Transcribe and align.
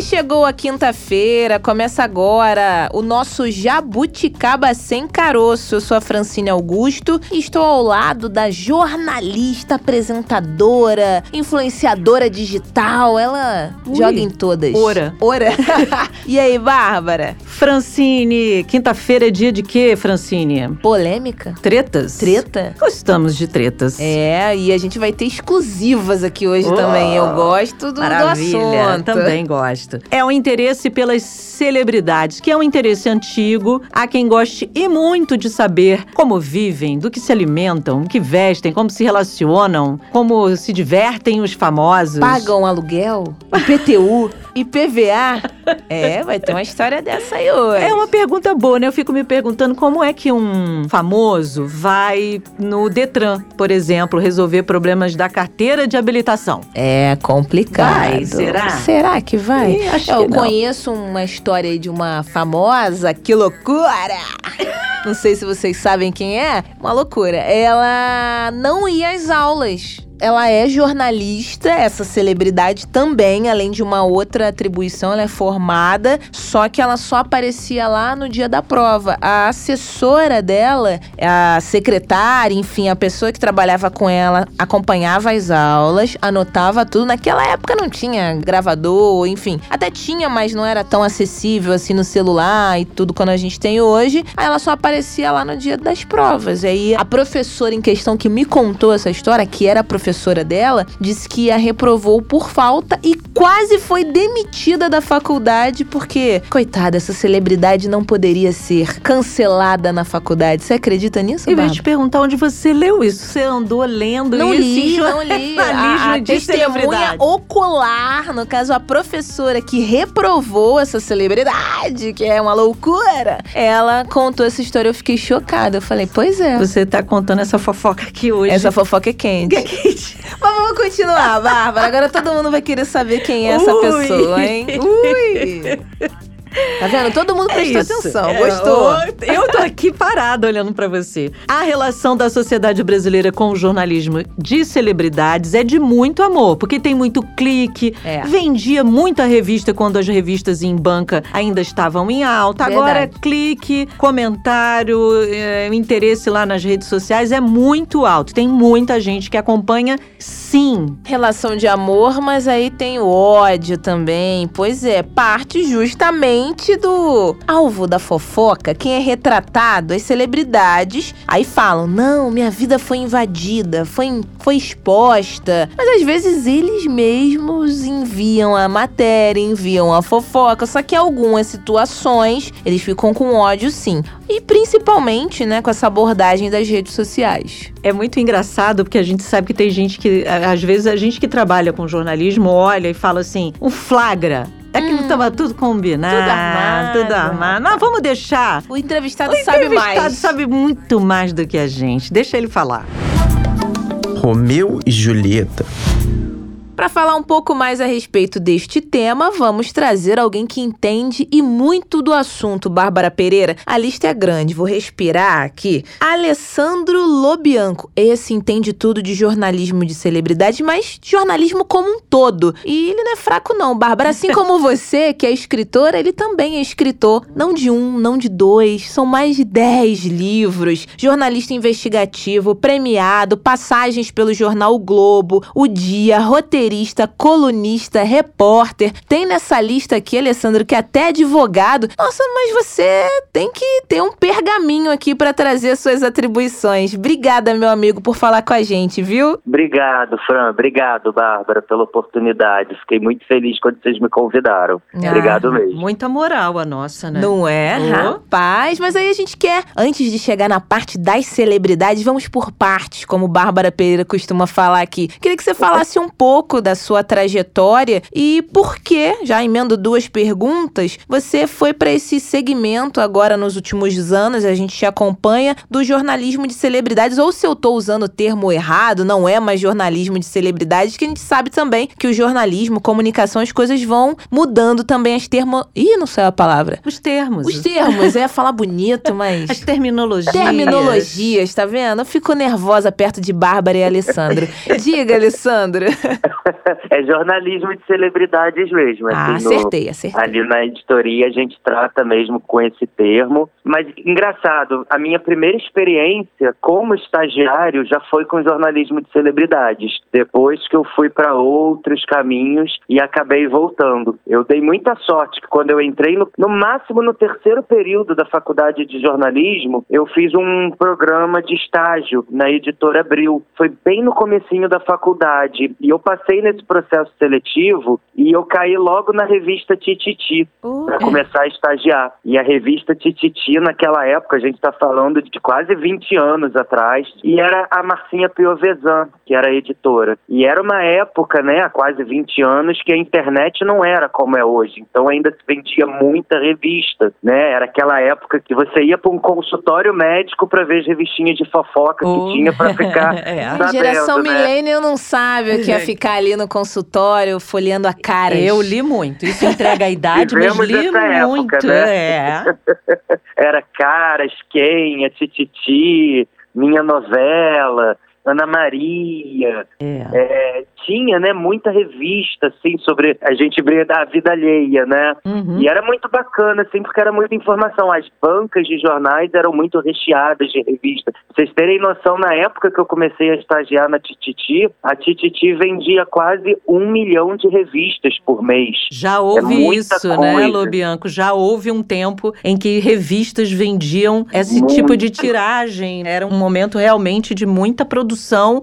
E 0.00 0.02
chegou 0.02 0.46
a 0.46 0.52
quinta-feira, 0.54 1.58
começa 1.60 2.02
agora 2.02 2.88
o 2.94 3.02
nosso 3.02 3.50
Jabuticaba 3.50 4.72
Sem 4.72 5.06
Caroço. 5.06 5.74
Eu 5.74 5.80
sou 5.82 5.94
a 5.94 6.00
Francine 6.00 6.48
Augusto 6.48 7.20
e 7.30 7.38
estou 7.38 7.60
ao 7.62 7.82
lado 7.82 8.26
da 8.26 8.50
jornalista, 8.50 9.74
apresentadora, 9.74 11.22
influenciadora 11.34 12.30
digital. 12.30 13.18
Ela 13.18 13.74
Ui, 13.86 13.94
joga 13.94 14.18
em 14.18 14.30
todas. 14.30 14.74
Ora. 14.74 15.14
Ora. 15.20 15.50
e 16.26 16.40
aí, 16.40 16.58
Bárbara? 16.58 17.36
Francine, 17.44 18.64
quinta-feira 18.64 19.28
é 19.28 19.30
dia 19.30 19.52
de 19.52 19.62
quê, 19.62 19.94
Francine? 19.96 20.78
Polêmica? 20.80 21.54
Tretas? 21.60 22.16
Treta? 22.16 22.74
Gostamos 22.80 23.36
de 23.36 23.46
tretas. 23.46 24.00
É, 24.00 24.56
e 24.56 24.72
a 24.72 24.78
gente 24.78 24.98
vai 24.98 25.12
ter 25.12 25.26
exclusivas 25.26 26.24
aqui 26.24 26.48
hoje 26.48 26.66
Oh, 26.66 26.74
também. 26.74 27.16
Eu 27.16 27.34
gosto 27.34 27.88
do, 27.88 27.92
do 27.92 28.00
Maravilha, 28.00 28.92
assunto. 28.92 29.04
também 29.04 29.44
gosto. 29.44 29.89
É 30.10 30.24
o 30.24 30.30
interesse 30.30 30.90
pelas 30.90 31.22
celebridades, 31.22 32.40
que 32.40 32.50
é 32.50 32.56
um 32.56 32.62
interesse 32.62 33.08
antigo. 33.08 33.82
Há 33.92 34.06
quem 34.06 34.28
goste 34.28 34.70
e 34.74 34.88
muito 34.88 35.36
de 35.36 35.48
saber 35.48 36.04
como 36.14 36.38
vivem, 36.40 36.98
do 36.98 37.10
que 37.10 37.20
se 37.20 37.32
alimentam, 37.32 38.02
o 38.02 38.08
que 38.08 38.20
vestem, 38.20 38.72
como 38.72 38.90
se 38.90 39.04
relacionam, 39.04 40.00
como 40.12 40.56
se 40.56 40.72
divertem 40.72 41.40
os 41.40 41.52
famosos. 41.52 42.18
Pagam 42.20 42.64
aluguel, 42.64 43.34
IPTU, 43.54 44.30
IPVA. 44.54 45.50
É, 45.88 46.22
vai 46.24 46.40
ter 46.40 46.52
uma 46.52 46.62
história 46.62 47.00
dessa 47.00 47.36
aí 47.36 47.50
hoje. 47.50 47.84
É 47.84 47.94
uma 47.94 48.08
pergunta 48.08 48.52
boa, 48.54 48.78
né? 48.78 48.88
Eu 48.88 48.92
fico 48.92 49.12
me 49.12 49.22
perguntando 49.22 49.74
como 49.74 50.02
é 50.02 50.12
que 50.12 50.32
um 50.32 50.88
famoso 50.88 51.64
vai 51.66 52.42
no 52.58 52.88
Detran, 52.88 53.40
por 53.56 53.70
exemplo, 53.70 54.18
resolver 54.18 54.64
problemas 54.64 55.14
da 55.14 55.28
carteira 55.28 55.86
de 55.86 55.96
habilitação. 55.96 56.60
É 56.74 57.16
complicado. 57.22 58.10
Vai, 58.10 58.24
será? 58.24 58.70
Será 58.70 59.20
que 59.20 59.36
vai? 59.36 59.79
Acho 59.88 60.10
Eu 60.10 60.22
que 60.24 60.28
não. 60.28 60.38
conheço 60.38 60.92
uma 60.92 61.24
história 61.24 61.78
de 61.78 61.88
uma 61.88 62.22
famosa, 62.22 63.12
que 63.14 63.34
loucura! 63.34 64.18
Não 65.04 65.14
sei 65.14 65.34
se 65.34 65.44
vocês 65.44 65.76
sabem 65.78 66.12
quem 66.12 66.38
é. 66.38 66.62
Uma 66.78 66.92
loucura. 66.92 67.38
Ela 67.38 68.50
não 68.52 68.86
ia 68.88 69.10
às 69.10 69.30
aulas. 69.30 69.98
Ela 70.20 70.50
é 70.50 70.68
jornalista, 70.68 71.70
essa 71.70 72.04
celebridade 72.04 72.86
também, 72.86 73.48
além 73.48 73.70
de 73.70 73.82
uma 73.82 74.02
outra 74.02 74.48
atribuição, 74.48 75.12
ela 75.12 75.22
é 75.22 75.28
formada, 75.28 76.20
só 76.30 76.68
que 76.68 76.82
ela 76.82 76.98
só 76.98 77.16
aparecia 77.16 77.88
lá 77.88 78.14
no 78.14 78.28
dia 78.28 78.46
da 78.46 78.62
prova. 78.62 79.16
A 79.18 79.48
assessora 79.48 80.42
dela, 80.42 81.00
a 81.18 81.58
secretária, 81.62 82.54
enfim, 82.54 82.90
a 82.90 82.96
pessoa 82.96 83.32
que 83.32 83.40
trabalhava 83.40 83.90
com 83.90 84.10
ela, 84.10 84.46
acompanhava 84.58 85.32
as 85.32 85.50
aulas, 85.50 86.16
anotava 86.20 86.84
tudo. 86.84 87.06
Naquela 87.06 87.46
época 87.46 87.74
não 87.74 87.88
tinha 87.88 88.34
gravador, 88.34 89.26
enfim, 89.26 89.58
até 89.70 89.90
tinha, 89.90 90.28
mas 90.28 90.52
não 90.52 90.66
era 90.66 90.84
tão 90.84 91.02
acessível 91.02 91.72
assim 91.72 91.94
no 91.94 92.04
celular 92.04 92.78
e 92.78 92.84
tudo 92.84 93.14
quando 93.14 93.30
a 93.30 93.38
gente 93.38 93.58
tem 93.58 93.80
hoje. 93.80 94.22
Aí 94.36 94.44
ela 94.44 94.58
só 94.58 94.72
aparecia 94.72 95.32
lá 95.32 95.46
no 95.46 95.56
dia 95.56 95.78
das 95.78 96.04
provas. 96.04 96.62
Aí 96.62 96.94
a 96.94 97.06
professora 97.06 97.74
em 97.74 97.80
questão 97.80 98.18
que 98.18 98.28
me 98.28 98.44
contou 98.44 98.92
essa 98.92 99.08
história, 99.08 99.46
que 99.46 99.66
era 99.66 99.80
a 99.80 99.84
professora 100.10 100.42
dela, 100.44 100.86
disse 101.00 101.28
que 101.28 101.50
a 101.50 101.56
reprovou 101.56 102.20
por 102.20 102.50
falta 102.50 102.98
e 103.02 103.14
quase 103.32 103.78
foi 103.78 104.02
demitida 104.02 104.88
da 104.88 105.00
faculdade 105.00 105.84
porque, 105.84 106.42
coitada, 106.50 106.96
essa 106.96 107.12
celebridade 107.12 107.88
não 107.88 108.02
poderia 108.02 108.50
ser 108.52 109.00
cancelada 109.00 109.92
na 109.92 110.04
faculdade. 110.04 110.64
Você 110.64 110.74
acredita 110.74 111.22
nisso, 111.22 111.48
Eu 111.48 111.56
ia 111.56 111.70
te 111.70 111.82
perguntar 111.82 112.20
onde 112.20 112.34
você 112.36 112.72
leu 112.72 113.04
isso. 113.04 113.24
Você 113.24 113.42
andou 113.42 113.84
lendo 113.84 114.36
Não 114.36 114.52
isso? 114.52 114.62
li, 114.62 114.98
não 114.98 115.22
li. 115.22 115.56
A, 115.70 116.14
a 116.14 116.20
testemunha 116.20 117.14
ocular, 117.18 118.32
no 118.34 118.44
caso, 118.44 118.72
a 118.72 118.80
professora 118.80 119.60
que 119.60 119.80
reprovou 119.80 120.80
essa 120.80 120.98
celebridade, 120.98 122.12
que 122.12 122.24
é 122.24 122.40
uma 122.40 122.52
loucura, 122.54 123.38
ela 123.54 124.04
contou 124.06 124.44
essa 124.44 124.60
história. 124.60 124.88
Eu 124.88 124.94
fiquei 124.94 125.16
chocada. 125.16 125.78
Eu 125.78 125.82
falei, 125.82 126.08
pois 126.12 126.40
é. 126.40 126.58
Você 126.58 126.84
tá 126.84 127.02
contando 127.02 127.40
essa 127.40 127.58
fofoca 127.58 128.02
aqui 128.04 128.32
hoje. 128.32 128.52
Essa 128.52 128.72
fofoca 128.72 129.10
é 129.10 129.12
quente. 129.12 129.56
Mas 130.40 130.54
vamos 130.54 130.72
continuar, 130.72 131.40
Bárbara. 131.40 131.86
Agora 131.86 132.08
todo 132.08 132.32
mundo 132.32 132.50
vai 132.50 132.62
querer 132.62 132.84
saber 132.84 133.20
quem 133.20 133.50
é 133.50 133.54
essa 133.54 133.74
Ui. 133.74 133.80
pessoa, 133.80 134.44
hein? 134.44 134.66
Ui! 134.80 136.20
Tá 136.78 136.86
vendo? 136.88 137.12
Todo 137.12 137.34
mundo 137.34 137.46
prestou 137.48 137.80
isso. 137.80 137.92
atenção. 137.92 138.28
É, 138.28 138.38
Gostou? 138.38 138.90
ô, 138.90 139.32
Eu 139.32 139.48
tô 139.48 139.58
aqui 139.58 139.92
parada 139.92 140.46
olhando 140.46 140.72
pra 140.72 140.88
você. 140.88 141.30
A 141.46 141.62
relação 141.62 142.16
da 142.16 142.28
sociedade 142.28 142.82
brasileira 142.82 143.30
com 143.30 143.50
o 143.50 143.56
jornalismo 143.56 144.22
de 144.36 144.64
celebridades 144.64 145.54
é 145.54 145.62
de 145.62 145.78
muito 145.78 146.22
amor, 146.22 146.56
porque 146.56 146.80
tem 146.80 146.94
muito 146.94 147.22
clique. 147.36 147.94
É. 148.04 148.22
Vendia 148.22 148.82
muita 148.82 149.24
revista 149.26 149.72
quando 149.74 149.98
as 149.98 150.06
revistas 150.08 150.62
em 150.62 150.74
banca 150.74 151.22
ainda 151.32 151.60
estavam 151.60 152.10
em 152.10 152.24
alta. 152.24 152.64
Agora, 152.64 153.00
Verdade. 153.00 153.20
clique, 153.20 153.88
comentário, 153.98 154.98
é, 155.32 155.68
o 155.70 155.74
interesse 155.74 156.30
lá 156.30 156.44
nas 156.46 156.64
redes 156.64 156.88
sociais 156.88 157.30
é 157.32 157.40
muito 157.40 158.06
alto. 158.06 158.32
Tem 158.34 158.48
muita 158.48 158.98
gente 159.00 159.30
que 159.30 159.36
acompanha, 159.36 159.98
sim. 160.18 160.96
Relação 161.04 161.56
de 161.56 161.66
amor, 161.66 162.20
mas 162.20 162.48
aí 162.48 162.70
tem 162.70 162.98
o 162.98 163.06
ódio 163.08 163.76
também. 163.78 164.48
Pois 164.48 164.84
é, 164.84 165.02
parte 165.02 165.64
justamente 165.64 166.00
do 166.80 167.36
alvo 167.46 167.86
da 167.86 167.98
fofoca, 167.98 168.74
quem 168.74 168.94
é 168.94 168.98
retratado, 168.98 169.94
as 169.94 170.02
celebridades. 170.02 171.14
Aí 171.26 171.44
falam: 171.44 171.86
não, 171.86 172.30
minha 172.30 172.50
vida 172.50 172.78
foi 172.78 172.98
invadida, 172.98 173.84
foi, 173.84 174.22
foi 174.38 174.56
exposta. 174.56 175.68
Mas 175.76 175.88
às 175.96 176.02
vezes 176.02 176.46
eles 176.46 176.86
mesmos 176.86 177.84
enviam 177.84 178.56
a 178.56 178.68
matéria, 178.68 179.40
enviam 179.40 179.92
a 179.92 180.02
fofoca. 180.02 180.66
Só 180.66 180.82
que 180.82 180.94
algumas 180.94 181.46
situações 181.46 182.52
eles 182.64 182.82
ficam 182.82 183.12
com 183.12 183.34
ódio, 183.34 183.70
sim. 183.70 184.02
E 184.28 184.40
principalmente, 184.40 185.44
né, 185.44 185.60
com 185.60 185.70
essa 185.70 185.86
abordagem 185.86 186.50
das 186.50 186.68
redes 186.68 186.94
sociais. 186.94 187.72
É 187.82 187.92
muito 187.92 188.20
engraçado 188.20 188.84
porque 188.84 188.98
a 188.98 189.02
gente 189.02 189.22
sabe 189.22 189.48
que 189.48 189.54
tem 189.54 189.70
gente 189.70 189.98
que, 189.98 190.24
às 190.26 190.62
vezes, 190.62 190.86
a 190.86 190.96
gente 190.96 191.18
que 191.18 191.26
trabalha 191.26 191.72
com 191.72 191.88
jornalismo 191.88 192.48
olha 192.48 192.88
e 192.88 192.94
fala 192.94 193.20
assim: 193.20 193.52
o 193.60 193.70
flagra. 193.70 194.59
Aquilo 194.72 195.02
Hum. 195.02 195.08
tava 195.08 195.30
tudo 195.30 195.54
combinado. 195.54 196.16
Tudo 196.16 196.30
armado. 196.30 196.98
Tudo 197.00 197.12
armado. 197.12 197.62
Mas 197.62 197.80
vamos 197.80 198.00
deixar. 198.00 198.62
O 198.68 198.76
entrevistado 198.76 199.32
O 199.34 199.44
sabe 199.44 199.64
entrevistado 199.66 200.00
mais. 200.00 200.12
sabe 200.14 200.46
muito 200.46 201.00
mais 201.00 201.32
do 201.32 201.46
que 201.46 201.58
a 201.58 201.66
gente. 201.66 202.12
Deixa 202.12 202.36
ele 202.38 202.48
falar. 202.48 202.86
Romeu 204.18 204.78
e 204.86 204.90
Julieta. 204.90 205.64
Para 206.80 206.88
falar 206.88 207.14
um 207.14 207.22
pouco 207.22 207.54
mais 207.54 207.78
a 207.78 207.84
respeito 207.84 208.40
deste 208.40 208.80
tema, 208.80 209.30
vamos 209.30 209.70
trazer 209.70 210.18
alguém 210.18 210.46
que 210.46 210.62
entende 210.62 211.28
e 211.30 211.42
muito 211.42 212.00
do 212.00 212.10
assunto, 212.10 212.70
Bárbara 212.70 213.10
Pereira. 213.10 213.54
A 213.66 213.76
lista 213.76 214.08
é 214.08 214.14
grande, 214.14 214.54
vou 214.54 214.64
respirar 214.64 215.42
aqui. 215.42 215.84
Alessandro 216.00 217.04
Lobianco. 217.04 217.90
Esse 217.94 218.32
entende 218.32 218.72
tudo 218.72 219.02
de 219.02 219.12
jornalismo 219.12 219.84
de 219.84 219.92
celebridade, 219.92 220.62
mas 220.62 220.98
jornalismo 221.04 221.66
como 221.66 221.86
um 221.86 222.00
todo. 222.00 222.54
E 222.64 222.92
ele 222.92 223.04
não 223.04 223.12
é 223.12 223.16
fraco 223.16 223.52
não, 223.52 223.76
Bárbara. 223.76 224.08
Assim 224.08 224.28
como 224.32 224.58
você, 224.58 225.12
que 225.12 225.26
é 225.26 225.30
escritora, 225.30 225.98
ele 225.98 226.14
também 226.14 226.56
é 226.56 226.62
escritor. 226.62 227.26
Não 227.36 227.52
de 227.52 227.70
um, 227.70 227.98
não 227.98 228.16
de 228.16 228.30
dois, 228.30 228.90
são 228.90 229.04
mais 229.04 229.36
de 229.36 229.44
dez 229.44 230.06
livros. 230.06 230.88
Jornalista 230.96 231.52
investigativo, 231.52 232.54
premiado, 232.54 233.36
passagens 233.36 234.10
pelo 234.10 234.32
jornal 234.32 234.74
O 234.74 234.78
Globo, 234.78 235.44
O 235.54 235.68
Dia, 235.68 236.18
roteirista, 236.20 236.69
colunista, 237.16 238.02
repórter. 238.02 238.92
Tem 239.08 239.26
nessa 239.26 239.60
lista 239.60 239.96
aqui, 239.96 240.18
Alessandro, 240.18 240.64
que 240.64 240.74
é 240.74 240.78
até 240.78 241.08
advogado. 241.08 241.88
Nossa, 241.98 242.22
mas 242.34 242.52
você 242.54 243.06
tem 243.32 243.50
que 243.52 243.82
ter 243.88 244.00
um 244.02 244.12
pergaminho 244.12 244.90
aqui 244.90 245.14
para 245.14 245.32
trazer 245.32 245.76
suas 245.76 246.02
atribuições. 246.02 246.94
Obrigada, 246.94 247.54
meu 247.54 247.68
amigo, 247.68 248.00
por 248.00 248.16
falar 248.16 248.42
com 248.42 248.52
a 248.52 248.62
gente, 248.62 249.02
viu? 249.02 249.38
Obrigado, 249.46 250.16
Fran. 250.26 250.50
Obrigado, 250.50 251.12
Bárbara, 251.12 251.62
pela 251.62 251.82
oportunidade. 251.84 252.74
Fiquei 252.80 252.98
muito 253.00 253.26
feliz 253.26 253.58
quando 253.60 253.78
vocês 253.82 253.98
me 254.00 254.08
convidaram. 254.08 254.80
Obrigado 254.94 255.52
mesmo. 255.52 255.78
Muita 255.78 256.08
moral 256.08 256.58
a 256.58 256.64
nossa, 256.64 257.10
né? 257.10 257.20
Não 257.20 257.46
é, 257.46 257.78
Oh. 257.80 257.92
rapaz? 257.92 258.78
Mas 258.78 258.96
aí 258.96 259.08
a 259.08 259.12
gente 259.12 259.36
quer, 259.36 259.64
antes 259.76 260.10
de 260.10 260.18
chegar 260.18 260.48
na 260.48 260.60
parte 260.60 260.98
das 260.98 261.26
celebridades, 261.26 262.02
vamos 262.02 262.28
por 262.28 262.50
partes, 262.52 263.04
como 263.04 263.26
Bárbara 263.28 263.70
Pereira 263.72 264.04
costuma 264.04 264.46
falar 264.46 264.80
aqui. 264.82 265.08
Queria 265.08 265.36
que 265.36 265.42
você 265.44 265.54
falasse 265.54 265.98
um 265.98 266.08
pouco 266.08 266.49
pouco 266.50 266.60
da 266.60 266.74
sua 266.74 267.04
trajetória 267.04 268.02
e 268.12 268.42
por 268.52 268.80
que, 268.80 269.18
já 269.22 269.42
emendo 269.42 269.76
duas 269.76 270.08
perguntas, 270.08 270.98
você 271.08 271.46
foi 271.46 271.72
para 271.72 271.92
esse 271.92 272.18
segmento 272.18 273.00
agora 273.00 273.36
nos 273.36 273.54
últimos 273.54 274.12
anos, 274.12 274.44
a 274.44 274.52
gente 274.52 274.76
te 274.76 274.84
acompanha, 274.84 275.54
do 275.70 275.84
jornalismo 275.84 276.48
de 276.48 276.54
celebridades, 276.54 277.18
ou 277.18 277.30
se 277.30 277.46
eu 277.46 277.54
tô 277.54 277.72
usando 277.72 278.04
o 278.04 278.08
termo 278.08 278.50
errado, 278.50 279.04
não 279.04 279.28
é 279.28 279.38
mais 279.38 279.60
jornalismo 279.60 280.18
de 280.18 280.24
celebridades, 280.24 280.96
que 280.96 281.04
a 281.04 281.08
gente 281.08 281.20
sabe 281.20 281.50
também 281.50 281.88
que 281.96 282.08
o 282.08 282.12
jornalismo, 282.12 282.80
comunicação, 282.80 283.40
as 283.40 283.52
coisas 283.52 283.80
vão 283.84 284.16
mudando 284.28 284.82
também 284.82 285.14
as 285.14 285.28
termos. 285.28 285.64
Ih, 285.76 285.96
não 285.96 286.06
sei 286.06 286.24
a 286.24 286.32
palavra. 286.32 286.80
Os 286.84 286.98
termos. 286.98 287.46
Os 287.46 287.60
termos, 287.60 288.16
é 288.16 288.26
falar 288.26 288.52
bonito, 288.52 289.14
mas. 289.14 289.48
As 289.48 289.60
terminologias. 289.60 290.34
Terminologias, 290.34 291.54
tá 291.54 291.64
vendo? 291.64 292.00
Eu 292.00 292.06
fico 292.06 292.32
nervosa 292.32 292.90
perto 292.90 293.20
de 293.20 293.32
Bárbara 293.32 293.78
e 293.78 293.84
Alessandro. 293.84 294.48
Diga, 294.82 295.14
Alessandro. 295.14 295.86
é 296.90 297.02
jornalismo 297.04 297.74
de 297.74 297.84
celebridades 297.86 298.70
mesmo. 298.70 299.08
Ah, 299.08 299.34
assim, 299.34 299.48
no- 299.48 299.54
acertei, 299.56 299.88
acertei. 299.88 300.22
Ali 300.22 300.46
na 300.46 300.64
editoria 300.64 301.26
a 301.26 301.30
gente 301.30 301.58
trata 301.62 302.04
mesmo 302.04 302.40
com 302.40 302.60
esse 302.60 302.86
termo. 302.86 303.48
Mas 303.64 303.86
engraçado, 304.04 304.86
a 304.88 304.98
minha 304.98 305.18
primeira 305.18 305.56
experiência 305.56 306.54
como 306.60 306.94
estagiário 306.94 307.84
já 307.86 308.00
foi 308.10 308.24
com 308.24 308.42
jornalismo 308.42 309.00
de 309.00 309.10
celebridades. 309.12 309.98
Depois 310.12 310.66
que 310.68 310.76
eu 310.76 310.84
fui 310.96 311.10
para 311.10 311.34
outros 311.34 312.04
caminhos 312.04 312.78
e 312.88 313.00
acabei 313.00 313.46
voltando. 313.46 314.18
Eu 314.26 314.44
dei 314.44 314.60
muita 314.60 314.94
sorte 314.96 315.40
que 315.40 315.48
quando 315.48 315.70
eu 315.70 315.80
entrei 315.80 316.16
no, 316.16 316.30
no 316.38 316.48
máximo 316.48 317.02
no 317.02 317.14
terceiro 317.14 317.62
período 317.62 318.14
da 318.14 318.24
faculdade 318.24 318.86
de 318.86 319.00
jornalismo, 319.00 319.84
eu 319.90 320.06
fiz 320.06 320.32
um 320.34 320.70
programa 320.70 321.42
de 321.42 321.54
estágio 321.54 322.24
na 322.30 322.50
editora 322.50 323.00
Abril. 323.00 323.42
Foi 323.56 323.70
bem 323.84 324.02
no 324.02 324.12
comecinho 324.12 324.68
da 324.68 324.80
faculdade 324.80 325.74
e 325.80 325.88
eu 325.88 325.98
passei 325.98 326.29
nesse 326.42 326.62
processo 326.64 327.10
seletivo 327.18 328.00
e 328.16 328.32
eu 328.32 328.44
caí 328.44 328.76
logo 328.76 329.12
na 329.12 329.24
revista 329.24 329.76
Tititi 329.76 330.48
Oh, 330.62 330.84
para 330.84 330.98
começar 330.98 331.42
a 331.42 331.46
estagiar. 331.46 332.12
E 332.24 332.36
a 332.36 332.42
revista 332.42 332.94
Tititi, 332.94 333.58
naquela 333.58 334.06
época, 334.06 334.36
a 334.36 334.40
gente 334.40 334.56
está 334.56 334.70
falando 334.72 335.22
de 335.22 335.40
quase 335.40 335.74
20 335.74 336.16
anos 336.16 336.54
atrás, 336.54 337.06
e 337.24 337.40
era 337.40 337.66
a 337.70 337.82
Marcinha 337.82 338.28
Piovesan, 338.28 339.08
que 339.24 339.34
era 339.34 339.48
a 339.48 339.54
editora. 339.54 340.18
E 340.28 340.44
era 340.44 340.60
uma 340.60 340.82
época, 340.82 341.42
né, 341.42 341.62
há 341.62 341.70
quase 341.70 342.04
20 342.04 342.42
anos, 342.42 342.82
que 342.82 342.92
a 342.92 342.96
internet 342.96 343.64
não 343.64 343.82
era 343.82 344.08
como 344.08 344.36
é 344.36 344.44
hoje. 344.44 344.74
Então 344.90 345.08
ainda 345.08 345.30
se 345.30 345.38
vendia 345.48 345.86
muita 345.86 346.38
revista, 346.38 347.12
né? 347.22 347.52
Era 347.52 347.64
aquela 347.64 347.98
época 348.00 348.38
que 348.38 348.54
você 348.54 348.82
ia 348.82 348.98
para 348.98 349.10
um 349.10 349.18
consultório 349.18 349.94
médico 349.94 350.46
para 350.46 350.64
ver 350.64 350.80
as 350.80 350.86
revistinhas 350.86 351.36
de 351.38 351.48
fofoca 351.50 352.06
Oh. 352.06 352.26
que 352.26 352.32
tinha 352.34 352.52
para 352.52 352.74
ficar 352.74 353.14
É. 353.26 353.44
A 353.46 353.50
sabendo, 353.56 353.72
geração 353.72 354.22
né? 354.22 354.30
millennial 354.30 354.80
não 354.80 354.96
sabe 354.96 355.52
o 355.56 355.64
que 355.64 355.70
é 355.72 355.78
ficar 355.78 356.19
ali 356.20 356.36
no 356.36 356.46
consultório 356.46 357.40
folheando 357.40 357.88
a 357.88 357.94
cara. 357.94 358.38
Eu 358.38 358.60
li 358.60 358.82
muito. 358.82 359.24
Isso 359.24 359.44
entrega 359.44 359.86
a 359.86 359.90
idade, 359.90 360.34
mas 360.34 360.56
li 360.58 360.86
época, 360.86 361.26
muito. 361.26 361.66
né? 361.66 361.96
É. 361.96 362.44
Era 363.36 363.62
Caras, 363.62 364.32
Quem, 364.50 365.04
a 365.04 365.10
Tititi, 365.10 366.28
Minha 366.54 366.82
Novela, 366.82 367.96
Ana 368.24 368.46
Maria. 368.46 369.66
É. 369.80 370.06
É, 370.12 370.64
tinha, 370.84 371.18
né, 371.18 371.32
muita 371.32 371.70
revista, 371.70 372.48
assim, 372.48 372.76
sobre 372.78 373.16
a 373.22 373.34
gente 373.34 373.62
brinca 373.62 373.84
da 373.86 374.04
vida 374.04 374.32
alheia, 374.32 374.84
né? 374.86 375.14
Uhum. 375.24 375.60
E 375.60 375.68
era 375.68 375.82
muito 375.82 376.08
bacana, 376.08 376.62
assim, 376.62 376.82
porque 376.82 377.00
era 377.00 377.12
muita 377.12 377.34
informação. 377.34 377.90
As 377.92 378.06
bancas 378.20 378.66
de 378.66 378.78
jornais 378.78 379.32
eram 379.34 379.52
muito 379.52 379.80
recheadas 379.80 380.50
de 380.50 380.62
revista. 380.62 381.12
Pra 381.12 381.22
vocês 381.34 381.52
terem 381.54 381.78
noção, 381.78 382.18
na 382.18 382.34
época 382.34 382.70
que 382.70 382.80
eu 382.80 382.86
comecei 382.86 383.30
a 383.30 383.34
estagiar 383.36 383.88
na 383.88 383.98
Tititi, 383.98 384.68
a 384.82 384.94
Tititi 384.94 385.54
vendia 385.54 386.04
quase 386.06 386.56
um 386.66 386.90
milhão 386.90 387.36
de 387.36 387.48
revistas 387.48 388.18
por 388.24 388.42
mês. 388.42 388.76
Já 388.90 389.20
houve 389.20 389.66
É 389.66 389.74
isso, 389.74 390.08
né, 390.08 390.34
coisa. 390.34 390.48
Lobianco? 390.48 391.08
Já 391.08 391.32
houve 391.32 391.70
um 391.70 391.82
tempo 391.82 392.34
em 392.44 392.56
que 392.56 392.80
revistas 392.80 393.50
vendiam 393.50 394.26
esse 394.32 394.58
Muito. 394.58 394.74
tipo 394.74 394.96
de 394.96 395.10
tiragem. 395.10 396.06
Era 396.06 396.26
um 396.26 396.36
momento 396.36 396.78
realmente 396.78 397.34
de 397.34 397.46
muita 397.46 397.84
produção. 397.84 398.09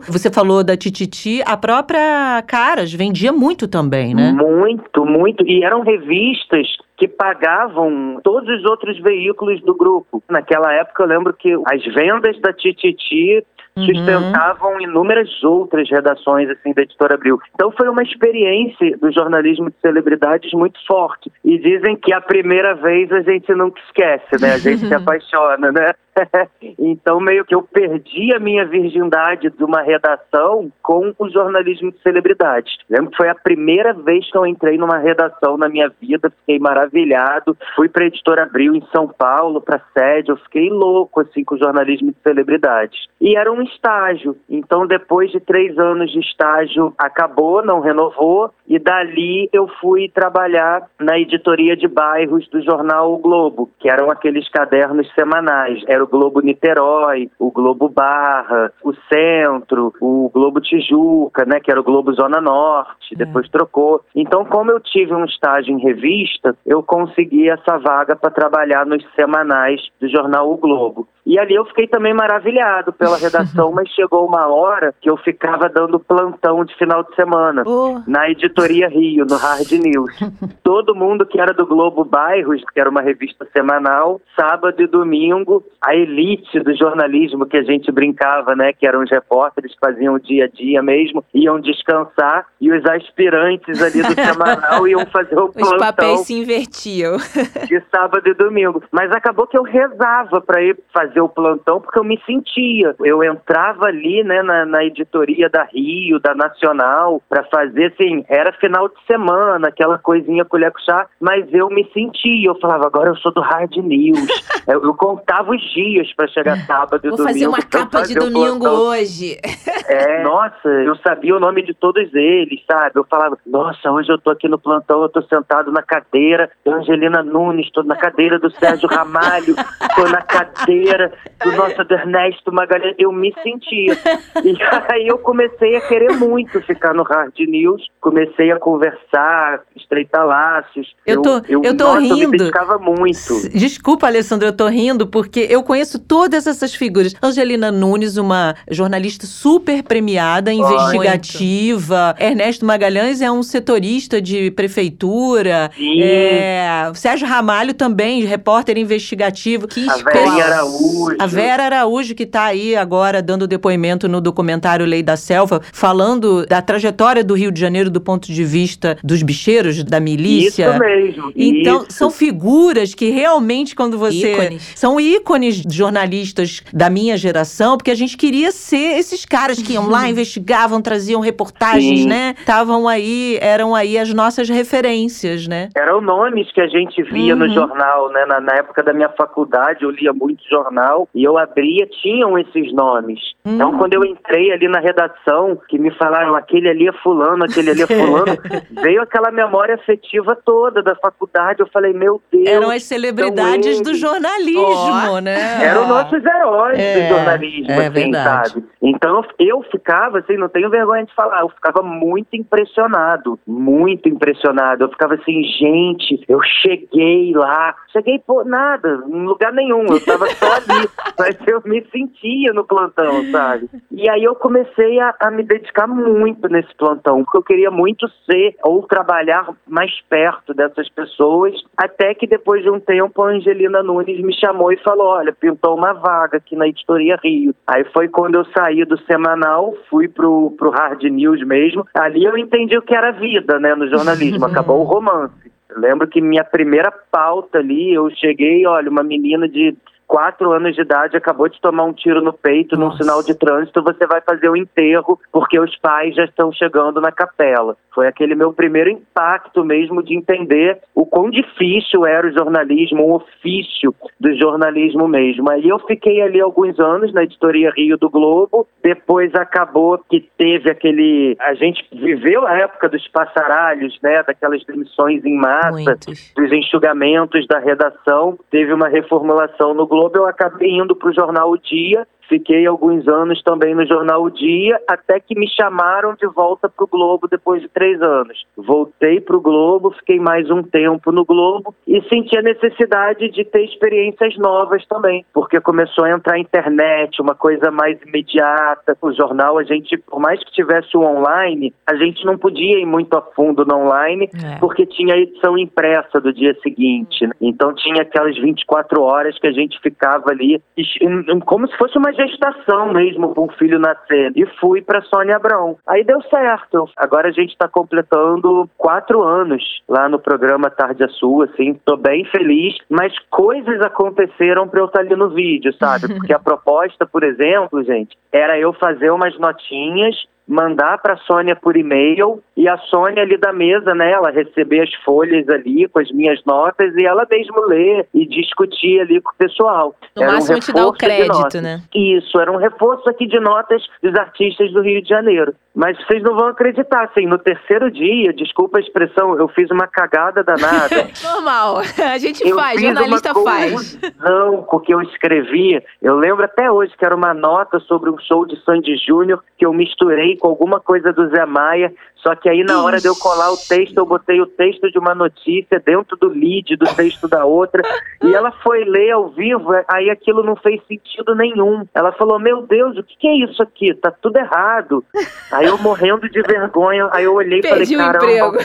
Você 0.08 0.32
falou 0.32 0.64
da 0.64 0.78
Tititi, 0.78 1.42
a 1.46 1.58
própria 1.58 2.42
Caras 2.48 2.94
vendia 2.94 3.32
muito 3.32 3.68
também, 3.68 4.14
né? 4.14 4.32
Muito, 4.32 5.06
muito. 5.06 5.46
E 5.48 5.64
eram 5.64 5.82
revistas 5.82 6.68
que 6.98 7.08
pagavam 7.08 8.20
todos 8.24 8.50
os 8.50 8.66
outros 8.66 9.00
veículos 9.02 9.62
do 9.62 9.76
grupo. 9.76 10.24
Naquela 10.30 10.74
época 10.74 11.04
eu 11.04 11.08
lembro 11.08 11.34
que 11.34 11.54
as 11.54 11.84
vendas 11.94 12.40
da 12.42 12.52
Tititi 12.54 13.44
Uhum. 13.78 13.86
sustentavam 13.86 14.82
inúmeras 14.82 15.30
outras 15.44 15.88
redações 15.90 16.50
assim 16.50 16.74
da 16.74 16.82
editora 16.82 17.14
Abril. 17.14 17.40
Então 17.54 17.72
foi 17.72 17.88
uma 17.88 18.02
experiência 18.02 18.98
do 18.98 19.12
jornalismo 19.12 19.70
de 19.70 19.76
celebridades 19.80 20.52
muito 20.54 20.80
forte. 20.88 21.32
E 21.46 21.60
dizem 21.60 21.96
que 21.96 22.12
a 22.12 22.20
primeira 22.20 22.74
vez 22.74 23.12
a 23.12 23.22
gente 23.22 23.54
nunca 23.54 23.80
esquece, 23.82 24.42
né? 24.42 24.54
A 24.54 24.58
gente 24.58 24.88
se 24.88 24.94
apaixona, 24.96 25.72
né? 25.72 25.92
então 26.80 27.20
meio 27.20 27.46
que 27.46 27.56
eu 27.56 27.62
perdi 27.62 28.34
a 28.34 28.40
minha 28.40 28.66
virgindade 28.66 29.50
de 29.50 29.64
uma 29.64 29.82
redação 29.82 30.72
com 30.82 31.14
o 31.18 31.30
jornalismo 31.30 31.92
de 31.92 32.02
celebridades. 32.02 32.78
Lembro 32.90 33.12
que 33.12 33.18
foi 33.18 33.30
a 33.30 33.36
primeira 33.36 33.94
vez 33.94 34.30
que 34.30 34.38
eu 34.38 34.46
entrei 34.46 34.78
numa 34.78 34.98
redação 34.98 35.58
na 35.58 35.70
minha 35.70 35.92
vida, 36.02 36.30
fiquei 36.30 36.60
maravilhado. 36.60 37.56
Fui 37.76 37.90
para 37.90 38.04
a 38.04 38.08
editora 38.08 38.44
Abril 38.44 38.76
em 38.76 38.86
São 38.92 39.08
Paulo, 39.08 39.62
para 39.62 39.82
sede, 39.94 40.30
eu 40.30 40.38
fiquei 40.38 40.70
louco 40.70 41.22
assim 41.22 41.44
com 41.44 41.56
o 41.56 41.60
jornalismo 41.60 42.12
de 42.12 42.18
celebridades. 42.22 43.08
E 43.20 43.36
era 43.36 43.52
um 43.52 43.62
estágio. 43.62 44.38
Então 44.50 44.86
depois 44.86 45.32
de 45.32 45.40
três 45.40 45.78
anos 45.78 46.12
de 46.12 46.20
estágio 46.20 46.94
acabou, 46.98 47.64
não 47.64 47.80
renovou 47.80 48.52
e 48.68 48.80
dali 48.80 49.50
eu 49.54 49.68
fui 49.80 50.10
trabalhar 50.10 50.88
na 51.00 51.18
editoria 51.18 51.76
de 51.76 51.88
bairros 51.88 52.48
do 52.50 52.62
jornal 52.62 53.14
O 53.14 53.18
Globo, 53.18 53.70
que 53.80 53.90
eram 53.90 54.12
aqueles 54.12 54.48
cadernos 54.50 55.12
semanais. 55.14 55.84
Era 55.88 56.04
o 56.08 56.10
Globo 56.10 56.42
Niterói, 56.42 57.30
o 57.38 57.52
Globo 57.52 57.90
Barra, 57.90 58.72
o 58.84 58.94
Centro, 59.12 59.94
o 60.00 60.30
Globo 60.34 60.62
Tijuca, 60.62 61.46
né, 61.46 61.60
que 61.60 61.70
era 61.70 61.80
o 61.80 61.84
Globo 61.84 62.14
Zona 62.14 62.40
Norte, 62.40 63.16
depois 63.16 63.50
trocou. 63.50 64.02
Então, 64.16 64.46
como 64.46 64.72
eu 64.72 64.80
tive 64.80 65.14
um 65.14 65.26
estágio 65.26 65.74
em 65.74 65.82
revista, 65.82 66.56
eu 66.66 66.82
consegui 66.82 67.50
essa 67.50 67.78
vaga 67.78 68.16
para 68.16 68.32
trabalhar 68.32 68.86
nos 68.86 69.06
semanais 69.16 69.82
do 70.00 70.10
jornal 70.10 70.52
O 70.52 70.58
Globo. 70.58 71.08
E 71.28 71.38
ali 71.38 71.56
eu 71.56 71.66
fiquei 71.66 71.88
também 71.88 72.14
maravilhado 72.14 72.94
pela 72.94 73.18
redação, 73.20 73.70
mas 73.74 73.90
chegou 73.90 74.26
uma 74.26 74.48
hora 74.48 74.96
que 75.02 75.10
eu 75.10 75.18
ficava 75.18 75.68
dando 75.68 76.00
plantão 76.00 76.64
de 76.64 76.74
final 76.78 77.04
de 77.04 77.14
semana 77.16 77.64
Oh, 77.66 78.02
na 78.08 78.30
editoria 78.30 78.88
Rio, 78.88 79.26
no 79.30 79.36
Hard 79.36 79.70
News. 79.72 80.18
Todo 80.64 80.96
mundo 80.96 81.26
que 81.26 81.40
era 81.40 81.54
do 81.54 81.66
Globo 81.66 82.06
Bairros, 82.06 82.64
que 82.74 82.80
era 82.80 82.90
uma 82.90 83.02
revista 83.02 83.46
semanal, 83.52 84.22
sábado 84.40 84.82
e 84.82 84.88
domingo, 84.88 85.62
a 85.82 85.97
elite 85.98 86.60
do 86.60 86.76
jornalismo 86.76 87.46
que 87.46 87.58
a 87.58 87.64
gente 87.64 87.92
brincava, 87.92 88.56
né, 88.56 88.74
que 88.74 88.88
eram 88.88 89.04
os 89.04 89.10
repórteres 89.10 89.74
que 89.74 89.80
faziam 89.80 90.16
o 90.16 90.20
dia 90.20 90.46
a 90.46 90.48
dia 90.48 90.82
mesmo, 90.82 91.24
iam 91.34 91.60
descansar 91.60 92.46
e 92.60 92.72
os 92.72 92.86
aspirantes 92.86 93.82
ali 93.82 94.02
do 94.02 94.14
semanal 94.14 94.88
iam 94.88 95.06
fazer 95.08 95.38
o 95.38 95.46
os 95.50 95.54
plantão 95.54 95.78
papéis 95.80 96.22
se 96.22 96.34
invertiam. 96.34 97.18
de 97.68 97.82
sábado 97.92 98.28
e 98.28 98.34
domingo. 98.34 98.84
Mas 98.92 99.12
acabou 99.12 99.48
que 99.48 99.58
eu 99.58 99.64
rezava 99.64 100.42
para 100.42 100.62
ir 100.62 100.78
fazer 100.94 101.22
o 101.22 101.30
plantão 101.30 101.82
porque 101.82 102.00
eu 102.00 102.04
me 102.04 102.20
sentia. 102.26 102.96
Eu 103.04 103.24
entrava 103.24 103.86
ali, 103.86 104.24
né, 104.24 104.42
na, 104.42 104.66
na 104.66 104.84
editoria 104.84 105.50
da 105.50 105.64
Rio, 105.64 106.20
da 106.20 106.34
Nacional, 106.36 107.22
para 107.30 107.44
fazer 107.46 107.94
assim, 107.94 108.26
era 108.28 108.52
final 108.54 108.88
de 108.88 108.96
semana, 109.06 109.68
aquela 109.68 109.98
coisinha 109.98 110.46
colher 110.46 110.72
com 110.72 110.80
chá, 110.80 111.08
mas 111.20 111.46
eu 111.54 111.70
me 111.70 111.88
sentia. 111.94 112.50
Eu 112.50 112.60
falava, 112.60 112.86
agora 112.86 113.10
eu 113.10 113.16
sou 113.18 113.34
do 113.34 113.42
Hard 113.42 113.76
News. 113.78 114.28
eu, 114.68 114.84
eu 114.84 114.94
contava 114.94 115.52
os 115.52 115.62
dias 115.74 115.87
para 116.16 116.28
chegar 116.28 116.58
sábado 116.66 117.02
e 117.06 117.10
Vou 117.10 117.18
domingo. 117.18 117.34
fazer 117.34 117.48
uma 117.48 117.58
eu 117.60 117.64
capa 117.70 118.02
de 118.02 118.14
fazer 118.14 118.20
o 118.20 118.24
domingo 118.32 118.60
plantão. 118.60 118.82
hoje. 118.88 119.38
É, 119.88 120.24
nossa, 120.24 120.68
eu 120.68 120.96
sabia 120.98 121.36
o 121.36 121.40
nome 121.40 121.62
de 121.64 121.74
todos 121.74 122.14
eles, 122.14 122.60
sabe? 122.70 122.92
Eu 122.96 123.06
falava, 123.10 123.38
nossa, 123.46 123.92
hoje 123.92 124.12
eu 124.12 124.18
tô 124.18 124.32
aqui 124.32 124.48
no 124.48 124.58
plantão, 124.60 125.02
eu 125.02 125.10
tô 125.10 125.22
sentado 125.24 125.72
na 125.72 125.82
cadeira 125.82 126.50
da 126.66 126.76
Angelina 126.76 127.24
Nunes, 127.24 127.72
tô 127.72 127.84
na 127.84 127.96
cadeira 127.96 128.38
do 128.40 128.52
Sérgio 128.52 128.88
Ramalho, 128.90 129.56
tô 129.96 130.04
na 130.10 130.22
cadeira 130.22 131.12
do 131.44 131.52
nosso 131.54 131.82
Ernesto 131.90 132.52
Magalhães. 132.52 132.96
Eu 132.98 133.12
me 133.12 133.34
sentia. 133.44 133.94
E 134.44 134.56
aí 134.92 135.08
eu 135.08 135.18
comecei 135.20 135.76
a 135.76 135.82
querer 135.88 136.12
muito 136.18 136.62
ficar 136.62 136.94
no 136.94 137.04
Hard 137.04 137.34
News, 137.40 137.82
comecei 138.02 138.52
a 138.52 138.60
conversar, 138.60 139.62
estreitar 139.76 140.26
laços. 140.26 140.96
Eu 141.06 141.22
tô- 141.22 141.42
eu 141.48 141.62
tô 141.78 141.84
nossa, 141.86 141.98
Eu 141.98 142.02
me 142.02 142.10
rindo. 142.38 142.52
muito. 142.80 143.50
Desculpa, 143.54 144.08
Alessandra, 144.08 144.48
eu 144.50 144.56
tô 144.56 144.68
rindo 144.68 145.08
porque 145.08 145.48
eu 145.50 145.64
conheço 145.68 146.00
todas 146.00 146.48
essas 146.48 146.74
figuras. 146.74 147.14
Angelina 147.22 147.72
Nunes, 147.72 148.18
uma 148.18 148.56
jornalista 148.72 149.28
super 149.28 149.84
premiada, 149.84 150.52
investigativa. 150.52 152.16
Ernesto 152.18 152.66
Magalhães 152.66 153.22
é 153.22 153.30
um 153.30 153.44
setorista 153.44 154.22
de 154.22 154.50
prefeitura. 154.52 155.70
Sim. 155.76 156.02
É, 156.02 156.92
Sérgio 156.96 157.28
Ramalho 157.28 157.74
também, 157.74 158.24
repórter 158.24 158.78
investigativo. 158.78 159.68
Que 159.68 159.88
A 159.90 159.94
Araújo. 159.94 160.42
Araújo. 160.42 161.16
A 161.20 161.28
Vera 161.28 161.64
Araújo, 161.66 162.16
que 162.16 162.24
está 162.24 162.46
aí 162.46 162.76
agora 162.76 163.22
dando 163.22 163.46
depoimento 163.46 164.08
no 164.08 164.22
documentário 164.22 164.86
Lei 164.86 165.04
da 165.04 165.18
Selva, 165.18 165.62
falando 165.74 166.46
da 166.46 166.62
trajetória 166.62 167.24
do 167.24 167.34
Rio 167.34 167.52
de 167.52 167.60
Janeiro 167.60 167.90
do 167.90 168.00
ponto 168.00 168.32
de 168.32 168.44
vista 168.44 168.98
dos 169.04 169.22
bicheiros, 169.22 169.84
da 169.84 170.00
milícia. 170.00 170.70
Isso 170.70 170.80
mesmo. 170.80 171.32
Então, 171.36 171.80
isso. 171.82 171.98
são 171.98 172.10
figuras 172.10 172.94
que 172.94 173.10
realmente, 173.10 173.76
quando 173.76 173.98
você. 173.98 174.32
Ícones. 174.32 174.72
São 174.76 175.00
ícones 175.00 175.57
jornalistas 175.70 176.62
da 176.74 176.90
minha 176.90 177.16
geração, 177.18 177.78
porque 177.78 177.92
a 177.92 177.96
gente 177.96 178.18
queria 178.18 178.52
ser 178.52 178.98
esses 178.98 179.26
caras 179.26 179.62
que 179.62 179.74
iam 179.74 179.88
lá, 179.90 180.08
investigavam, 180.10 180.82
traziam 180.82 181.20
reportagens, 181.22 182.02
Sim. 182.02 182.08
né? 182.08 182.36
Estavam 182.40 182.88
aí, 182.88 183.38
eram 183.42 183.74
aí 183.76 183.98
as 183.98 184.14
nossas 184.14 184.50
referências, 184.50 185.48
né? 185.48 185.70
Eram 185.76 186.02
nomes 186.02 186.52
que 186.52 186.62
a 186.62 186.68
gente 186.68 187.02
via 187.04 187.34
Uhum. 187.34 187.40
no 187.40 187.50
jornal, 187.54 188.10
né? 188.12 188.26
Na, 188.26 188.40
na 188.40 188.54
época 188.56 188.82
da 188.84 188.94
minha 188.94 189.10
faculdade, 189.10 189.84
eu 189.84 189.90
lia 189.92 190.14
muito 190.14 190.42
jornal 190.50 191.08
e 191.14 191.24
eu 191.24 191.38
abria, 191.38 191.88
tinham 192.02 192.38
esses 192.38 192.74
nomes. 192.74 193.20
Então, 193.46 193.72
Hum. 193.72 193.78
quando 193.78 193.94
eu 193.94 194.04
entrei 194.06 194.52
ali 194.52 194.68
na 194.68 194.80
redação, 194.80 195.58
que 195.70 195.78
me 195.80 195.92
falaram 195.98 196.36
aquele 196.36 196.70
ali 196.70 196.88
é 196.88 196.94
fulano, 197.04 197.44
aquele 197.46 197.72
ali 197.72 197.82
é 197.84 197.88
fulano, 197.88 198.26
veio 198.82 199.02
aquela 199.02 199.32
memória 199.32 199.76
afetiva 199.76 200.36
toda 200.46 200.82
da 200.82 200.96
faculdade. 200.96 201.62
Eu 201.62 201.68
falei, 201.68 201.94
meu 201.94 202.22
Deus. 202.32 202.46
Eram 202.48 202.70
as 202.70 202.84
celebridades 202.84 203.82
do 203.82 203.94
jornalismo, 203.94 205.20
né? 205.22 205.38
Eram 205.62 205.88
nossos 205.88 206.24
heróis 206.24 206.80
É, 206.80 207.02
do 207.02 207.16
jornalismo, 207.16 207.72
é 207.72 207.88
assim, 207.88 208.14
sabe? 208.14 208.66
Então 208.82 209.24
eu 209.40 209.64
ficava, 209.64 210.20
assim, 210.20 210.38
não 210.38 210.50
tenho 210.50 210.70
vergonha 210.70 211.06
de 211.06 211.14
falar, 211.14 211.42
eu 211.42 211.50
ficava 211.50 211.82
muito 211.82 212.36
impressionado, 212.36 213.40
muito 213.46 214.08
impressionado. 214.08 214.84
Eu 214.84 214.90
ficava 214.90 215.16
assim, 215.16 215.44
gente, 215.44 216.24
eu 216.28 216.40
cheguei 216.62 217.32
lá, 217.34 217.76
cheguei 217.92 218.20
por 218.20 218.46
nada, 218.46 219.04
em 219.08 219.26
lugar 219.26 219.52
nenhum, 219.54 219.86
eu 219.88 220.04
tava 220.04 220.28
só 220.28 220.54
ali, 220.54 220.90
mas 221.18 221.38
eu 221.48 221.62
me 221.66 221.84
sentia 221.92 222.54
no 222.54 222.66
plantão, 222.66 223.24
sabe? 223.32 223.70
E 223.92 224.10
aí 224.10 224.24
eu 224.24 224.36
comecei 224.36 225.00
a, 225.00 225.14
a 225.20 225.32
me 225.32 225.44
dedicar 225.44 225.88
muito 225.88 226.48
nesse 226.48 226.74
plantão, 226.76 227.24
porque 227.24 227.38
eu 227.38 227.44
queria 227.44 227.72
muito 227.72 228.08
ser 228.26 228.56
ou 228.64 228.84
trabalhar 228.84 229.48
mais 229.68 229.92
perto 230.10 230.54
dessas 230.54 230.90
pessoas, 230.90 231.54
até 231.76 232.14
que 232.14 232.28
depois 232.28 232.62
de 232.64 232.70
um 232.70 232.80
tempo 232.80 233.22
a 233.22 233.30
Angelina 233.30 233.84
Nunes 233.84 234.22
me 234.22 234.34
chamou 234.38 234.72
e 234.72 234.78
falou, 234.78 235.08
olha, 235.08 235.36
pintou 235.40 235.76
uma 235.76 235.94
vaga 235.94 236.38
aqui 236.38 236.56
na 236.56 236.68
Editoria 236.68 237.18
Rio. 237.24 237.54
Aí 237.66 237.84
foi 237.94 238.08
quando 238.08 238.36
eu 238.36 238.46
saí 238.46 238.84
do 238.86 238.98
semanal, 239.04 239.74
fui 239.90 240.08
pro, 240.08 240.52
pro 240.58 240.70
Hard 240.70 241.04
News 241.04 241.46
mesmo, 241.46 241.86
ali 241.94 242.24
eu 242.24 242.38
entendi 242.38 242.78
o 242.78 242.82
que 242.82 242.96
era 242.96 243.12
vida, 243.12 243.60
né, 243.60 243.76
no 243.76 243.88
jornalismo, 243.90 244.46
acabou 244.46 244.82
o 244.82 244.84
romance. 244.84 245.34
Eu 245.70 245.80
lembro 245.80 246.08
que 246.08 246.22
minha 246.22 246.44
primeira 246.44 246.92
pauta 247.12 247.60
ali, 247.60 247.94
eu 247.94 248.10
cheguei, 248.12 248.66
olha, 248.66 248.90
uma 248.90 249.04
menina 249.04 249.48
de 249.48 249.76
quatro 250.08 250.52
anos 250.52 250.74
de 250.74 250.82
idade 250.82 251.18
acabou 251.18 251.50
de 251.50 251.60
tomar 251.60 251.84
um 251.84 251.94
tiro 251.94 252.22
no 252.22 252.32
peito 252.32 252.78
num 252.78 252.86
Nossa. 252.86 253.04
sinal 253.04 253.22
de 253.22 253.36
trânsito, 253.36 253.84
você 253.84 254.08
vai 254.08 254.22
fazer 254.22 254.50
o 254.50 254.56
enterro 254.56 255.20
porque 255.32 255.60
os 255.60 255.78
pais 255.78 256.16
já 256.16 256.24
estão 256.24 256.52
chegando 256.52 257.02
na 257.02 257.12
capela. 257.12 257.76
Foi 257.94 258.08
aquele 258.08 258.36
meu 258.36 258.54
primeiro 258.54 258.90
impacto 258.90 259.66
mesmo 259.66 260.04
de 260.04 260.16
entender 260.16 260.80
o 260.96 261.06
quão 261.06 261.30
difícil 261.30 262.06
era 262.06 262.28
o 262.28 262.32
jornalismo, 262.32 263.04
o 263.04 263.16
ofício 263.16 263.94
do 264.20 264.38
jornalismo 264.38 265.08
mesmo. 265.08 265.50
Aí 265.50 265.68
eu 265.68 265.80
fiquei 265.80 266.22
ali 266.22 266.40
alguns 266.40 266.80
anos 266.80 267.12
na 267.12 267.24
editoria 267.24 267.74
Rio 267.76 267.98
do 267.98 268.10
Globo, 268.10 268.68
depois 268.84 269.34
acabou 269.36 270.00
que 270.10 270.30
teve 270.38 270.70
aquele... 270.70 271.36
A 271.40 271.56
gente 271.56 271.84
viveu 271.92 272.46
a 272.46 272.54
época 272.58 272.88
dos 272.88 273.08
passaralhos, 273.08 273.98
né, 274.02 274.24
daquelas 274.24 274.64
demissões 274.66 275.26
em 275.26 275.36
massa, 275.36 275.72
Muitos. 275.72 276.34
dos 276.36 276.52
enxugamentos 276.52 277.48
da 277.48 277.58
redação, 277.58 278.38
teve 278.52 278.72
uma 278.74 278.88
reformulação 278.88 279.74
no 279.74 279.88
Globo, 279.88 279.97
eu 280.18 280.28
acabei 280.28 280.72
indo 280.72 280.96
para 280.96 281.10
o 281.10 281.14
jornal 281.14 281.52
O 281.52 281.58
Dia, 281.58 282.08
fiquei 282.28 282.66
alguns 282.66 283.08
anos 283.08 283.42
também 283.44 283.74
no 283.76 283.86
jornal 283.86 284.24
O 284.24 284.30
Dia, 284.30 284.80
até 284.88 285.20
que 285.20 285.38
me 285.38 285.48
chamaram 285.50 286.14
de 286.16 286.28
volta 286.28 286.70
para 286.70 286.84
o 286.84 286.88
Globo 286.88 287.28
depois 287.30 287.62
de 287.62 287.68
três 287.70 288.02
anos. 288.02 288.46
Voltei 288.56 289.20
para 289.22 289.36
o 289.38 289.42
Globo, 289.42 289.92
fiquei 289.92 290.20
mais 290.20 290.50
um 290.50 290.62
tempo 290.64 291.12
no 291.12 291.26
Globo 291.26 291.74
e 291.88 292.02
senti 292.10 292.38
a 292.38 292.42
necessidade 292.42 293.30
de 293.30 293.44
ter 293.46 293.64
experiências 293.64 294.38
novas 294.38 294.86
também, 294.88 295.26
porque 295.34 295.60
começou 295.62 296.06
a 296.06 296.12
entrar 296.12 296.36
a 296.36 296.40
internet, 296.40 297.22
uma 297.22 297.36
coisa 297.36 297.72
mais 297.72 298.00
imediata. 298.02 298.98
O 299.02 299.12
jornal, 299.14 299.58
a 299.58 299.64
gente, 299.64 299.98
por 299.98 300.20
mais 300.20 300.44
que 300.44 300.52
tivesse 300.52 300.96
o 300.98 301.02
online, 301.02 301.74
a 301.86 301.96
gente 301.96 302.26
não 302.26 302.38
podia 302.38 302.80
ir 302.80 302.86
muito 302.86 303.16
a 303.18 303.22
fundo 303.22 303.66
no 303.66 303.76
online, 303.78 304.30
É. 304.34 304.60
porque 304.60 304.86
tinha 304.86 305.16
a 305.16 305.18
edição 305.18 305.58
impressa 305.58 306.20
do 306.20 306.34
dia 306.34 306.54
seguinte. 306.62 307.26
né? 307.26 307.34
Então 307.42 307.74
tinha 307.74 308.02
aquelas 308.02 308.36
24 308.38 309.02
horas 309.02 309.38
que 309.40 309.48
a 309.48 309.52
gente 309.52 309.80
ficava 309.82 310.30
ali, 310.30 310.62
como 311.46 311.68
se 311.68 311.78
fosse 311.78 311.98
uma 311.98 312.12
gestação 312.18 312.92
mesmo 312.92 313.34
para 313.34 313.44
um 313.44 313.50
filho 313.50 313.80
nascer. 313.80 314.32
E 314.36 314.46
fui 314.60 314.82
para 314.82 315.02
Sônia 315.04 315.36
Abrão. 315.36 315.78
Aí 315.88 316.04
deu 316.04 316.22
certo. 316.24 316.90
Agora 316.98 317.30
a 317.30 317.32
gente 317.32 317.52
está 317.52 317.68
completando 317.68 318.70
quatro 318.78 319.24
anos 319.24 319.64
lá 319.88 320.10
no 320.10 320.20
programa 320.20 320.70
Tarde 320.70 321.04
a 321.04 321.10
Sua, 321.10 321.46
assim, 321.46 321.80
tô 321.86 321.96
bem 321.96 322.26
feliz, 322.26 322.76
mas 322.90 323.14
coisas 323.30 323.80
aconteceram 323.82 324.68
para 324.68 324.82
eu 324.82 324.86
estar 324.86 325.00
ali 325.00 325.16
no 325.16 325.30
vídeo, 325.30 325.74
sabe? 325.74 326.08
Porque 326.14 326.34
a 326.34 326.40
proposta, 326.40 327.06
por 327.06 327.24
exemplo, 327.24 327.84
gente, 327.84 328.18
era 328.32 328.60
eu 328.60 328.74
fazer 328.74 329.12
umas 329.12 329.38
notinhas 329.40 330.16
mandar 330.48 330.98
para 331.00 331.14
a 331.14 331.18
Sônia 331.18 331.56
por 331.56 331.76
e-mail 331.76 332.42
e 332.56 332.68
a 332.68 332.78
Sônia 332.78 333.24
ali 333.24 333.38
da 333.38 333.52
mesa, 333.52 333.94
né, 333.94 334.12
ela 334.12 334.32
receber 334.32 334.82
as 334.82 334.94
folhas 335.04 335.48
ali 335.50 335.88
com 335.88 336.00
as 336.00 336.10
minhas 336.12 336.40
notas 336.46 336.96
e 336.96 337.06
ela 337.06 337.28
mesmo 337.30 337.60
ler 337.68 338.08
e 338.14 338.26
discutir 338.26 339.02
ali 339.02 339.22
com 339.22 339.32
o 339.32 339.36
pessoal. 339.38 339.96
No 340.16 340.24
Era 340.24 340.32
um 340.32 340.36
máximo 340.36 340.60
te 340.60 340.74
dá 340.74 340.88
o 340.88 340.94
crédito, 340.94 341.62
né? 341.62 341.82
Isso, 341.94 342.40
era 342.40 342.52
um 342.52 342.58
reforço 342.58 343.10
aqui 343.10 343.28
de 343.28 343.40
notas 343.40 343.84
dos 344.02 344.16
artistas 344.16 344.72
do 344.72 344.82
Rio 344.82 345.02
de 345.02 345.10
Janeiro. 345.10 345.54
Mas 345.76 345.96
vocês 345.98 346.24
não 346.24 346.36
vão 346.36 346.48
acreditar, 346.48 347.04
assim, 347.04 347.28
no 347.28 347.38
terceiro 347.38 347.92
dia, 347.92 348.34
desculpa 348.34 348.80
a 348.80 348.82
expressão, 348.82 349.38
eu 349.38 349.48
fiz 349.50 349.70
uma 349.70 349.86
cagada 349.86 350.44
danada. 350.44 351.08
Normal. 351.24 351.82
A 352.12 352.18
gente 352.18 352.48
Eu 352.48 352.56
faz, 352.56 352.82
jornalista 352.82 353.34
faz. 353.34 353.96
confusão 353.96 354.64
com 354.64 354.78
o 354.78 354.80
que 354.80 354.94
eu 354.94 355.02
escrevi. 355.04 355.80
Eu 356.02 356.16
lembro 356.16 356.44
até 356.46 356.72
hoje 356.72 356.94
que 356.98 357.06
era 357.06 357.16
uma 357.16 357.34
nota 357.34 357.80
sobre 357.82 358.10
um 358.10 358.18
show 358.18 358.46
de 358.48 358.60
Sandy 358.64 358.96
Júnior 359.06 359.44
que 359.58 359.66
eu 359.66 359.74
misturei 359.74 360.37
com 360.38 360.48
alguma 360.48 360.80
coisa 360.80 361.12
do 361.12 361.30
Zé 361.30 361.46
Maia. 361.46 361.94
Só 362.22 362.36
que 362.36 362.50
aí 362.50 362.64
na 362.64 362.84
hora 362.84 363.00
de 363.00 363.08
eu 363.08 363.16
colar 363.16 363.52
o 363.52 363.58
texto, 363.58 363.98
eu 363.98 364.06
botei 364.06 364.42
o 364.42 364.48
texto 364.48 364.92
de 364.92 365.00
uma 365.00 365.14
notícia 365.14 365.80
dentro 365.80 366.18
do 366.18 366.28
lead 366.28 366.76
do 366.76 366.86
texto 366.96 367.28
da 367.28 367.46
outra. 367.46 367.82
E 368.24 368.34
ela 368.34 368.52
foi 368.64 368.84
ler 368.84 369.12
ao 369.12 369.30
vivo, 369.30 369.70
aí 369.88 370.10
aquilo 370.10 370.44
não 370.44 370.56
fez 370.56 370.82
sentido 370.88 371.36
nenhum. 371.36 371.86
Ela 371.94 372.12
falou: 372.12 372.40
Meu 372.40 372.62
Deus, 372.64 372.98
o 372.98 373.04
que 373.04 373.28
é 373.28 373.36
isso 373.46 373.62
aqui? 373.62 373.94
Tá 373.94 374.12
tudo 374.12 374.38
errado. 374.38 375.04
Aí 375.52 375.66
eu 375.66 375.78
morrendo 375.78 376.30
de 376.30 376.42
vergonha, 376.42 377.08
aí 377.12 377.24
eu 377.24 377.34
olhei 377.34 377.60
e 377.60 377.68
falei: 377.68 377.86
Caramba. 377.98 378.58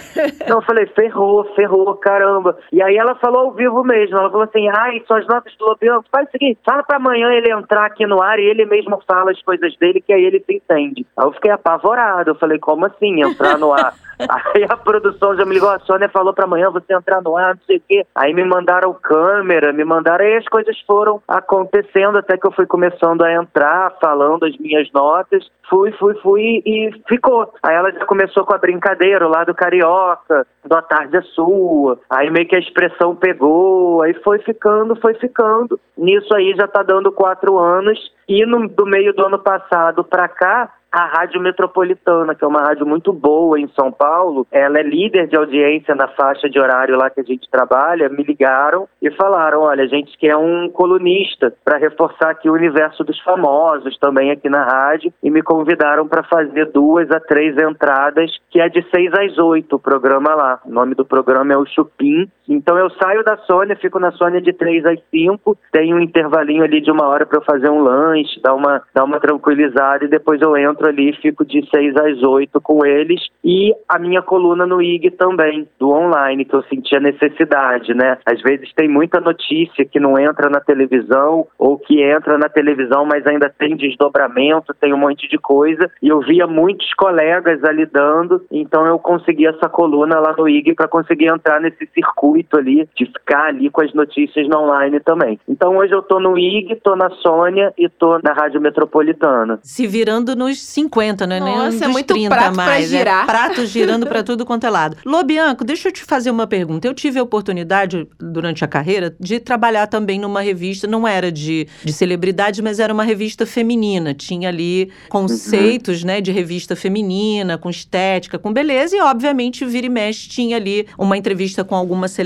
Não, 0.48 0.56
eu 0.58 0.62
falei, 0.62 0.86
ferrou, 0.86 1.44
ferrou, 1.54 1.94
caramba. 1.96 2.56
E 2.72 2.82
aí 2.82 2.96
ela 2.96 3.14
falou 3.16 3.46
ao 3.46 3.52
vivo 3.52 3.84
mesmo, 3.84 4.16
ela 4.16 4.30
falou 4.30 4.44
assim, 4.44 4.68
ai, 4.68 5.02
suas 5.06 5.26
notas 5.26 5.54
do 5.56 5.66
Lobião, 5.66 6.04
faz 6.10 6.28
o 6.28 6.30
seguinte, 6.32 6.58
fala 6.64 6.82
pra 6.82 6.96
amanhã 6.96 7.30
ele 7.32 7.50
entrar 7.50 7.86
aqui 7.86 8.06
no 8.06 8.22
ar 8.22 8.38
e 8.38 8.44
ele 8.44 8.64
mesmo 8.66 9.00
fala 9.06 9.30
as 9.30 9.42
coisas 9.42 9.76
dele, 9.76 10.00
que 10.00 10.12
aí 10.12 10.24
ele 10.24 10.42
se 10.44 10.54
entende. 10.54 11.06
Aí 11.16 11.26
eu 11.26 11.32
fiquei 11.32 11.50
apavorado, 11.50 12.30
eu 12.30 12.34
falei, 12.34 12.58
como 12.58 12.86
assim, 12.86 13.22
entrar 13.42 13.58
no 13.58 13.72
ar? 13.72 13.94
Aí 14.54 14.64
a 14.68 14.76
produção 14.76 15.36
já 15.36 15.44
me 15.44 15.54
ligou, 15.54 15.68
a 15.68 15.78
Sônia 15.80 16.08
falou 16.08 16.32
pra 16.32 16.44
amanhã 16.44 16.70
você 16.70 16.94
entrar 16.94 17.20
no 17.22 17.36
ar, 17.36 17.54
não 17.54 17.62
sei 17.66 17.78
o 17.78 17.82
quê. 17.88 18.06
Aí 18.14 18.32
me 18.32 18.44
mandaram 18.44 18.92
câmera, 18.94 19.72
me 19.72 19.84
mandaram, 19.84 20.24
aí 20.24 20.36
as 20.36 20.46
coisas 20.46 20.78
foram 20.86 21.20
acontecendo 21.26 22.18
até 22.18 22.36
que 22.36 22.46
eu 22.46 22.52
fui 22.52 22.66
começando 22.66 23.22
a 23.22 23.32
entrar, 23.32 23.92
falando 24.00 24.44
as 24.44 24.56
minhas 24.58 24.90
notas. 24.92 25.50
Fui, 25.68 25.90
fui, 25.92 26.14
fui 26.20 26.62
e 26.66 26.90
ficou. 27.08 27.52
Aí 27.62 27.74
ela 27.74 27.90
já 27.90 28.04
começou 28.04 28.44
com 28.44 28.54
a 28.54 28.58
brincadeira 28.58 29.26
lá 29.26 29.42
do 29.42 29.54
Carioca, 29.54 30.46
do 30.64 30.76
A 30.76 30.82
Tarde 30.82 31.16
é 31.16 31.22
Sua. 31.22 31.98
Aí 32.10 32.30
meio 32.30 32.46
que 32.46 32.56
a 32.56 32.60
expressão 32.60 33.16
pegou, 33.16 34.02
aí 34.02 34.14
foi 34.22 34.38
ficando, 34.40 34.94
foi 34.96 35.14
ficando. 35.14 35.80
Nisso 35.96 36.34
aí 36.34 36.54
já 36.56 36.68
tá 36.68 36.82
dando 36.82 37.10
quatro 37.10 37.58
anos. 37.58 37.98
E 38.28 38.44
no, 38.46 38.68
do 38.68 38.86
meio 38.86 39.12
do 39.12 39.24
ano 39.24 39.38
passado 39.38 40.04
pra 40.04 40.28
cá, 40.28 40.70
a 40.92 41.06
Rádio 41.06 41.40
Metropolitana, 41.40 42.34
que 42.34 42.44
é 42.44 42.46
uma 42.46 42.60
rádio 42.60 42.86
muito 42.86 43.12
boa 43.12 43.58
em 43.58 43.66
São 43.68 43.90
Paulo, 43.90 44.46
ela 44.52 44.78
é 44.78 44.82
líder 44.82 45.26
de 45.26 45.36
audiência 45.36 45.94
na 45.94 46.06
faixa 46.08 46.50
de 46.50 46.60
horário 46.60 46.96
lá 46.96 47.08
que 47.08 47.20
a 47.20 47.24
gente 47.24 47.48
trabalha, 47.50 48.10
me 48.10 48.22
ligaram 48.22 48.86
e 49.00 49.10
falaram, 49.12 49.62
olha, 49.62 49.84
a 49.84 49.86
gente 49.86 50.16
quer 50.18 50.36
um 50.36 50.68
colunista 50.68 51.52
para 51.64 51.78
reforçar 51.78 52.30
aqui 52.30 52.50
o 52.50 52.52
universo 52.52 53.02
dos 53.02 53.18
famosos 53.20 53.96
também 53.98 54.30
aqui 54.30 54.50
na 54.50 54.64
rádio 54.64 55.12
e 55.22 55.30
me 55.30 55.42
convidaram 55.42 56.06
para 56.06 56.22
fazer 56.24 56.70
duas 56.70 57.10
a 57.10 57.18
três 57.18 57.56
entradas, 57.56 58.30
que 58.50 58.60
é 58.60 58.68
de 58.68 58.82
seis 58.94 59.10
às 59.14 59.38
oito 59.38 59.76
o 59.76 59.80
programa 59.80 60.34
lá. 60.34 60.60
O 60.66 60.70
nome 60.70 60.94
do 60.94 61.06
programa 61.06 61.54
é 61.54 61.56
o 61.56 61.64
Chupim. 61.64 62.30
Então 62.48 62.76
eu 62.76 62.90
saio 62.90 63.24
da 63.24 63.36
Sônia, 63.38 63.76
fico 63.76 63.98
na 63.98 64.10
Sônia 64.12 64.40
de 64.40 64.52
três 64.52 64.84
às 64.84 65.00
cinco, 65.10 65.56
tenho 65.70 65.96
um 65.96 66.00
intervalinho 66.00 66.64
ali 66.64 66.80
de 66.80 66.90
uma 66.90 67.06
hora 67.06 67.24
para 67.24 67.40
fazer 67.40 67.68
um 67.68 67.82
lanche, 67.82 68.40
dar 68.42 68.54
uma, 68.54 68.82
dar 68.94 69.04
uma 69.04 69.20
tranquilizada 69.20 70.04
e 70.04 70.08
depois 70.08 70.40
eu 70.40 70.56
entro 70.56 70.86
ali, 70.86 71.12
fico 71.14 71.44
de 71.44 71.66
6 71.68 71.96
às 71.96 72.22
8 72.22 72.60
com 72.60 72.84
eles 72.84 73.20
e 73.44 73.72
a 73.88 73.98
minha 73.98 74.22
coluna 74.22 74.66
no 74.66 74.82
IG 74.82 75.10
também, 75.12 75.68
do 75.78 75.90
online, 75.90 76.44
que 76.44 76.54
eu 76.54 76.62
sentia 76.64 77.00
necessidade, 77.00 77.94
né? 77.94 78.18
Às 78.26 78.40
vezes 78.42 78.72
tem 78.74 78.88
muita 78.88 79.20
notícia 79.20 79.84
que 79.84 80.00
não 80.00 80.18
entra 80.18 80.48
na 80.48 80.60
televisão 80.60 81.46
ou 81.58 81.78
que 81.78 82.02
entra 82.02 82.38
na 82.38 82.48
televisão, 82.48 83.04
mas 83.04 83.26
ainda 83.26 83.52
tem 83.56 83.76
desdobramento, 83.76 84.74
tem 84.74 84.92
um 84.92 84.98
monte 84.98 85.28
de 85.28 85.38
coisa 85.38 85.90
e 86.02 86.08
eu 86.08 86.20
via 86.20 86.46
muitos 86.46 86.92
colegas 86.94 87.62
ali 87.64 87.86
dando, 87.86 88.44
então 88.50 88.86
eu 88.86 88.98
consegui 88.98 89.46
essa 89.46 89.68
coluna 89.68 90.18
lá 90.18 90.34
no 90.36 90.48
IG 90.48 90.74
para 90.74 90.88
conseguir 90.88 91.26
entrar 91.26 91.60
nesse 91.60 91.86
circuito 91.94 92.32
ali, 92.56 92.88
de 92.96 93.06
ficar 93.06 93.48
ali 93.48 93.70
com 93.70 93.82
as 93.82 93.92
notícias 93.94 94.48
no 94.48 94.58
online 94.58 95.00
também. 95.00 95.38
Então 95.48 95.76
hoje 95.76 95.92
eu 95.92 96.02
tô 96.02 96.20
no 96.20 96.38
IG, 96.38 96.76
tô 96.82 96.96
na 96.96 97.10
Sônia 97.10 97.72
e 97.78 97.88
tô 97.88 98.18
na 98.22 98.32
Rádio 98.32 98.60
Metropolitana. 98.60 99.58
Se 99.62 99.86
virando 99.86 100.34
nos 100.36 100.60
50, 100.60 101.26
né? 101.26 101.40
Nossa, 101.40 101.52
Nem 101.70 101.82
é 101.82 101.86
nos 101.86 101.92
muito 101.92 102.14
30 102.14 102.28
prato 102.28 102.54
pra 102.54 102.64
mais. 102.64 102.88
girar. 102.88 103.22
É 103.24 103.26
prato 103.26 103.64
girando 103.66 104.06
para 104.06 104.22
tudo 104.22 104.44
quanto 104.44 104.66
é 104.66 104.70
lado. 104.70 104.96
Lobianco, 105.04 105.64
deixa 105.64 105.88
eu 105.88 105.92
te 105.92 106.04
fazer 106.04 106.30
uma 106.30 106.46
pergunta. 106.46 106.86
Eu 106.86 106.94
tive 106.94 107.18
a 107.18 107.22
oportunidade, 107.22 108.06
durante 108.18 108.64
a 108.64 108.68
carreira, 108.68 109.14
de 109.18 109.40
trabalhar 109.40 109.86
também 109.86 110.18
numa 110.18 110.40
revista, 110.40 110.86
não 110.86 111.06
era 111.06 111.30
de, 111.30 111.66
de 111.84 111.92
celebridade, 111.92 112.62
mas 112.62 112.78
era 112.78 112.92
uma 112.92 113.04
revista 113.04 113.46
feminina. 113.46 114.14
Tinha 114.14 114.48
ali 114.48 114.90
conceitos, 115.08 116.04
né, 116.04 116.20
de 116.20 116.32
revista 116.32 116.74
feminina, 116.76 117.58
com 117.58 117.70
estética, 117.70 118.38
com 118.38 118.52
beleza, 118.52 118.96
e 118.96 119.00
obviamente, 119.00 119.64
vira 119.64 119.86
e 119.86 119.90
mexe, 119.90 120.28
tinha 120.28 120.56
ali 120.56 120.86
uma 120.98 121.16
entrevista 121.16 121.64
com 121.64 121.74
alguma 121.74 122.08
celebridade. 122.08 122.21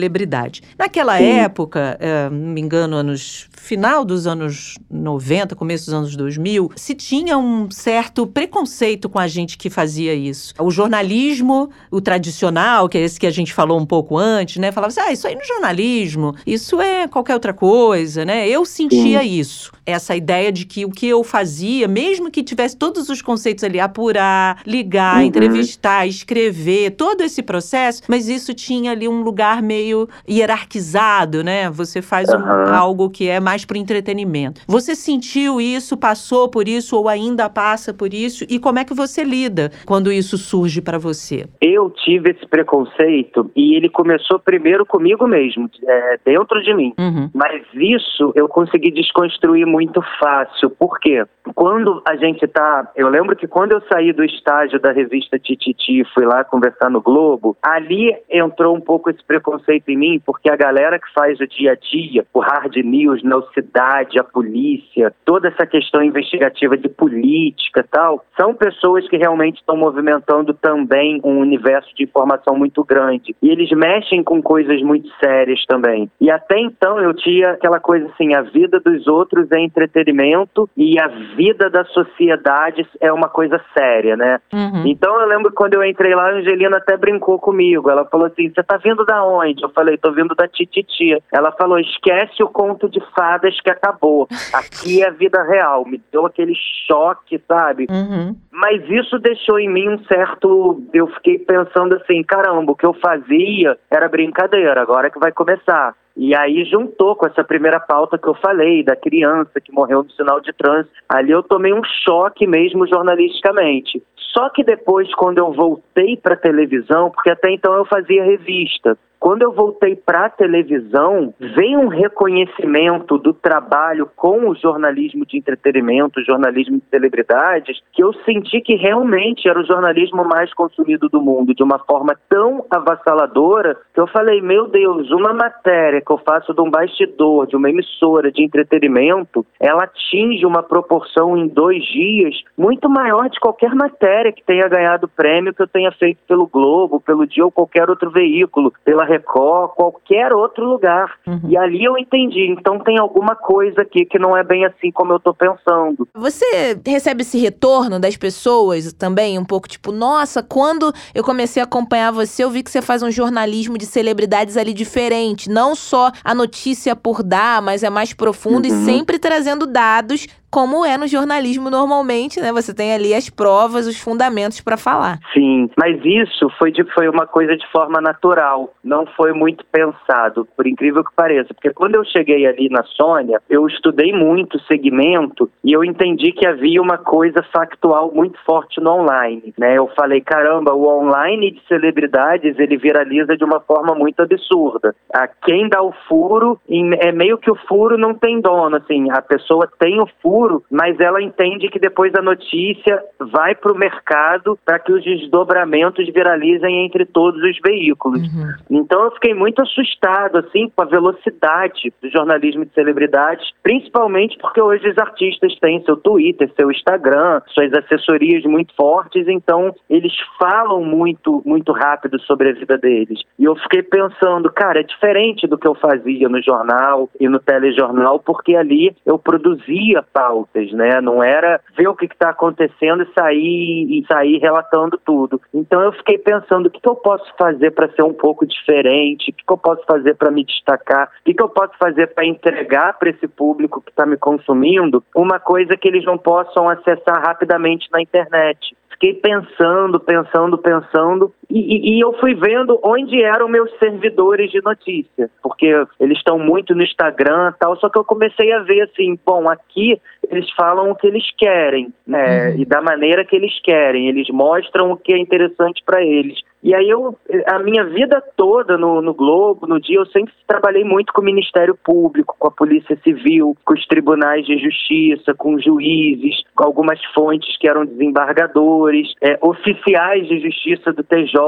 Naquela 0.79 1.19
época, 1.21 1.97
eh, 2.01 2.29
não 2.31 2.49
me 2.53 2.61
engano, 2.61 2.97
anos 2.97 3.49
final 3.57 4.05
dos 4.05 4.27
anos 4.27 4.77
90, 4.91 5.55
começo 5.57 5.87
dos 5.87 5.95
anos 5.95 6.17
2000, 6.17 6.71
se 6.77 6.95
tinha 6.95 7.37
um 7.37 7.71
certo 7.71 8.27
preconceito 8.27 9.09
com 9.09 9.19
a 9.19 9.27
gente 9.27 9.59
que 9.59 9.69
fazia 9.69 10.15
isso. 10.15 10.55
O 10.59 10.71
jornalismo, 10.71 11.71
o 11.91 12.01
tradicional, 12.01 12.89
que 12.89 12.97
é 12.99 13.01
esse 13.03 13.19
que 13.19 13.27
a 13.27 13.31
gente 13.31 13.53
falou 13.53 13.79
um 13.79 13.87
pouco 13.87 14.17
antes, 14.19 14.57
né? 14.59 14.71
Falava 14.73 14.89
assim, 14.89 15.01
ah, 15.01 15.13
isso 15.13 15.27
aí 15.27 15.35
no 15.35 15.45
jornalismo, 15.45 16.35
isso 16.47 16.81
é 16.81 17.09
qualquer 17.09 17.35
outra 17.35 17.53
coisa, 17.53 18.25
né? 18.25 18.49
Eu 18.49 18.65
sentia 18.65 19.23
isso. 19.25 19.73
Essa 19.85 20.17
ideia 20.17 20.51
de 20.53 20.65
que 20.65 20.85
o 20.85 20.91
que 20.91 21.07
eu 21.07 21.23
fazia, 21.23 21.87
mesmo 21.89 22.31
que 22.31 22.43
tivesse 22.43 22.77
todos 22.77 23.09
os 23.09 23.21
conceitos 23.23 23.63
ali, 23.65 23.79
apurar, 23.81 24.63
ligar, 24.67 25.17
Uhum. 25.17 25.23
entrevistar, 25.23 26.07
escrever, 26.07 26.91
todo 26.93 27.23
esse 27.23 27.43
processo, 27.43 28.03
mas 28.09 28.29
isso 28.29 28.53
tinha 28.55 28.93
ali 28.93 29.09
um 29.09 29.23
lugar 29.23 29.63
meio 29.63 29.86
hierarquizado, 30.29 31.43
né? 31.43 31.71
Você 31.71 32.01
faz 32.03 32.29
um- 32.33 32.75
algo 32.75 33.11
que 33.11 33.29
é 33.29 33.41
mais 33.41 33.65
para 33.65 33.79
entretenimento. 33.79 34.61
Você 34.67 34.95
sentiu 34.95 35.61
isso, 35.61 35.97
passou 35.97 36.49
por 36.49 36.69
isso 36.69 36.97
ou 36.97 37.09
ainda 37.09 37.49
passa 37.49 37.93
por 37.93 38.13
isso? 38.15 38.45
E 38.49 38.59
como 38.59 38.79
é 38.79 38.85
que 38.85 38.95
você 38.95 39.23
lida 39.25 39.71
quando 39.85 40.11
isso 40.13 40.37
surge 40.39 40.81
para 40.81 40.99
você? 40.99 41.47
Eu 41.61 41.91
tive 41.91 42.31
esse 42.31 42.47
preconceito 42.47 43.51
e 43.55 43.75
ele 43.77 43.89
começou 43.89 44.39
primeiro 44.39 44.85
comigo 44.87 45.27
mesmo, 45.27 45.69
é, 45.87 46.19
dentro 46.25 46.63
de 46.63 46.75
mim. 46.75 46.93
Uhum. 46.99 47.31
Mas 47.35 47.63
isso 47.75 48.33
eu 48.35 48.49
consegui 48.49 48.91
desconstruir 48.91 49.67
muito 49.67 50.01
fácil. 50.21 50.71
Por 50.71 50.99
quê? 51.01 51.25
Quando 51.55 52.03
a 52.09 52.17
gente 52.17 52.47
tá. 52.47 52.91
Eu 52.97 53.09
lembro 53.09 53.37
que 53.37 53.47
quando 53.47 53.73
eu 53.73 53.83
saí 53.93 54.13
do 54.13 54.25
estágio 54.25 54.81
da 54.81 54.93
revista 54.93 55.39
Tititi 55.39 56.01
e 56.01 56.05
fui 56.15 56.25
lá 56.25 56.45
conversar 56.45 56.91
no 56.91 57.01
Globo, 57.01 57.57
ali 57.63 58.15
entrou 58.31 58.75
um 58.77 58.81
pouco 58.81 59.11
esse 59.11 59.23
preconceito 59.25 59.76
em 59.89 59.97
mim, 59.97 60.23
porque 60.25 60.51
a 60.51 60.57
galera 60.57 60.99
que 60.99 61.13
faz 61.13 61.39
o 61.41 61.47
dia 61.47 61.73
a 61.73 61.75
dia, 61.75 62.25
o 62.33 62.41
hard 62.41 62.77
news, 62.77 63.23
na 63.23 63.41
cidade, 63.53 64.19
a 64.19 64.25
polícia, 64.25 65.13
toda 65.25 65.49
essa 65.49 65.67
questão 65.67 66.03
investigativa 66.03 66.77
de 66.77 66.89
política 66.89 67.81
e 67.81 67.89
tal, 67.91 68.25
são 68.39 68.55
pessoas 68.55 69.09
que 69.09 69.17
realmente 69.17 69.57
estão 69.57 69.77
movimentando 69.77 70.55
também 70.55 71.21
um 71.25 71.39
universo 71.39 71.95
de 71.95 72.05
informação 72.05 72.57
muito 72.57 72.83
grande. 72.85 73.35
E 73.43 73.51
eles 73.51 73.71
mexem 73.71 74.23
com 74.23 74.43
coisas 74.43 74.81
muito 74.83 75.09
sérias 75.23 75.65
também. 75.67 76.11
E 76.21 76.31
até 76.31 76.59
então 76.59 76.99
eu 77.01 77.13
tinha 77.15 77.51
aquela 77.51 77.81
coisa 77.81 78.07
assim, 78.07 78.35
a 78.35 78.43
vida 78.43 78.81
dos 78.81 79.07
outros 79.07 79.51
é 79.53 79.61
entretenimento 79.61 80.69
e 80.77 80.99
a 80.99 81.09
vida 81.09 81.69
da 81.69 81.85
sociedade 81.87 82.87
é 83.01 83.13
uma 83.13 83.29
coisa 83.29 83.61
séria, 83.77 84.17
né? 84.17 84.39
Uhum. 84.53 84.87
Então 84.87 85.21
eu 85.21 85.27
lembro 85.27 85.51
que 85.51 85.57
quando 85.57 85.75
eu 85.75 85.85
entrei 85.85 86.15
lá, 86.15 86.29
a 86.29 86.35
Angelina 86.35 86.77
até 86.79 86.97
brincou 86.97 87.39
comigo. 87.39 87.91
Ela 87.91 88.05
falou 88.05 88.27
assim: 88.27 88.51
Você 88.51 88.63
tá 88.63 88.77
vindo 88.77 89.05
da 89.05 89.25
onde? 89.25 89.65
Eu 89.67 89.73
falei: 89.73 89.97
Tô 89.99 90.13
vindo 90.13 90.35
da 90.35 90.49
Tititi. 90.49 91.23
Ela 91.33 91.53
falou: 91.53 91.79
Esquece 91.79 92.43
o 92.43 92.49
conto 92.49 92.89
de 92.89 93.01
fadas 93.15 93.61
que 93.61 93.71
acabou. 93.71 94.29
Aqui 94.53 95.03
é 95.03 95.09
a 95.09 95.13
vida 95.13 95.43
real. 95.43 95.85
Me 95.85 96.01
deu 96.11 96.27
aquele 96.27 96.55
choque, 96.87 97.41
sabe? 97.47 97.87
Uhum. 97.91 98.37
Mas 98.51 98.83
isso 98.89 99.19
deixou 99.19 99.59
em 99.59 99.69
mim 99.69 99.89
um 99.89 100.05
certo. 100.05 100.83
Eu 100.93 101.07
fiquei 101.09 101.39
pensando 101.39 101.97
assim: 101.97 102.23
caramba, 102.23 102.73
o 102.73 102.77
que 102.77 102.87
eu 102.87 102.95
fazia 102.95 103.77
era 103.91 104.09
brincadeira, 104.09 104.81
agora 104.81 105.11
que 105.11 105.19
vai 105.19 105.33
começar. 105.33 105.95
E 106.17 106.35
aí 106.35 106.65
juntou 106.65 107.15
com 107.15 107.27
essa 107.27 107.45
primeira 107.45 107.79
pauta 107.79 108.17
que 108.17 108.27
eu 108.27 108.35
falei, 108.35 108.83
da 108.83 108.97
criança 108.97 109.61
que 109.61 109.71
morreu 109.71 110.03
no 110.03 110.11
sinal 110.13 110.41
de 110.41 110.51
trânsito. 110.55 110.95
Ali 111.07 111.31
eu 111.31 111.43
tomei 111.43 111.75
um 111.75 111.83
choque 111.85 112.47
mesmo 112.47 112.87
jornalisticamente. 112.87 114.03
Só 114.33 114.49
que 114.49 114.65
depois, 114.65 115.13
quando 115.15 115.39
eu 115.39 115.53
voltei 115.53 116.17
para 116.17 116.37
televisão, 116.37 117.11
porque 117.11 117.31
até 117.31 117.51
então 117.51 117.75
eu 117.75 117.85
fazia 117.85 118.25
revista, 118.25 118.97
quando 119.19 119.43
eu 119.43 119.53
voltei 119.53 119.97
para 119.97 120.27
a 120.27 120.31
televisão, 120.31 121.35
veio 121.41 121.81
um 121.81 121.89
reconhecimento 121.89 123.19
do 123.19 123.33
trabalho 123.33 124.09
com 124.15 124.49
o 124.49 124.55
jornalismo 124.55 125.25
de 125.27 125.39
entretenimento, 125.39 126.25
jornalismo 126.25 126.79
de 126.79 126.85
celebridades, 126.91 127.81
que 127.93 128.03
eu 128.03 128.13
senti 128.25 128.61
que 128.61 128.75
realmente 128.75 129.49
era 129.49 129.61
o 129.61 129.67
jornalismo 129.67 130.25
mais 130.25 130.53
consumido 130.55 131.09
do 131.09 131.21
mundo, 131.21 131.55
de 131.55 131.63
uma 131.63 131.79
forma 131.79 132.17
tão 132.29 132.65
avassaladora, 132.71 133.77
que 133.95 134.01
eu 134.01 134.07
falei, 134.07 134.41
meu 134.41 134.69
Deus, 134.69 135.11
uma 135.11 135.33
matéria 135.33 136.01
que 136.01 136.13
eu 136.13 136.19
faço 136.19 136.53
de 136.53 136.61
um 136.61 136.71
bastidor, 136.71 137.47
de 137.47 137.57
uma 137.57 137.71
emissora 137.71 138.31
de 138.31 138.43
entretenimento, 138.45 139.45
ela 139.59 139.85
atinge 139.85 140.45
uma 140.45 140.63
proporção 140.63 141.37
em 141.37 141.49
dois 141.49 141.85
dias 141.85 142.35
muito 142.57 142.89
maior 142.89 143.29
de 143.29 143.41
qualquer 143.41 143.75
matéria 143.75 144.33
que 144.33 144.45
tenha 144.45 144.69
ganhado 144.69 145.09
prêmio 145.09 145.55
que 145.55 145.63
eu 145.63 145.69
tenha 145.69 145.91
feito 145.93 146.19
pelo 146.29 146.47
Globo, 146.47 147.01
pelo 147.01 147.27
Dia 147.27 147.45
ou 147.45 147.51
qualquer 147.51 147.89
outro 147.89 148.11
veículo, 148.11 148.73
pela 148.85 149.06
Record, 149.07 149.71
qualquer 149.75 150.33
outro 150.33 150.65
lugar. 150.65 151.15
Uhum. 151.27 151.41
E 151.49 151.57
ali 151.57 151.85
eu 151.85 151.97
entendi, 151.97 152.47
então 152.51 152.79
tem 152.81 152.99
alguma 152.99 153.35
coisa 153.35 153.83
aqui 153.83 154.05
que 154.05 154.19
não 154.19 154.37
é 154.37 154.45
bem 154.45 154.65
assim 154.67 154.91
como 154.93 155.13
eu 155.13 155.21
tô 155.21 155.33
pensando. 155.33 156.07
Você 156.15 156.79
recebe 156.87 157.23
esse 157.23 157.39
retorno 157.39 157.99
das 157.99 158.17
pessoas 158.17 158.93
também? 158.93 159.39
Um 159.39 159.45
pouco 159.45 159.69
tipo, 159.69 159.93
nossa, 159.93 160.43
quando 160.43 160.93
eu 161.15 161.25
comecei 161.25 161.63
a 161.63 161.65
acompanhar 161.65 162.11
você, 162.13 162.45
eu 162.45 162.51
vi 162.51 162.63
que 162.63 162.71
você 162.71 162.83
faz 162.83 163.03
um 163.03 163.11
jornalismo 163.11 163.79
de 163.79 163.87
celebridades 163.87 164.57
ali 164.57 164.73
diferente. 164.73 165.49
Não 165.49 165.75
só 165.75 166.11
a 166.25 166.35
notícia 166.35 166.95
por 166.95 167.23
dar, 167.23 167.63
mas 167.63 167.83
é 167.83 167.91
mais 167.91 168.13
profundo 168.13 168.67
e 168.67 168.71
Uhum. 168.73 168.85
sempre 168.85 169.19
trazendo 169.19 169.67
dados, 169.67 170.27
como 170.57 170.87
é 170.87 170.97
no 170.97 171.07
jornalismo 171.07 171.69
normalmente, 171.69 172.41
né? 172.41 172.51
Você 172.51 172.75
tem 172.75 172.95
ali 172.95 173.13
as 173.13 173.29
provas, 173.29 173.87
os 173.87 174.01
fundamentos 174.01 174.59
pra 174.63 174.79
falar. 174.79 175.19
Sim, 175.35 175.69
mas 175.79 176.01
isso 176.03 176.49
foi, 176.59 176.73
de, 176.73 176.83
foi 176.95 177.11
uma 177.11 177.27
coisa 177.27 177.55
de 177.55 177.71
forma 177.71 178.01
natural, 178.01 178.73
não 178.83 179.05
foi 179.05 179.35
muito 179.35 179.67
pensado, 179.67 180.49
por 180.57 180.67
incrível 180.67 181.05
que 181.05 181.15
pareça. 181.15 181.53
Porque 181.53 181.75
quando 181.75 181.97
eu 181.97 182.05
cheguei 182.07 182.47
ali 182.47 182.71
na 182.71 182.83
Sônia, 182.85 183.39
eu 183.51 183.67
estudei 183.67 184.15
muito 184.15 184.57
o 184.57 184.61
segmento 184.61 185.51
e 185.63 185.75
eu 185.75 185.85
entendi 185.85 186.33
que 186.33 186.47
havia 186.47 186.81
uma 186.81 186.97
coisa 186.97 187.43
factual 187.53 188.11
muito 188.15 188.39
forte 188.47 188.81
no 188.81 188.93
online. 188.93 189.53
Né? 189.59 189.77
Eu 189.77 189.91
falei, 189.95 190.23
caramba, 190.23 190.73
o 190.73 190.89
online 190.89 191.51
de 191.51 191.61
celebridades 191.69 192.59
ele 192.59 192.79
viraliza 192.79 193.37
de 193.37 193.45
uma 193.45 193.61
forma 193.61 193.95
muito 193.95 194.23
absurda. 194.23 194.95
A 195.13 195.29
quem 195.29 195.69
dá 195.69 195.83
o 195.83 195.93
furo, 196.09 196.59
é 196.99 197.13
meio 197.13 197.37
que 197.37 197.51
o 197.51 197.59
furo 197.69 197.99
não 197.99 198.15
tem 198.15 198.41
dono, 198.41 198.77
assim, 198.77 199.11
a 199.11 199.21
pessoa 199.21 199.69
tem 199.79 200.01
o 200.01 200.09
furo, 200.23 200.46
mas 200.71 200.99
ela 201.01 201.23
entende 201.23 201.69
que 201.69 201.79
depois 201.79 202.13
a 202.15 202.23
notícia 202.23 203.03
vai 203.19 203.55
para 203.55 203.73
o 203.73 203.79
mercado 203.79 204.59
para 204.65 204.79
que 204.79 204.93
os 204.93 205.05
desdobramentos 205.05 206.07
viralizem 206.13 206.85
entre 206.85 207.05
todos 207.05 207.43
os 207.43 207.59
veículos. 207.65 208.23
Então 208.71 209.05
eu 209.05 209.11
fiquei 209.13 209.35
muito 209.35 209.63
assustado 209.63 210.39
assim 210.39 210.71
com 210.75 210.83
a 210.83 210.87
velocidade 210.87 211.93
do 212.03 212.11
jornalismo 212.11 212.65
de 212.65 212.73
celebridades, 212.73 213.51
principalmente 213.63 214.37
porque 214.39 214.61
hoje 214.61 214.89
os 214.89 214.99
artistas 214.99 215.59
têm 215.59 215.83
seu 215.85 215.97
Twitter, 215.97 216.51
seu 216.57 216.71
Instagram, 216.71 217.41
suas 217.49 217.73
assessorias 217.73 218.45
muito 218.45 218.75
fortes, 218.75 219.27
então 219.29 219.75
eles 219.89 220.13
falam 220.39 220.83
muito 220.83 221.43
muito 221.45 221.73
rápido 221.73 222.21
sobre 222.23 222.51
a 222.51 222.53
vida 222.53 222.79
deles. 222.79 223.21
E 223.39 223.45
eu 223.45 223.57
fiquei 223.57 223.83
pensando, 223.83 224.51
cara, 224.51 224.81
é 224.81 224.83
diferente 224.83 225.47
do 225.47 225.59
que 225.59 225.67
eu 225.67 225.75
fazia 225.75 226.29
no 226.29 226.43
jornal 226.43 227.09
e 227.21 227.29
no 227.29 227.39
telejornal, 227.39 228.19
porque 228.21 228.55
ali 228.55 228.95
eu 229.05 229.19
produzia 229.19 230.03
pautas, 230.27 230.73
né? 230.73 231.01
Não 231.01 231.23
era 231.23 231.61
ver 231.77 231.89
o 231.89 231.95
que 231.95 232.07
está 232.07 232.31
acontecendo 232.31 233.03
e 233.03 233.13
sair 233.13 233.99
e 233.99 234.05
sair 234.07 234.39
relatando 234.39 234.99
tudo. 235.05 235.41
Então 235.55 235.81
eu 235.81 235.93
fiquei 235.93 236.19
pensando 236.19 236.67
o 236.67 236.71
que, 236.71 236.81
que 236.81 236.89
eu 236.89 236.97
posso 236.97 237.25
fazer 237.39 237.71
para 237.71 237.91
ser 237.93 238.03
um 238.03 238.13
pouco 238.13 238.47
diferente, 238.47 239.31
o 239.31 239.35
que, 239.35 239.45
que 239.45 239.53
eu 239.53 239.59
posso 239.59 239.85
fazer 239.87 240.15
para 240.15 240.31
me 240.31 240.45
destacar, 240.45 241.09
o 241.21 241.25
que, 241.25 241.35
que 241.35 241.43
eu 241.43 241.49
posso 241.49 241.73
fazer 241.79 242.09
para 242.09 242.27
entregar 242.27 242.99
para 242.99 243.11
esse 243.11 243.29
público 243.29 243.81
que 243.81 243.91
está 243.91 244.05
me 244.05 244.17
consumindo 244.17 245.03
uma 245.15 245.39
coisa 245.39 245.77
que 245.77 245.89
eles 245.89 246.05
não 246.05 246.19
possam 246.19 246.69
acessar 246.69 247.23
rapidamente 247.23 247.89
na 247.93 248.01
internet 248.01 248.77
fiquei 248.99 249.15
pensando, 249.15 250.01
pensando, 250.01 250.59
pensando, 250.59 251.33
e, 251.49 251.97
e, 251.97 252.01
eu 252.01 252.13
fui 252.15 252.35
vendo 252.35 252.81
onde 252.83 253.23
eram 253.23 253.49
meus 253.49 253.71
servidores 253.79 254.51
de 254.51 254.61
notícia, 254.63 255.31
porque 255.43 255.67
eles 256.01 256.19
estão 256.19 256.39
muito 256.39 256.75
no 256.75 256.83
Instagram 256.83 257.53
e 257.55 257.59
tal, 257.59 257.77
só 257.77 257.89
que 257.89 257.99
eu 257.99 258.05
comecei 258.05 258.53
a 258.53 258.61
ver 258.61 258.83
assim, 258.83 259.19
bom, 259.25 259.49
aqui 259.49 260.01
eles 260.29 260.51
falam 260.57 260.91
o 260.91 260.97
que 260.97 261.07
eles 261.07 261.25
querem, 261.37 261.93
né, 262.07 262.51
uhum. 262.51 262.61
e 262.61 262.65
da 262.65 262.81
maneira 262.81 263.25
que 263.25 263.37
eles 263.37 263.61
querem, 263.63 264.09
eles 264.09 264.29
mostram 264.31 264.91
o 264.91 264.97
que 264.97 265.13
é 265.13 265.19
interessante 265.19 265.83
para 265.85 266.03
eles. 266.03 266.41
E 266.67 266.75
aí 266.75 266.91
eu, 266.91 267.17
a 267.47 267.61
minha 267.61 267.85
vida 267.85 268.21
toda 268.37 268.77
no, 268.77 269.01
no 269.01 269.15
Globo, 269.15 269.69
no 269.69 269.81
dia, 269.81 270.01
eu 270.01 270.07
sempre 270.07 270.35
trabalhei 270.49 270.83
muito 270.83 271.13
com 271.13 271.21
o 271.21 271.25
Ministério 271.25 271.77
Público, 271.77 272.35
com 272.37 272.49
a 272.49 272.51
Polícia 272.51 272.99
Civil, 273.05 273.57
com 273.65 273.73
os 273.73 273.87
tribunais 273.87 274.45
de 274.45 274.59
justiça, 274.59 275.33
com 275.33 275.61
juízes, 275.61 276.43
com 276.57 276.65
algumas 276.65 276.99
fontes 277.15 277.57
que 277.59 277.69
eram 277.69 277.87
desembargadores, 277.87 279.15
é, 279.23 279.39
oficiais 279.43 280.27
de 280.27 280.41
justiça 280.41 280.93
do 280.93 281.05
TJ. 281.05 281.39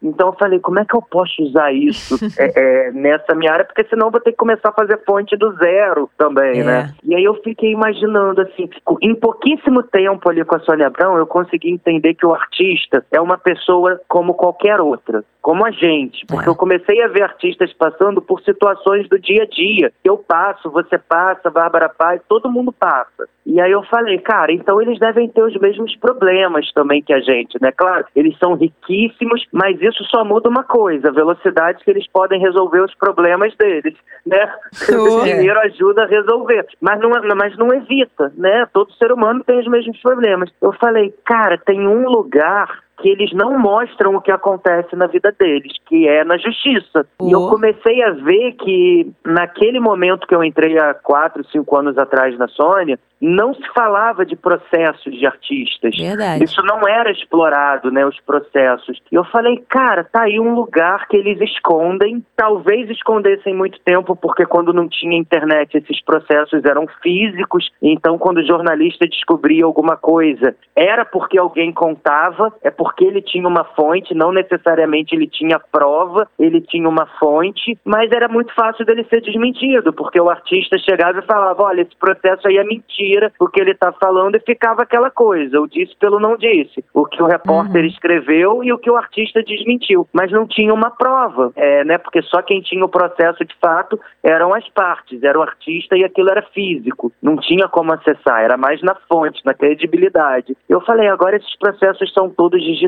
Então 0.00 0.28
eu 0.28 0.34
falei, 0.34 0.60
como 0.60 0.78
é 0.78 0.84
que 0.84 0.94
eu 0.94 1.02
posso 1.02 1.42
usar 1.42 1.72
isso 1.72 2.14
é, 2.38 2.52
é, 2.86 2.92
nessa 2.92 3.34
minha 3.34 3.52
área? 3.52 3.64
Porque 3.64 3.84
senão 3.88 4.06
eu 4.06 4.12
vou 4.12 4.20
ter 4.20 4.30
que 4.30 4.38
começar 4.38 4.68
a 4.68 4.74
fazer 4.74 5.02
fonte 5.04 5.36
do 5.36 5.56
zero 5.56 6.08
também, 6.16 6.60
é. 6.60 6.64
né? 6.64 6.94
E 7.02 7.16
aí 7.16 7.24
eu 7.24 7.34
fiquei 7.42 7.72
imaginando, 7.72 8.40
assim, 8.42 8.70
em 9.00 9.16
pouquíssimo 9.16 9.82
tempo 9.82 10.30
ali 10.30 10.44
com 10.44 10.54
a 10.54 10.60
Sônia 10.60 10.86
Abrão, 10.86 11.16
eu 11.16 11.26
consegui 11.26 11.72
entender 11.72 12.14
que 12.14 12.24
o 12.24 12.32
artista 12.32 13.04
é 13.10 13.20
uma 13.20 13.36
pessoa 13.36 14.00
como 14.06 14.34
qualquer 14.34 14.51
qualquer 14.52 14.80
outra, 14.80 15.24
como 15.40 15.66
a 15.66 15.70
gente, 15.70 16.24
porque 16.26 16.48
é. 16.48 16.48
eu 16.48 16.54
comecei 16.54 17.02
a 17.02 17.08
ver 17.08 17.22
artistas 17.22 17.72
passando 17.72 18.20
por 18.20 18.40
situações 18.42 19.08
do 19.08 19.18
dia 19.18 19.42
a 19.42 19.46
dia. 19.46 19.92
Eu 20.04 20.18
passo, 20.18 20.70
você 20.70 20.98
passa, 20.98 21.50
Bárbara 21.50 21.88
Paz, 21.88 22.20
todo 22.28 22.50
mundo 22.50 22.72
passa. 22.72 23.26
E 23.44 23.60
aí 23.60 23.72
eu 23.72 23.82
falei, 23.84 24.18
cara, 24.18 24.52
então 24.52 24.80
eles 24.80 25.00
devem 25.00 25.28
ter 25.28 25.42
os 25.42 25.56
mesmos 25.58 25.96
problemas 25.96 26.70
também 26.72 27.02
que 27.02 27.12
a 27.12 27.20
gente, 27.20 27.60
né? 27.60 27.72
Claro, 27.72 28.04
eles 28.14 28.38
são 28.38 28.54
riquíssimos, 28.54 29.44
mas 29.52 29.80
isso 29.80 30.04
só 30.04 30.24
muda 30.24 30.48
uma 30.48 30.62
coisa, 30.62 31.08
a 31.08 31.12
velocidade 31.12 31.82
que 31.82 31.90
eles 31.90 32.06
podem 32.08 32.40
resolver 32.40 32.80
os 32.80 32.94
problemas 32.94 33.54
deles, 33.56 33.94
né? 34.24 34.52
O 35.12 35.24
dinheiro 35.24 35.58
ajuda 35.60 36.04
a 36.04 36.06
resolver, 36.06 36.66
mas 36.80 37.00
não, 37.00 37.10
mas 37.36 37.56
não 37.56 37.72
evita, 37.74 38.32
né? 38.36 38.66
Todo 38.72 38.92
ser 38.92 39.10
humano 39.10 39.42
tem 39.44 39.58
os 39.58 39.66
mesmos 39.66 40.00
problemas. 40.00 40.50
Eu 40.60 40.72
falei, 40.74 41.12
cara, 41.24 41.58
tem 41.58 41.86
um 41.86 42.08
lugar 42.08 42.82
que 43.02 43.08
eles 43.08 43.32
não 43.32 43.58
mostram 43.58 44.14
o 44.14 44.20
que 44.20 44.30
acontece 44.30 44.94
na 44.94 45.08
vida 45.08 45.34
deles, 45.36 45.72
que 45.86 46.06
é 46.06 46.24
na 46.24 46.38
justiça. 46.38 47.04
Oh. 47.18 47.28
E 47.28 47.32
eu 47.32 47.48
comecei 47.48 48.00
a 48.02 48.10
ver 48.12 48.52
que 48.52 49.10
naquele 49.26 49.80
momento 49.80 50.26
que 50.26 50.34
eu 50.34 50.44
entrei 50.44 50.78
há 50.78 50.94
quatro, 50.94 51.44
cinco 51.50 51.76
anos 51.76 51.98
atrás 51.98 52.38
na 52.38 52.46
Sônia, 52.46 52.98
não 53.22 53.54
se 53.54 53.62
falava 53.72 54.26
de 54.26 54.34
processos 54.34 55.16
de 55.16 55.24
artistas. 55.24 55.96
Verdade. 55.96 56.42
Isso 56.42 56.60
não 56.62 56.86
era 56.88 57.10
explorado, 57.12 57.88
né, 57.92 58.04
os 58.04 58.18
processos. 58.20 59.00
E 59.12 59.14
eu 59.14 59.22
falei, 59.24 59.64
cara, 59.68 60.02
tá 60.02 60.22
aí 60.22 60.40
um 60.40 60.54
lugar 60.54 61.06
que 61.06 61.16
eles 61.16 61.40
escondem, 61.40 62.24
talvez 62.36 62.90
escondessem 62.90 63.54
muito 63.54 63.78
tempo, 63.84 64.16
porque 64.16 64.44
quando 64.44 64.72
não 64.72 64.88
tinha 64.88 65.16
internet, 65.16 65.76
esses 65.76 66.02
processos 66.04 66.64
eram 66.64 66.88
físicos, 67.00 67.70
então 67.80 68.18
quando 68.18 68.38
o 68.38 68.46
jornalista 68.46 69.06
descobria 69.06 69.64
alguma 69.64 69.96
coisa, 69.96 70.56
era 70.74 71.04
porque 71.04 71.38
alguém 71.38 71.72
contava, 71.72 72.52
é 72.60 72.72
porque 72.72 72.91
ele 73.00 73.22
tinha 73.22 73.46
uma 73.46 73.64
fonte, 73.64 74.14
não 74.14 74.32
necessariamente 74.32 75.14
ele 75.14 75.26
tinha 75.26 75.58
prova, 75.58 76.28
ele 76.38 76.60
tinha 76.60 76.88
uma 76.88 77.06
fonte, 77.18 77.78
mas 77.84 78.10
era 78.10 78.28
muito 78.28 78.54
fácil 78.54 78.84
dele 78.84 79.04
ser 79.08 79.20
desmentido, 79.20 79.92
porque 79.92 80.20
o 80.20 80.30
artista 80.30 80.78
chegava 80.78 81.18
e 81.18 81.26
falava, 81.26 81.62
olha, 81.62 81.82
esse 81.82 81.96
processo 81.96 82.46
aí 82.46 82.56
é 82.56 82.64
mentira, 82.64 82.82
mentira 82.92 83.32
o 83.38 83.48
que 83.48 83.60
ele 83.60 83.72
está 83.72 83.92
falando 83.92 84.36
e 84.36 84.40
ficava 84.40 84.82
aquela 84.82 85.10
coisa, 85.10 85.60
o 85.60 85.66
disse 85.66 85.94
pelo 85.96 86.18
não 86.18 86.36
disse, 86.36 86.84
o 86.92 87.06
que 87.06 87.22
o 87.22 87.26
repórter 87.26 87.82
uhum. 87.82 87.88
escreveu 87.88 88.64
e 88.64 88.72
o 88.72 88.78
que 88.78 88.90
o 88.90 88.96
artista 88.96 89.42
desmentiu, 89.42 90.06
mas 90.12 90.30
não 90.30 90.46
tinha 90.46 90.72
uma 90.72 90.90
prova, 90.90 91.52
é, 91.56 91.84
né? 91.84 91.98
Porque 91.98 92.22
só 92.22 92.42
quem 92.42 92.60
tinha 92.60 92.84
o 92.84 92.88
processo 92.88 93.44
de 93.44 93.54
fato 93.60 93.98
eram 94.22 94.54
as 94.54 94.68
partes, 94.70 95.22
era 95.22 95.38
o 95.38 95.42
artista 95.42 95.96
e 95.96 96.04
aquilo 96.04 96.30
era 96.30 96.42
físico, 96.42 97.12
não 97.22 97.36
tinha 97.36 97.68
como 97.68 97.92
acessar, 97.92 98.42
era 98.42 98.56
mais 98.56 98.80
na 98.82 98.94
fonte, 99.08 99.44
na 99.44 99.54
credibilidade. 99.54 100.56
Eu 100.68 100.80
falei, 100.80 101.08
agora 101.08 101.36
esses 101.36 101.56
processos 101.58 102.12
são 102.12 102.30
todos 102.30 102.62
digitais, 102.62 102.81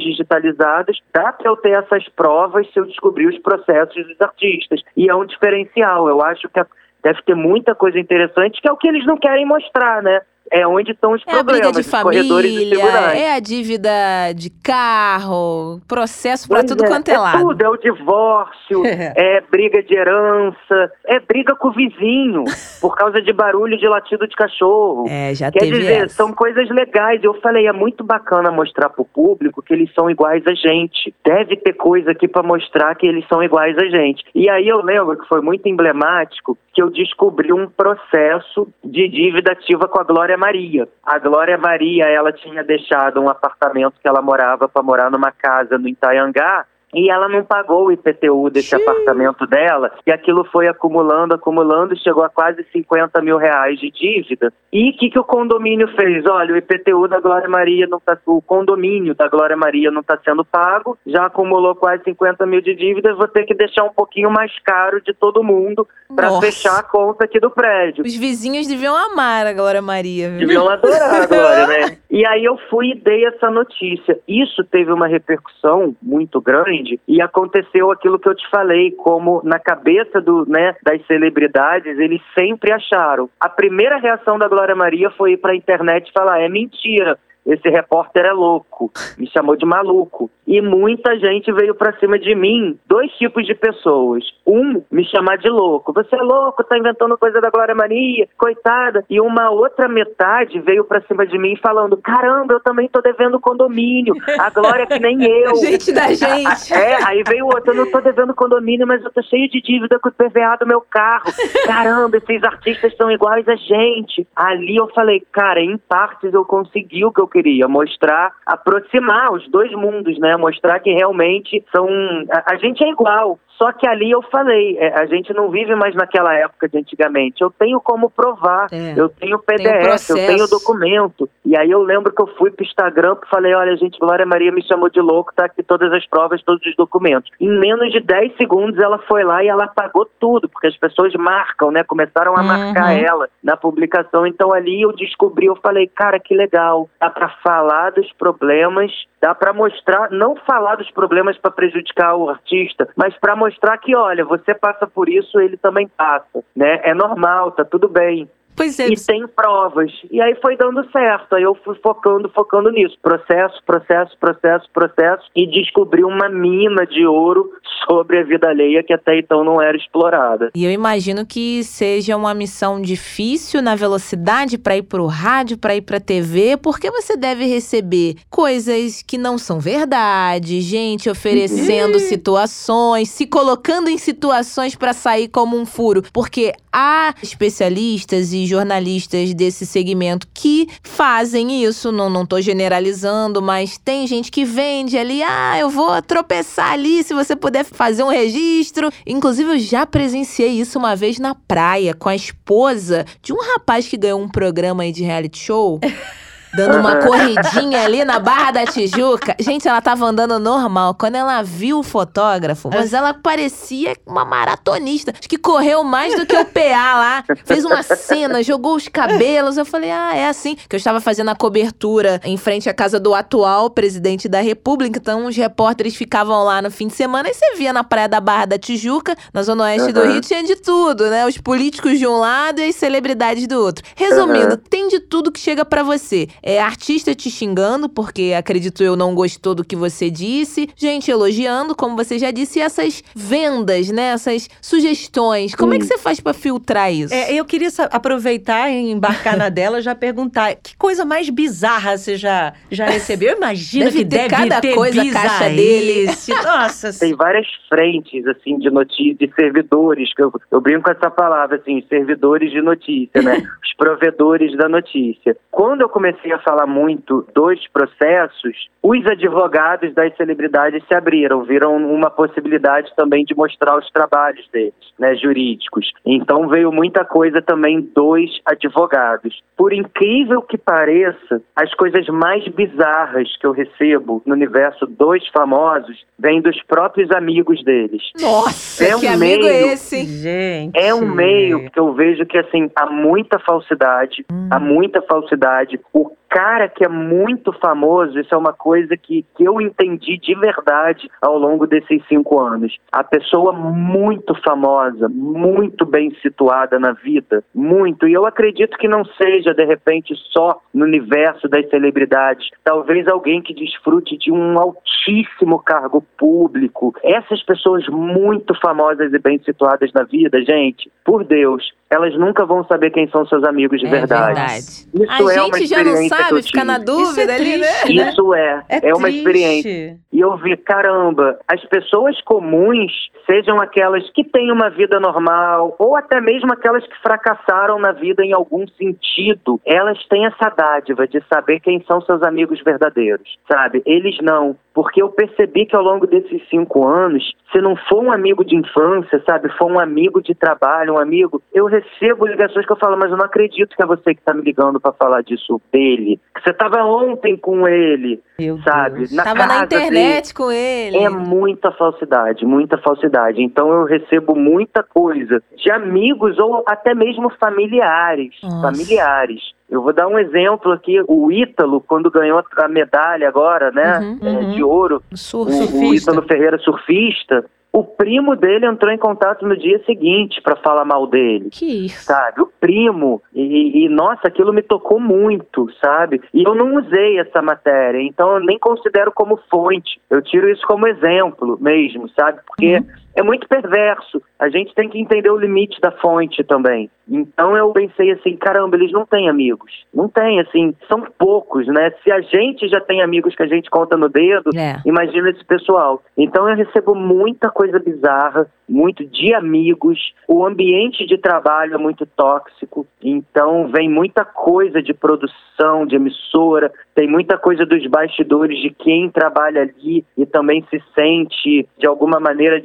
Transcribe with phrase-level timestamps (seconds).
[0.00, 4.82] digitalizados, dá para eu ter essas provas se eu descobrir os processos dos artistas.
[4.96, 6.08] E é um diferencial.
[6.08, 6.66] Eu acho que a
[7.02, 10.20] deve ter muita coisa interessante, que é o que eles não querem mostrar, né?
[10.52, 12.84] É onde estão os é problemas, a briga de família,
[13.14, 13.90] É a dívida
[14.34, 17.38] de carro, processo para tudo é, quanto é, é lado.
[17.40, 22.44] tudo, é o divórcio, é briga de herança, é briga com o vizinho
[22.80, 25.06] por causa de barulho de latido de cachorro.
[25.08, 26.14] É, já Quer teve dizer, essa.
[26.14, 27.22] são coisas legais.
[27.22, 31.14] Eu falei, é muito bacana mostrar pro público que eles são iguais a gente.
[31.24, 34.24] Deve ter coisa aqui para mostrar que eles são iguais a gente.
[34.34, 39.50] E aí eu lembro que foi muito emblemático que eu descobri um processo de dívida
[39.50, 40.88] ativa com a Glória Maria.
[41.04, 45.76] A Glória Maria, ela tinha deixado um apartamento que ela morava para morar numa casa
[45.76, 48.82] no Itaiangá e ela não pagou o IPTU desse Xiii.
[48.82, 53.90] apartamento dela, e aquilo foi acumulando, acumulando, e chegou a quase 50 mil reais de
[53.90, 54.52] dívida.
[54.72, 56.24] E o que, que o condomínio fez?
[56.26, 60.18] Olha, o IPTU da Glória Maria não está, o condomínio da Glória Maria não está
[60.24, 64.30] sendo pago, já acumulou quase 50 mil de dívida, vou ter que deixar um pouquinho
[64.30, 68.04] mais caro de todo mundo para fechar a conta aqui do prédio.
[68.04, 70.40] Os vizinhos deviam amar a Glória Maria, viu?
[70.40, 71.98] Deviam adorar a Glória, né?
[72.10, 74.18] E aí eu fui e dei essa notícia.
[74.26, 79.58] Isso teve uma repercussão muito grande e aconteceu aquilo que eu te falei, como na
[79.58, 83.28] cabeça do, né, das celebridades, eles sempre acharam.
[83.40, 87.68] A primeira reação da Glória Maria foi ir para a internet falar: é mentira, esse
[87.70, 90.30] repórter é louco, me chamou de maluco.
[90.46, 94.24] E muita gente veio para cima de mim, dois tipos de pessoas.
[94.46, 95.92] Um, me chamar de louco.
[95.92, 99.04] Você é louco, tá inventando coisa da Glória Maria, coitada.
[99.10, 103.40] E uma outra metade veio para cima de mim falando: caramba, eu também tô devendo
[103.40, 104.14] condomínio.
[104.38, 105.54] A Glória é que nem eu.
[105.56, 106.72] gente da gente.
[106.72, 109.98] É, aí veio outro: eu não tô devendo condomínio, mas eu tô cheio de dívida
[109.98, 111.30] com o PVA do meu carro.
[111.66, 114.26] Caramba, esses artistas são iguais a gente.
[114.34, 117.37] Ali eu falei: cara, em partes eu consegui o que eu queria,
[117.68, 120.36] mostrar, aproximar os dois mundos, né?
[120.36, 121.86] Mostrar que realmente são.
[122.30, 123.38] A, a gente é igual.
[123.58, 127.42] Só que ali eu falei, é, a gente não vive mais naquela época de antigamente.
[127.42, 131.28] Eu tenho como provar, é, eu tenho PDF, tem um eu tenho documento.
[131.44, 134.52] E aí eu lembro que eu fui pro Instagram e falei, olha, gente, Glória Maria
[134.52, 137.32] me chamou de louco, tá aqui todas as provas, todos os documentos.
[137.40, 141.12] Em menos de 10 segundos ela foi lá e ela apagou tudo, porque as pessoas
[141.14, 141.82] marcam, né?
[141.82, 143.04] Começaram a marcar Uhum.
[143.04, 144.24] ela na publicação.
[144.24, 146.88] Então ali eu descobri, eu falei, cara, que legal.
[147.00, 152.30] Dá pra falar dos problemas, dá pra mostrar, não falar dos problemas pra prejudicar o
[152.30, 156.80] artista, mas pra mostrar que, olha, você passa por isso, ele também passa, né?
[156.84, 158.30] É normal, tá tudo bem.
[158.58, 159.92] Pois é, E tem provas.
[160.10, 161.36] E aí foi dando certo.
[161.36, 162.96] Aí eu fui focando, focando nisso.
[163.00, 165.24] Processo, processo, processo, processo.
[165.36, 167.52] E descobri uma mina de ouro
[167.88, 170.50] sobre a vida alheia que até então não era explorada.
[170.56, 175.76] E eu imagino que seja uma missão difícil na velocidade para ir pro rádio, para
[175.76, 183.08] ir pra TV, porque você deve receber coisas que não são verdade, gente oferecendo situações,
[183.10, 189.66] se colocando em situações para sair como um furo, porque há especialistas e jornalistas desse
[189.66, 195.58] segmento que fazem isso, não não tô generalizando, mas tem gente que vende ali, ah,
[195.58, 198.92] eu vou tropeçar ali, se você puder fazer um registro.
[199.04, 203.88] Inclusive, eu já presenciei isso uma vez na praia com a esposa de um rapaz
[203.88, 205.80] que ganhou um programa aí de reality show.
[206.54, 209.34] Dando uma corridinha ali na Barra da Tijuca.
[209.38, 210.94] Gente, ela tava andando normal.
[210.94, 215.12] Quando ela viu o fotógrafo, mas ela parecia uma maratonista.
[215.18, 217.24] Acho que correu mais do que o PA lá.
[217.44, 219.56] Fez uma cena, jogou os cabelos.
[219.56, 220.56] Eu falei, ah, é assim.
[220.68, 224.98] Que eu estava fazendo a cobertura em frente à casa do atual presidente da República.
[224.98, 228.20] Então, os repórteres ficavam lá no fim de semana e você via na praia da
[228.20, 230.12] Barra da Tijuca, na zona oeste do Uhum.
[230.12, 231.26] Rio, tinha de tudo, né?
[231.26, 233.84] Os políticos de um lado e as celebridades do outro.
[233.96, 236.28] Resumindo, tem de tudo que chega pra você.
[236.42, 240.68] É artista te xingando, porque acredito eu não gostou do que você disse.
[240.76, 244.08] Gente elogiando, como você já disse, e essas vendas, né?
[244.08, 245.54] Essas sugestões.
[245.54, 247.12] Como é que você faz pra filtrar isso?
[247.12, 252.16] É, eu queria aproveitar e embarcar na dela já perguntar que coisa mais bizarra você
[252.16, 253.30] já, já recebeu?
[253.32, 256.00] Eu imagino Deve que ter deve cada ter coisa a caixa dele.
[256.06, 256.32] bizarrice.
[256.42, 261.10] Nossa Tem várias frentes, assim, de notícias, de servidores, que eu, eu brinco com essa
[261.10, 263.36] palavra, assim, servidores de notícia, né?
[263.62, 265.36] Os provedores da notícia.
[265.50, 271.76] Quando eu comecei a falar muito dos processos, os advogados das celebridades se abriram, viram
[271.76, 275.92] uma possibilidade também de mostrar os trabalhos deles, né, jurídicos.
[276.04, 279.40] Então veio muita coisa também dos advogados.
[279.56, 286.04] Por incrível que pareça, as coisas mais bizarras que eu recebo no universo dos famosos
[286.18, 288.02] vêm dos próprios amigos deles.
[288.20, 290.04] Nossa, É um que amigo é meio- esse?
[290.04, 290.78] Gente.
[290.78, 295.80] É um meio que eu vejo que assim há muita falsidade, há muita falsidade.
[295.92, 300.36] O cara que é muito famoso, isso é uma coisa que, que eu entendi de
[300.36, 302.76] verdade ao longo desses cinco anos.
[302.92, 308.06] A pessoa muito famosa, muito bem situada na vida, muito.
[308.06, 312.48] E eu acredito que não seja, de repente, só no universo das celebridades.
[312.62, 316.94] Talvez alguém que desfrute de um altíssimo cargo público.
[317.02, 322.64] Essas pessoas muito famosas e bem situadas na vida, gente, por Deus, elas nunca vão
[322.64, 324.34] saber quem são seus amigos de É verdade.
[324.34, 324.58] verdade.
[324.58, 327.36] Isso A é uma gente já não experiência que eu sabe, fica na dúvida é
[327.36, 327.66] ali, né?
[327.66, 328.10] né?
[328.10, 329.18] Isso é, é, uma triste.
[329.18, 329.96] experiência.
[330.12, 332.92] E eu vi, caramba, as pessoas comuns,
[333.28, 338.24] sejam aquelas que têm uma vida normal, ou até mesmo aquelas que fracassaram na vida
[338.24, 343.82] em algum sentido, elas têm essa dádiva de saber quem são seus amigos verdadeiros, sabe?
[343.84, 344.56] Eles não.
[344.72, 348.56] Porque eu percebi que ao longo desses cinco anos, se não for um amigo de
[348.56, 352.96] infância, sabe, for um amigo de trabalho, um amigo, eu recebo ligações que eu falo,
[352.96, 356.20] mas eu não acredito que é você que está me ligando para falar disso dele.
[356.42, 358.98] Você estava ontem com ele, Meu sabe?
[358.98, 359.12] Deus.
[359.12, 360.96] Na Tava na casa internet com ele.
[360.96, 363.17] é muita falsidade, muita falsidade.
[363.42, 368.34] Então eu recebo muita coisa de amigos ou até mesmo familiares.
[368.42, 368.60] Nossa.
[368.62, 369.40] Familiares.
[369.70, 371.02] Eu vou dar um exemplo aqui.
[371.06, 373.98] O Ítalo, quando ganhou a medalha agora, né?
[373.98, 374.50] Uhum, é, uhum.
[374.52, 375.02] de ouro,
[375.34, 375.94] o, o.
[375.94, 381.06] Ítalo Ferreira surfista, o primo dele entrou em contato no dia seguinte para falar mal
[381.06, 382.04] dele Que isso?
[382.04, 382.40] sabe?
[382.40, 383.22] O primo.
[383.34, 386.20] E, e, nossa, aquilo me tocou muito, sabe?
[386.32, 390.00] E eu não usei essa matéria, então eu nem considero como fonte.
[390.08, 392.40] Eu tiro isso como exemplo mesmo, sabe?
[392.46, 392.82] Porque
[393.18, 394.22] é muito perverso.
[394.38, 396.88] A gente tem que entender o limite da fonte também.
[397.10, 399.84] Então eu pensei assim, caramba, eles não têm amigos.
[399.92, 401.90] Não tem, assim, são poucos, né?
[402.04, 404.76] Se a gente já tem amigos que a gente conta no dedo, É.
[404.84, 406.02] Imagina esse pessoal.
[406.16, 409.98] Então eu recebo muita coisa bizarra, muito de amigos.
[410.28, 412.86] O ambiente de trabalho é muito tóxico.
[413.02, 416.70] Então vem muita coisa de produção, de emissora.
[416.94, 422.20] Tem muita coisa dos bastidores de quem trabalha ali e também se sente de alguma
[422.20, 422.60] maneira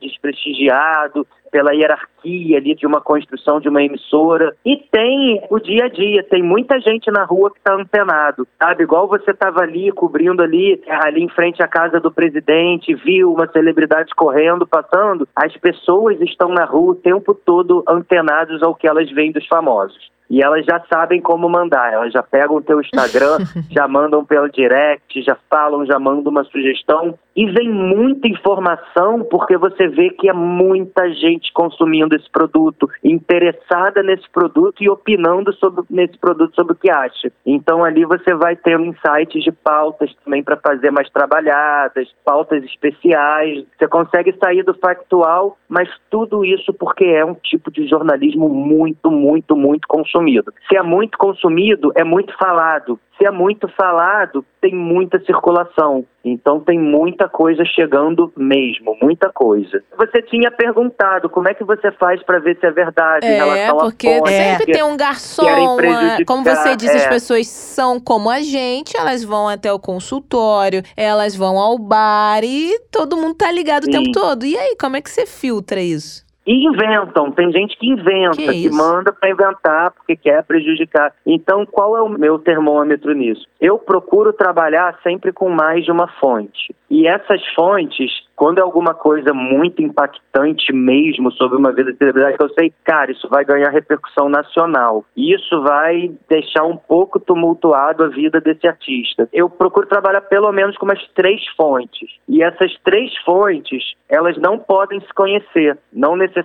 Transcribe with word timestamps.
desprestigiado. 0.00 1.26
pela 1.50 1.72
hierarquia 1.72 2.58
ali 2.58 2.74
de 2.74 2.86
uma 2.86 3.00
construção 3.00 3.60
de 3.60 3.68
uma 3.68 3.82
emissora. 3.82 4.54
E 4.64 4.76
tem 4.76 5.40
o 5.48 5.58
dia 5.58 5.84
a 5.84 5.88
dia, 5.88 6.22
tem 6.24 6.42
muita 6.42 6.78
gente 6.80 7.10
na 7.10 7.24
rua 7.24 7.50
que 7.50 7.58
está 7.58 7.72
antenado, 7.74 8.46
sabe? 8.60 8.82
Igual 8.82 9.08
você 9.08 9.30
estava 9.30 9.60
ali 9.60 9.90
cobrindo 9.92 10.42
ali, 10.42 10.82
ali 10.88 11.22
em 11.22 11.28
frente 11.28 11.62
à 11.62 11.68
casa 11.68 11.98
do 12.00 12.12
presidente, 12.12 12.94
viu 12.94 13.32
uma 13.32 13.50
celebridade 13.50 14.14
correndo, 14.14 14.66
passando. 14.66 15.26
As 15.34 15.56
pessoas 15.56 16.20
estão 16.20 16.48
na 16.50 16.64
rua 16.64 16.92
o 16.92 16.96
tempo 16.96 17.32
todo 17.32 17.82
antenados 17.88 18.62
ao 18.62 18.74
que 18.74 18.86
elas 18.86 19.10
veem 19.12 19.32
dos 19.32 19.46
famosos 19.46 20.15
e 20.28 20.42
elas 20.42 20.64
já 20.64 20.82
sabem 20.92 21.20
como 21.20 21.48
mandar. 21.48 21.92
Elas 21.92 22.12
já 22.12 22.22
pegam 22.22 22.56
o 22.56 22.62
teu 22.62 22.80
Instagram, 22.80 23.38
já 23.70 23.86
mandam 23.86 24.24
pelo 24.24 24.48
direct, 24.48 25.22
já 25.22 25.36
falam, 25.48 25.86
já 25.86 25.98
mandam 25.98 26.30
uma 26.30 26.44
sugestão. 26.44 27.18
E 27.34 27.46
vem 27.46 27.70
muita 27.70 28.28
informação 28.28 29.22
porque 29.30 29.58
você 29.58 29.88
vê 29.88 30.10
que 30.10 30.28
é 30.28 30.32
muita 30.32 31.08
gente 31.12 31.52
consumindo 31.52 32.16
esse 32.16 32.30
produto, 32.30 32.88
interessada 33.04 34.02
nesse 34.02 34.28
produto 34.30 34.82
e 34.82 34.88
opinando 34.88 35.52
sobre, 35.54 35.84
nesse 35.90 36.16
produto 36.18 36.54
sobre 36.54 36.72
o 36.72 36.76
que 36.76 36.90
acha. 36.90 37.30
Então 37.44 37.84
ali 37.84 38.06
você 38.06 38.34
vai 38.34 38.56
ter 38.56 38.80
insights 38.80 39.44
de 39.44 39.52
pautas 39.52 40.14
também 40.24 40.42
para 40.42 40.56
fazer 40.56 40.90
mais 40.90 41.10
trabalhadas, 41.10 42.08
pautas 42.24 42.64
especiais. 42.64 43.66
Você 43.78 43.86
consegue 43.86 44.34
sair 44.42 44.62
do 44.62 44.72
factual, 44.72 45.58
mas 45.68 45.90
tudo 46.10 46.42
isso 46.42 46.72
porque 46.72 47.04
é 47.04 47.24
um 47.24 47.34
tipo 47.34 47.70
de 47.70 47.86
jornalismo 47.86 48.48
muito, 48.48 49.10
muito, 49.10 49.54
muito 49.54 49.86
consumido 49.86 50.15
consumido. 50.16 50.52
Se 50.68 50.76
é 50.76 50.82
muito 50.82 51.18
consumido, 51.18 51.92
é 51.94 52.04
muito 52.04 52.36
falado. 52.38 52.98
Se 53.18 53.26
é 53.26 53.30
muito 53.30 53.66
falado, 53.68 54.44
tem 54.60 54.74
muita 54.74 55.18
circulação. 55.24 56.04
Então 56.22 56.60
tem 56.60 56.78
muita 56.78 57.28
coisa 57.28 57.64
chegando 57.64 58.30
mesmo, 58.36 58.96
muita 59.00 59.30
coisa. 59.30 59.82
Você 59.96 60.20
tinha 60.22 60.50
perguntado 60.50 61.30
como 61.30 61.48
é 61.48 61.54
que 61.54 61.64
você 61.64 61.90
faz 61.92 62.22
para 62.22 62.38
ver 62.40 62.58
se 62.58 62.66
é 62.66 62.70
verdade 62.70 63.26
é, 63.26 63.32
em 63.32 63.36
relação 63.36 63.78
porque 63.78 64.08
a 64.08 64.26
sempre 64.26 64.72
tem 64.72 64.82
um 64.82 64.96
garçom. 64.96 65.76
Como 66.26 66.44
você 66.44 66.76
disse, 66.76 66.92
é. 66.92 66.96
as 66.96 67.06
pessoas 67.06 67.46
são 67.46 67.98
como 67.98 68.28
a 68.28 68.40
gente, 68.40 68.96
elas 68.96 69.24
vão 69.24 69.48
até 69.48 69.72
o 69.72 69.78
consultório, 69.78 70.82
elas 70.94 71.34
vão 71.34 71.58
ao 71.58 71.78
bar 71.78 72.42
e 72.42 72.78
todo 72.90 73.16
mundo 73.16 73.34
tá 73.34 73.50
ligado 73.50 73.84
Sim. 73.84 73.90
o 73.90 73.92
tempo 73.92 74.12
todo. 74.12 74.44
E 74.44 74.58
aí, 74.58 74.76
como 74.78 74.96
é 74.96 75.00
que 75.00 75.10
você 75.10 75.24
filtra 75.24 75.80
isso? 75.80 76.25
E 76.46 76.64
inventam, 76.64 77.32
tem 77.32 77.50
gente 77.50 77.76
que 77.76 77.88
inventa, 77.88 78.36
que, 78.36 78.62
que 78.62 78.70
manda 78.70 79.12
para 79.12 79.30
inventar 79.30 79.90
porque 79.90 80.14
quer 80.14 80.44
prejudicar. 80.44 81.12
Então, 81.26 81.66
qual 81.66 81.96
é 81.96 82.02
o 82.02 82.08
meu 82.08 82.38
termômetro 82.38 83.12
nisso? 83.12 83.44
Eu 83.60 83.78
procuro 83.78 84.32
trabalhar 84.32 84.96
sempre 85.02 85.32
com 85.32 85.48
mais 85.48 85.84
de 85.84 85.90
uma 85.90 86.06
fonte. 86.20 86.72
E 86.88 87.08
essas 87.08 87.44
fontes, 87.52 88.12
quando 88.36 88.58
é 88.58 88.62
alguma 88.62 88.94
coisa 88.94 89.34
muito 89.34 89.82
impactante 89.82 90.72
mesmo 90.72 91.32
sobre 91.32 91.58
uma 91.58 91.72
vida 91.72 91.92
de 91.92 91.98
celebridade, 91.98 92.36
eu 92.38 92.48
sei, 92.50 92.72
cara, 92.84 93.10
isso 93.10 93.28
vai 93.28 93.44
ganhar 93.44 93.70
repercussão 93.70 94.28
nacional. 94.28 95.04
E 95.16 95.34
isso 95.34 95.62
vai 95.62 96.12
deixar 96.28 96.62
um 96.62 96.76
pouco 96.76 97.18
tumultuado 97.18 98.04
a 98.04 98.08
vida 98.08 98.40
desse 98.40 98.68
artista. 98.68 99.28
Eu 99.32 99.50
procuro 99.50 99.88
trabalhar 99.88 100.20
pelo 100.20 100.52
menos 100.52 100.76
com 100.76 100.84
umas 100.84 101.04
três 101.08 101.44
fontes. 101.56 102.08
E 102.28 102.40
essas 102.40 102.72
três 102.84 103.16
fontes, 103.24 103.82
elas 104.08 104.36
não 104.38 104.60
podem 104.60 105.00
se 105.00 105.12
conhecer. 105.12 105.76
Não 105.92 106.14
necessariamente 106.16 106.35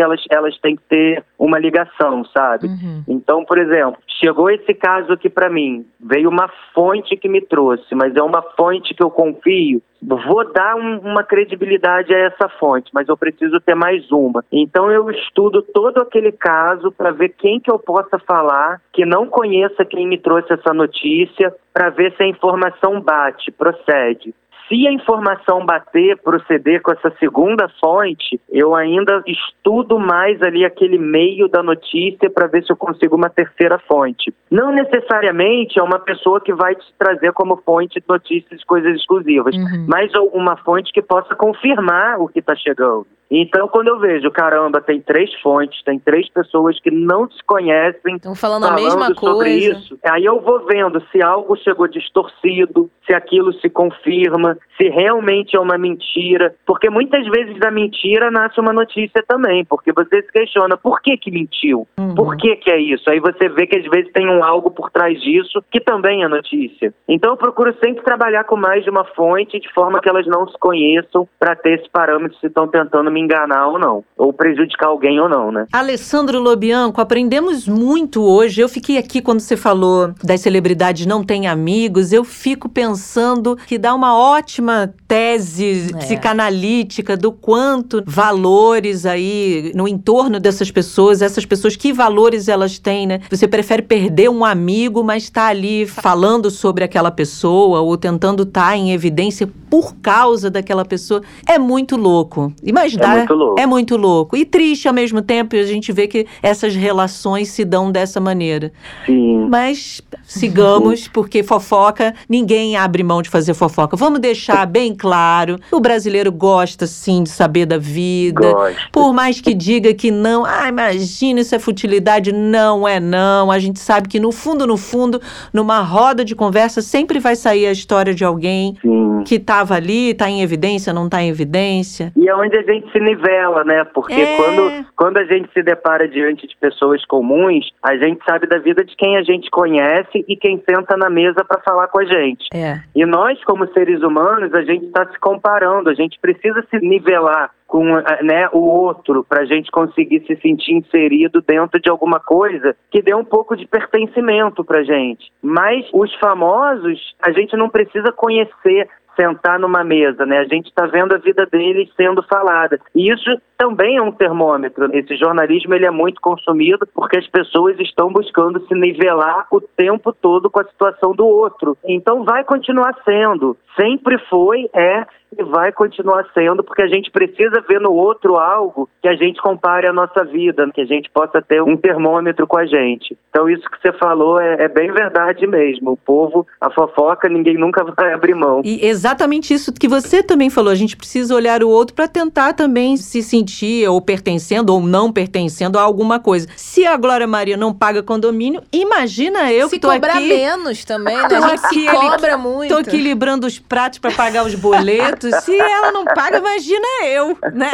elas, 0.00 0.22
elas 0.30 0.58
têm 0.58 0.76
que 0.76 0.82
ter 0.88 1.24
uma 1.38 1.58
ligação, 1.58 2.24
sabe? 2.26 2.66
Uhum. 2.66 3.04
Então, 3.08 3.44
por 3.44 3.58
exemplo, 3.58 3.98
chegou 4.20 4.50
esse 4.50 4.74
caso 4.74 5.12
aqui 5.12 5.28
para 5.28 5.50
mim, 5.50 5.86
veio 6.00 6.28
uma 6.28 6.48
fonte 6.74 7.16
que 7.16 7.28
me 7.28 7.40
trouxe, 7.40 7.94
mas 7.94 8.14
é 8.16 8.22
uma 8.22 8.42
fonte 8.56 8.94
que 8.94 9.02
eu 9.02 9.10
confio 9.10 9.82
vou 10.02 10.50
dar 10.52 10.76
um, 10.76 10.98
uma 10.98 11.22
credibilidade 11.22 12.14
a 12.14 12.18
essa 12.18 12.48
fonte, 12.58 12.90
mas 12.92 13.08
eu 13.08 13.16
preciso 13.16 13.60
ter 13.60 13.74
mais 13.74 14.10
uma. 14.10 14.44
Então 14.50 14.90
eu 14.90 15.10
estudo 15.10 15.62
todo 15.62 15.98
aquele 16.00 16.32
caso 16.32 16.90
para 16.90 17.10
ver 17.10 17.30
quem 17.30 17.60
que 17.60 17.70
eu 17.70 17.78
possa 17.78 18.18
falar 18.18 18.80
que 18.92 19.04
não 19.04 19.26
conheça 19.26 19.84
quem 19.84 20.06
me 20.06 20.18
trouxe 20.18 20.52
essa 20.52 20.72
notícia, 20.72 21.54
para 21.72 21.90
ver 21.90 22.14
se 22.16 22.22
a 22.22 22.26
informação 22.26 23.00
bate, 23.00 23.50
procede. 23.50 24.34
Se 24.70 24.86
a 24.86 24.92
informação 24.92 25.66
bater, 25.66 26.16
proceder 26.18 26.80
com 26.80 26.92
essa 26.92 27.12
segunda 27.18 27.68
fonte, 27.80 28.40
eu 28.48 28.72
ainda 28.72 29.20
estudo 29.26 29.98
mais 29.98 30.40
ali 30.42 30.64
aquele 30.64 30.96
meio 30.96 31.48
da 31.48 31.60
notícia 31.60 32.30
para 32.30 32.46
ver 32.46 32.62
se 32.62 32.70
eu 32.70 32.76
consigo 32.76 33.16
uma 33.16 33.28
terceira 33.28 33.80
fonte. 33.80 34.32
Não 34.48 34.70
necessariamente 34.70 35.80
é 35.80 35.82
uma 35.82 35.98
pessoa 35.98 36.40
que 36.40 36.54
vai 36.54 36.76
te 36.76 36.86
trazer 36.96 37.32
como 37.32 37.56
fonte 37.66 37.98
de 37.98 38.06
notícias 38.08 38.62
coisas 38.62 38.94
exclusivas, 38.94 39.56
uhum. 39.56 39.86
mas 39.88 40.12
uma 40.32 40.56
fonte 40.58 40.92
que 40.92 41.02
possa 41.02 41.34
confirmar 41.34 42.20
o 42.20 42.28
que 42.28 42.38
está 42.38 42.54
chegando. 42.54 43.08
Então, 43.30 43.68
quando 43.68 43.88
eu 43.88 43.98
vejo, 44.00 44.28
caramba, 44.30 44.80
tem 44.80 45.00
três 45.00 45.32
fontes, 45.40 45.82
tem 45.84 45.98
três 45.98 46.28
pessoas 46.30 46.80
que 46.80 46.90
não 46.90 47.30
se 47.30 47.42
conhecem. 47.44 48.16
Estão 48.16 48.34
falando, 48.34 48.64
falando, 48.64 48.78
a 48.78 48.82
mesma 48.82 49.06
sobre 49.14 49.20
coisa. 49.20 49.78
Isso. 49.78 49.98
Aí 50.04 50.24
eu 50.24 50.40
vou 50.40 50.66
vendo 50.66 51.00
se 51.12 51.22
algo 51.22 51.56
chegou 51.56 51.86
distorcido, 51.86 52.90
se 53.06 53.14
aquilo 53.14 53.52
se 53.54 53.70
confirma, 53.70 54.58
se 54.76 54.88
realmente 54.88 55.56
é 55.56 55.60
uma 55.60 55.78
mentira. 55.78 56.54
Porque 56.66 56.90
muitas 56.90 57.24
vezes 57.28 57.58
da 57.60 57.70
mentira 57.70 58.30
nasce 58.30 58.58
uma 58.60 58.72
notícia 58.72 59.22
também, 59.26 59.64
porque 59.64 59.92
você 59.92 60.22
se 60.22 60.32
questiona 60.32 60.76
por 60.76 61.00
que 61.00 61.16
que 61.16 61.30
mentiu? 61.30 61.86
Uhum. 61.98 62.14
Por 62.14 62.36
que 62.36 62.56
que 62.56 62.70
é 62.70 62.80
isso? 62.80 63.08
Aí 63.08 63.20
você 63.20 63.48
vê 63.48 63.66
que 63.66 63.76
às 63.76 63.86
vezes 63.86 64.10
tem 64.12 64.28
um 64.28 64.42
algo 64.42 64.70
por 64.70 64.90
trás 64.90 65.20
disso 65.20 65.62
que 65.70 65.80
também 65.80 66.24
é 66.24 66.28
notícia. 66.28 66.92
Então 67.08 67.30
eu 67.30 67.36
procuro 67.36 67.72
sempre 67.82 68.02
trabalhar 68.02 68.44
com 68.44 68.56
mais 68.56 68.82
de 68.82 68.90
uma 68.90 69.04
fonte, 69.04 69.60
de 69.60 69.72
forma 69.72 70.00
que 70.00 70.08
elas 70.08 70.26
não 70.26 70.48
se 70.48 70.58
conheçam, 70.58 71.28
para 71.38 71.54
ter 71.54 71.80
esse 71.80 71.88
parâmetro 71.90 72.36
se 72.38 72.46
estão 72.46 72.66
tentando 72.66 73.10
me 73.10 73.19
enganar 73.20 73.68
ou 73.68 73.78
não, 73.78 74.04
ou 74.16 74.32
prejudicar 74.32 74.88
alguém 74.88 75.20
ou 75.20 75.28
não, 75.28 75.52
né? 75.52 75.66
Alessandro 75.72 76.40
Lobianco, 76.40 77.00
aprendemos 77.00 77.68
muito 77.68 78.22
hoje. 78.22 78.60
Eu 78.60 78.68
fiquei 78.68 78.98
aqui 78.98 79.20
quando 79.20 79.40
você 79.40 79.56
falou 79.56 80.12
das 80.22 80.40
celebridades 80.40 81.06
não 81.06 81.22
têm 81.24 81.46
amigos, 81.46 82.12
eu 82.12 82.24
fico 82.24 82.68
pensando 82.68 83.56
que 83.66 83.78
dá 83.78 83.94
uma 83.94 84.16
ótima 84.16 84.92
tese 85.06 85.90
é. 85.94 85.98
psicanalítica 85.98 87.16
do 87.16 87.32
quanto 87.32 88.02
valores 88.06 89.06
aí 89.06 89.72
no 89.74 89.88
entorno 89.88 90.38
dessas 90.38 90.70
pessoas, 90.70 91.22
essas 91.22 91.44
pessoas, 91.44 91.76
que 91.76 91.92
valores 91.92 92.48
elas 92.48 92.78
têm, 92.78 93.06
né? 93.06 93.20
Você 93.30 93.46
prefere 93.46 93.82
perder 93.82 94.28
um 94.30 94.44
amigo, 94.44 95.02
mas 95.02 95.24
está 95.24 95.46
ali 95.46 95.86
falando 95.86 96.50
sobre 96.50 96.84
aquela 96.84 97.10
pessoa 97.10 97.80
ou 97.80 97.96
tentando 97.96 98.42
estar 98.42 98.70
tá 98.70 98.76
em 98.76 98.92
evidência 98.92 99.48
por 99.68 99.94
causa 99.96 100.50
daquela 100.50 100.84
pessoa. 100.84 101.22
É 101.46 101.58
muito 101.58 101.96
louco. 101.96 102.52
Imagina, 102.62 103.09
é 103.12 103.16
muito 103.16 103.34
louco. 103.34 103.60
É 103.60 103.66
muito 103.66 103.96
louco. 103.96 104.36
E 104.36 104.44
triste 104.44 104.88
ao 104.88 104.94
mesmo 104.94 105.22
tempo, 105.22 105.56
a 105.56 105.62
gente 105.62 105.92
vê 105.92 106.06
que 106.06 106.26
essas 106.42 106.74
relações 106.74 107.48
se 107.48 107.64
dão 107.64 107.90
dessa 107.90 108.20
maneira. 108.20 108.72
Sim. 109.06 109.46
Mas 109.48 110.00
sigamos, 110.24 111.08
porque 111.08 111.42
fofoca, 111.42 112.14
ninguém 112.28 112.76
abre 112.76 113.02
mão 113.02 113.22
de 113.22 113.28
fazer 113.28 113.54
fofoca. 113.54 113.96
Vamos 113.96 114.20
deixar 114.20 114.66
bem 114.66 114.94
claro: 114.94 115.56
o 115.72 115.80
brasileiro 115.80 116.30
gosta 116.30 116.86
sim 116.86 117.22
de 117.22 117.30
saber 117.30 117.66
da 117.66 117.78
vida. 117.78 118.52
Gosta. 118.52 118.80
Por 118.92 119.12
mais 119.12 119.40
que 119.40 119.54
diga 119.54 119.92
que 119.92 120.10
não, 120.10 120.44
ah, 120.44 120.68
imagina, 120.68 121.40
isso 121.40 121.54
é 121.54 121.58
futilidade. 121.58 122.32
Não 122.32 122.86
é, 122.86 123.00
não. 123.00 123.50
A 123.50 123.58
gente 123.58 123.78
sabe 123.78 124.08
que 124.08 124.20
no 124.20 124.32
fundo, 124.32 124.66
no 124.66 124.76
fundo, 124.76 125.20
numa 125.52 125.80
roda 125.80 126.24
de 126.24 126.34
conversa, 126.34 126.80
sempre 126.80 127.18
vai 127.18 127.36
sair 127.36 127.66
a 127.66 127.72
história 127.72 128.14
de 128.14 128.24
alguém 128.24 128.76
sim. 128.80 129.22
que 129.24 129.36
estava 129.36 129.74
ali, 129.74 130.10
está 130.10 130.28
em 130.30 130.42
evidência, 130.42 130.92
não 130.92 131.06
está 131.06 131.22
em 131.22 131.28
evidência. 131.28 132.12
E 132.16 132.28
é 132.28 132.34
onde 132.34 132.56
a 132.56 132.62
gente 132.62 132.90
se 132.92 132.99
nivela, 133.00 133.64
né? 133.64 133.84
Porque 133.84 134.20
é... 134.20 134.36
quando, 134.36 134.86
quando 134.96 135.16
a 135.18 135.24
gente 135.24 135.52
se 135.52 135.62
depara 135.62 136.08
diante 136.08 136.46
de 136.46 136.56
pessoas 136.56 137.04
comuns, 137.06 137.68
a 137.82 137.96
gente 137.96 138.24
sabe 138.24 138.46
da 138.46 138.58
vida 138.58 138.84
de 138.84 138.94
quem 138.96 139.16
a 139.16 139.22
gente 139.22 139.50
conhece 139.50 140.24
e 140.28 140.36
quem 140.36 140.62
senta 140.68 140.96
na 140.96 141.10
mesa 141.10 141.44
para 141.44 141.60
falar 141.62 141.88
com 141.88 142.00
a 142.00 142.04
gente. 142.04 142.46
É. 142.54 142.80
E 142.94 143.04
nós, 143.04 143.42
como 143.44 143.66
seres 143.72 144.02
humanos, 144.02 144.52
a 144.54 144.62
gente 144.62 144.86
está 144.86 145.06
se 145.06 145.18
comparando, 145.18 145.90
a 145.90 145.94
gente 145.94 146.18
precisa 146.20 146.64
se 146.70 146.78
nivelar 146.78 147.50
com 147.70 147.84
né, 147.84 148.48
o 148.52 148.58
outro 148.58 149.24
para 149.24 149.42
a 149.42 149.44
gente 149.44 149.70
conseguir 149.70 150.24
se 150.26 150.34
sentir 150.42 150.72
inserido 150.72 151.40
dentro 151.40 151.80
de 151.80 151.88
alguma 151.88 152.18
coisa 152.18 152.74
que 152.90 153.00
dê 153.00 153.14
um 153.14 153.24
pouco 153.24 153.56
de 153.56 153.64
pertencimento 153.64 154.64
para 154.64 154.82
gente. 154.82 155.30
Mas 155.40 155.86
os 155.94 156.12
famosos, 156.16 157.14
a 157.22 157.30
gente 157.30 157.56
não 157.56 157.68
precisa 157.70 158.10
conhecer 158.10 158.88
sentar 159.20 159.58
numa 159.58 159.84
mesa, 159.84 160.24
né? 160.24 160.38
A 160.38 160.44
gente 160.44 160.68
está 160.68 160.86
vendo 160.86 161.14
a 161.14 161.18
vida 161.18 161.46
deles 161.46 161.90
sendo 161.94 162.22
falada. 162.22 162.80
E 162.94 163.12
isso 163.12 163.30
também 163.58 163.98
é 163.98 164.02
um 164.02 164.12
termômetro. 164.12 164.88
Esse 164.96 165.16
jornalismo 165.16 165.74
ele 165.74 165.84
é 165.84 165.90
muito 165.90 166.20
consumido 166.20 166.88
porque 166.94 167.18
as 167.18 167.26
pessoas 167.26 167.78
estão 167.78 168.10
buscando 168.10 168.66
se 168.66 168.74
nivelar 168.74 169.46
o 169.50 169.60
tempo 169.60 170.12
todo 170.12 170.48
com 170.48 170.60
a 170.60 170.64
situação 170.64 171.12
do 171.12 171.26
outro. 171.26 171.76
Então 171.84 172.24
vai 172.24 172.42
continuar 172.44 172.94
sendo. 173.04 173.56
Sempre 173.76 174.18
foi, 174.28 174.68
é 174.74 175.06
e 175.38 175.44
vai 175.44 175.72
continuar 175.72 176.26
sendo, 176.34 176.62
porque 176.64 176.82
a 176.82 176.88
gente 176.88 177.10
precisa 177.10 177.62
ver 177.68 177.80
no 177.80 177.92
outro 177.92 178.36
algo 178.36 178.88
que 179.00 179.08
a 179.08 179.14
gente 179.14 179.40
compare 179.40 179.86
a 179.86 179.92
nossa 179.92 180.24
vida, 180.24 180.68
que 180.74 180.80
a 180.80 180.84
gente 180.84 181.08
possa 181.10 181.40
ter 181.40 181.62
um 181.62 181.76
termômetro 181.76 182.46
com 182.46 182.58
a 182.58 182.66
gente. 182.66 183.16
Então, 183.30 183.48
isso 183.48 183.62
que 183.70 183.80
você 183.80 183.96
falou 183.96 184.40
é, 184.40 184.64
é 184.64 184.68
bem 184.68 184.92
verdade 184.92 185.46
mesmo. 185.46 185.92
O 185.92 185.96
povo, 185.96 186.46
a 186.60 186.70
fofoca, 186.70 187.28
ninguém 187.28 187.56
nunca 187.56 187.84
vai 187.96 188.12
abrir 188.12 188.34
mão. 188.34 188.60
E 188.64 188.84
exatamente 188.84 189.54
isso 189.54 189.72
que 189.72 189.86
você 189.86 190.22
também 190.22 190.50
falou. 190.50 190.72
A 190.72 190.76
gente 190.76 190.96
precisa 190.96 191.34
olhar 191.34 191.62
o 191.62 191.68
outro 191.68 191.94
para 191.94 192.08
tentar 192.08 192.52
também 192.54 192.96
se 192.96 193.22
sentir 193.22 193.88
ou 193.88 194.00
pertencendo 194.00 194.70
ou 194.70 194.80
não 194.80 195.12
pertencendo 195.12 195.78
a 195.78 195.82
alguma 195.82 196.18
coisa. 196.18 196.48
Se 196.56 196.86
a 196.86 196.96
Glória 196.96 197.26
Maria 197.26 197.56
não 197.56 197.72
paga 197.72 198.02
condomínio, 198.02 198.62
imagina 198.72 199.52
eu 199.52 199.68
se 199.68 199.76
que 199.76 199.80
tô 199.80 199.92
cobrar 199.92 200.14
aqui. 200.14 200.28
menos 200.28 200.84
também, 200.84 201.16
né? 201.16 201.22
A 201.22 201.40
gente 201.40 201.66
aqui, 201.66 201.80
se 201.80 201.86
cobra 201.86 202.36
muito. 202.36 202.74
Tô 202.74 202.80
equilibrando 202.80 203.46
os 203.46 203.59
pratos 203.60 203.98
para 203.98 204.10
pagar 204.12 204.44
os 204.44 204.54
boletos. 204.54 205.34
Se 205.44 205.54
ela 205.58 205.92
não 205.92 206.04
paga, 206.04 206.38
imagina 206.38 206.86
eu, 207.06 207.36
né? 207.52 207.70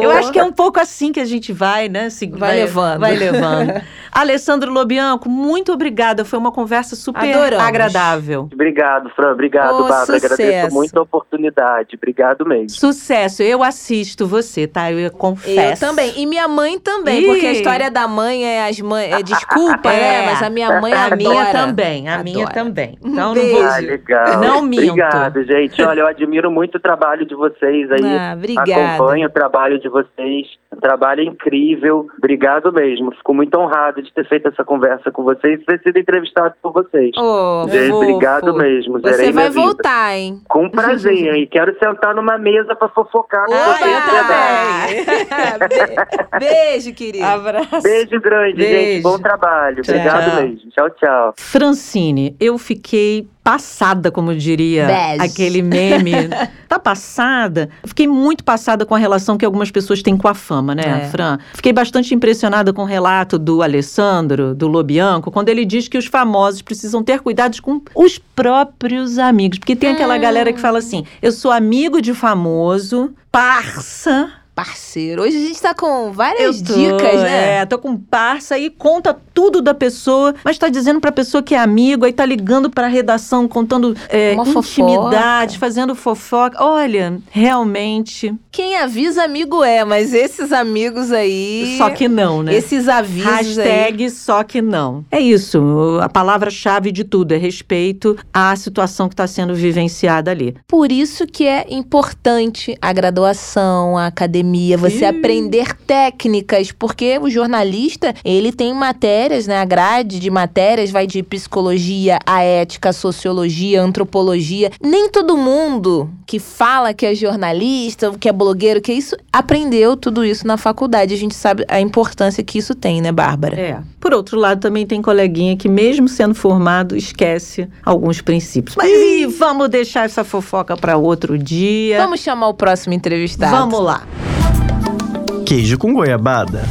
Eu 0.00 0.10
acho 0.10 0.30
que 0.32 0.38
é 0.38 0.44
um 0.44 0.52
pouco 0.52 0.78
assim 0.80 1.12
que 1.12 1.20
a 1.20 1.24
gente 1.24 1.52
vai, 1.52 1.88
né? 1.88 2.10
Se, 2.10 2.26
Vai 2.26 2.56
levando. 2.56 3.00
Vai 3.00 3.16
levando. 3.16 3.82
Alessandro 4.12 4.70
Lobianco, 4.70 5.28
muito 5.28 5.72
obrigada. 5.72 6.24
Foi 6.24 6.38
uma 6.38 6.52
conversa 6.52 6.94
super 6.94 7.34
Adoramos. 7.34 7.64
agradável. 7.66 8.48
Obrigado, 8.52 9.10
Fran. 9.16 9.32
Obrigado, 9.32 9.74
Ô, 9.74 9.88
Bárbara. 9.88 10.06
sucesso. 10.06 10.26
Agradeço 10.34 10.74
muito 10.74 10.98
a 10.98 11.02
oportunidade. 11.02 11.96
Obrigado 11.96 12.44
mesmo. 12.46 12.70
Sucesso. 12.70 13.42
Eu 13.42 13.62
assisto 13.62 14.26
você, 14.26 14.66
tá? 14.66 14.92
Eu 14.92 14.98
Eu 14.98 15.10
confesso. 15.10 15.80
também. 15.80 16.12
E 16.16 16.26
minha 16.26 16.46
mãe 16.46 16.78
também, 16.78 17.22
Ih. 17.22 17.26
porque 17.26 17.46
a 17.46 17.52
história 17.52 17.90
da 17.90 18.06
mãe 18.06 18.44
é 18.44 18.68
as 18.68 18.78
mães. 18.80 19.12
É 19.12 19.22
desculpa, 19.22 19.90
É. 19.92 19.96
né? 19.96 20.26
Mas 20.26 20.42
a 20.42 20.50
minha 20.50 20.80
mãe 20.80 20.92
A 20.92 21.04
adora. 21.06 21.16
minha 21.16 21.46
também, 21.52 22.08
a 22.08 22.22
minha 22.22 22.44
Adora. 22.46 22.54
também. 22.64 22.98
Então 23.02 23.32
beijo. 23.34 23.52
não 23.52 23.62
vou 23.62 23.70
Ah, 23.72 23.78
legal. 23.78 24.40
Não 24.40 24.62
minto. 24.62 24.82
Obrigado, 24.92 25.21
gente. 25.30 25.82
Olha, 25.82 26.00
eu 26.00 26.06
admiro 26.06 26.50
muito 26.50 26.76
o 26.76 26.80
trabalho 26.80 27.26
de 27.26 27.34
vocês 27.34 27.90
aí. 27.90 28.04
Ah, 28.04 28.34
obrigada. 28.36 28.94
Acompanho 28.94 29.28
o 29.28 29.32
trabalho 29.32 29.78
de 29.78 29.88
vocês. 29.88 30.46
Um 30.74 30.80
trabalho 30.80 31.22
incrível. 31.22 32.06
Obrigado 32.18 32.72
mesmo. 32.72 33.12
Fico 33.14 33.34
muito 33.34 33.56
honrado 33.58 34.02
de 34.02 34.12
ter 34.12 34.26
feito 34.28 34.48
essa 34.48 34.64
conversa 34.64 35.10
com 35.10 35.22
vocês 35.22 35.60
e 35.60 35.64
ter 35.64 35.80
sido 35.82 35.98
entrevistado 35.98 36.54
por 36.62 36.72
vocês. 36.72 37.10
Fofo. 37.14 37.94
obrigado 37.94 38.54
mesmo. 38.54 39.00
Você 39.00 39.12
Zerei 39.12 39.32
vai 39.32 39.44
minha 39.44 39.50
vida. 39.50 39.60
voltar, 39.60 40.16
hein? 40.16 40.40
Com 40.48 40.70
prazer. 40.70 41.34
e 41.36 41.46
quero 41.52 41.76
sentar 41.78 42.14
numa 42.14 42.38
mesa 42.38 42.74
para 42.74 42.88
fofocar 42.88 43.44
com 43.46 43.52
Opa, 43.52 43.78
vocês. 43.78 45.06
Be- 46.38 46.38
Beijo, 46.40 46.94
querido. 46.94 47.24
Abraço. 47.24 47.82
Beijo 47.82 48.20
grande, 48.20 48.56
Beijo. 48.56 48.92
gente. 48.92 49.02
Bom 49.02 49.18
trabalho. 49.18 49.82
Tchau, 49.82 49.94
Obrigado 49.94 50.42
mesmo. 50.42 50.70
Tchau, 50.70 50.90
tchau. 50.90 51.34
Francine, 51.36 52.36
eu 52.40 52.56
fiquei 52.58 53.28
passada, 53.44 54.10
como 54.12 54.34
diria 54.36 54.86
Bege. 54.86 55.20
aquele 55.32 55.62
meme. 55.62 56.12
tá 56.68 56.78
passada? 56.78 57.68
Eu 57.82 57.88
Fiquei 57.88 58.06
muito 58.06 58.44
passada 58.44 58.86
com 58.86 58.94
a 58.94 58.98
relação 58.98 59.36
que 59.36 59.44
algumas 59.44 59.70
pessoas 59.70 60.00
têm 60.02 60.16
com 60.16 60.28
a 60.28 60.34
fama, 60.34 60.61
né, 60.62 61.04
É. 61.04 61.08
Fran? 61.08 61.38
Fiquei 61.54 61.72
bastante 61.72 62.14
impressionada 62.14 62.72
com 62.72 62.82
o 62.82 62.86
relato 62.86 63.38
do 63.38 63.62
Alessandro, 63.62 64.54
do 64.54 64.68
Lobianco, 64.68 65.30
quando 65.30 65.48
ele 65.48 65.64
diz 65.64 65.88
que 65.88 65.98
os 65.98 66.06
famosos 66.06 66.62
precisam 66.62 67.02
ter 67.02 67.20
cuidados 67.20 67.60
com 67.60 67.80
os 67.94 68.18
próprios 68.18 69.18
amigos. 69.18 69.58
Porque 69.58 69.74
tem 69.76 69.90
aquela 69.90 70.16
Hum. 70.16 70.20
galera 70.20 70.52
que 70.52 70.60
fala 70.60 70.78
assim: 70.78 71.04
eu 71.20 71.32
sou 71.32 71.50
amigo 71.50 72.00
de 72.00 72.14
famoso, 72.14 73.12
parça. 73.30 74.30
Parceiro. 74.54 75.22
Hoje 75.22 75.36
a 75.36 75.40
gente 75.40 75.62
tá 75.62 75.74
com 75.74 76.12
várias 76.12 76.60
tô, 76.60 76.74
dicas, 76.74 77.22
né? 77.22 77.60
É, 77.60 77.66
tô 77.66 77.78
com 77.78 77.96
parça 77.96 78.58
e 78.58 78.68
conta 78.68 79.16
tudo 79.32 79.62
da 79.62 79.72
pessoa, 79.72 80.34
mas 80.44 80.58
tá 80.58 80.68
dizendo 80.68 81.00
pra 81.00 81.10
pessoa 81.10 81.42
que 81.42 81.54
é 81.54 81.58
amigo, 81.58 82.04
aí 82.04 82.12
tá 82.12 82.26
ligando 82.26 82.68
pra 82.68 82.86
redação, 82.86 83.48
contando 83.48 83.96
é, 84.10 84.34
intimidade, 84.34 85.58
fazendo 85.58 85.94
fofoca. 85.94 86.62
Olha, 86.62 87.18
realmente. 87.30 88.34
Quem 88.50 88.76
avisa 88.76 89.24
amigo 89.24 89.64
é, 89.64 89.84
mas 89.84 90.12
esses 90.12 90.52
amigos 90.52 91.10
aí. 91.10 91.76
Só 91.78 91.88
que 91.88 92.06
não, 92.06 92.42
né? 92.42 92.54
Esses 92.54 92.88
avisos 92.88 93.58
aí. 93.58 93.66
Hashtag 93.66 94.10
só 94.10 94.44
que 94.44 94.60
não. 94.60 95.02
É 95.10 95.18
isso. 95.18 95.98
A 96.02 96.08
palavra-chave 96.10 96.92
de 96.92 97.04
tudo 97.04 97.32
é 97.32 97.38
respeito 97.38 98.18
à 98.32 98.54
situação 98.54 99.08
que 99.08 99.14
está 99.14 99.26
sendo 99.26 99.54
vivenciada 99.54 100.30
ali. 100.30 100.54
Por 100.68 100.92
isso 100.92 101.26
que 101.26 101.46
é 101.46 101.66
importante 101.70 102.76
a 102.82 102.92
graduação, 102.92 103.96
a 103.96 104.06
academia, 104.08 104.41
você 104.78 105.04
aprender 105.04 105.74
técnicas, 105.74 106.72
porque 106.72 107.18
o 107.18 107.30
jornalista, 107.30 108.14
ele 108.24 108.52
tem 108.52 108.72
matérias, 108.74 109.46
né? 109.46 109.58
A 109.58 109.64
grade 109.64 110.18
de 110.18 110.30
matérias 110.30 110.90
vai 110.90 111.06
de 111.06 111.22
psicologia, 111.22 112.18
a 112.26 112.42
ética, 112.42 112.90
a 112.90 112.92
sociologia, 112.92 113.80
a 113.80 113.84
antropologia. 113.84 114.70
Nem 114.82 115.08
todo 115.08 115.36
mundo 115.36 116.10
que 116.26 116.38
fala 116.38 116.94
que 116.94 117.06
é 117.06 117.14
jornalista, 117.14 118.12
que 118.18 118.28
é 118.28 118.32
blogueiro, 118.32 118.80
que 118.80 118.92
é 118.92 118.94
isso, 118.94 119.16
aprendeu 119.32 119.96
tudo 119.96 120.24
isso 120.24 120.46
na 120.46 120.56
faculdade. 120.56 121.14
A 121.14 121.18
gente 121.18 121.34
sabe 121.34 121.64
a 121.68 121.80
importância 121.80 122.42
que 122.42 122.58
isso 122.58 122.74
tem, 122.74 123.00
né, 123.00 123.12
Bárbara? 123.12 123.58
É. 123.58 123.91
Por 124.02 124.12
outro 124.12 124.36
lado, 124.36 124.60
também 124.60 124.84
tem 124.84 125.00
coleguinha 125.00 125.56
que, 125.56 125.68
mesmo 125.68 126.08
sendo 126.08 126.34
formado, 126.34 126.96
esquece 126.96 127.68
alguns 127.84 128.20
princípios. 128.20 128.74
Mas 128.74 128.90
e 128.90 129.26
vamos 129.26 129.68
deixar 129.68 130.04
essa 130.06 130.24
fofoca 130.24 130.76
para 130.76 130.96
outro 130.96 131.38
dia. 131.38 131.98
Vamos 131.98 132.18
chamar 132.18 132.48
o 132.48 132.54
próximo 132.54 132.94
entrevistado. 132.94 133.56
Vamos 133.56 133.80
lá. 133.80 134.02
Queijo 135.46 135.78
com 135.78 135.94
goiabada. 135.94 136.64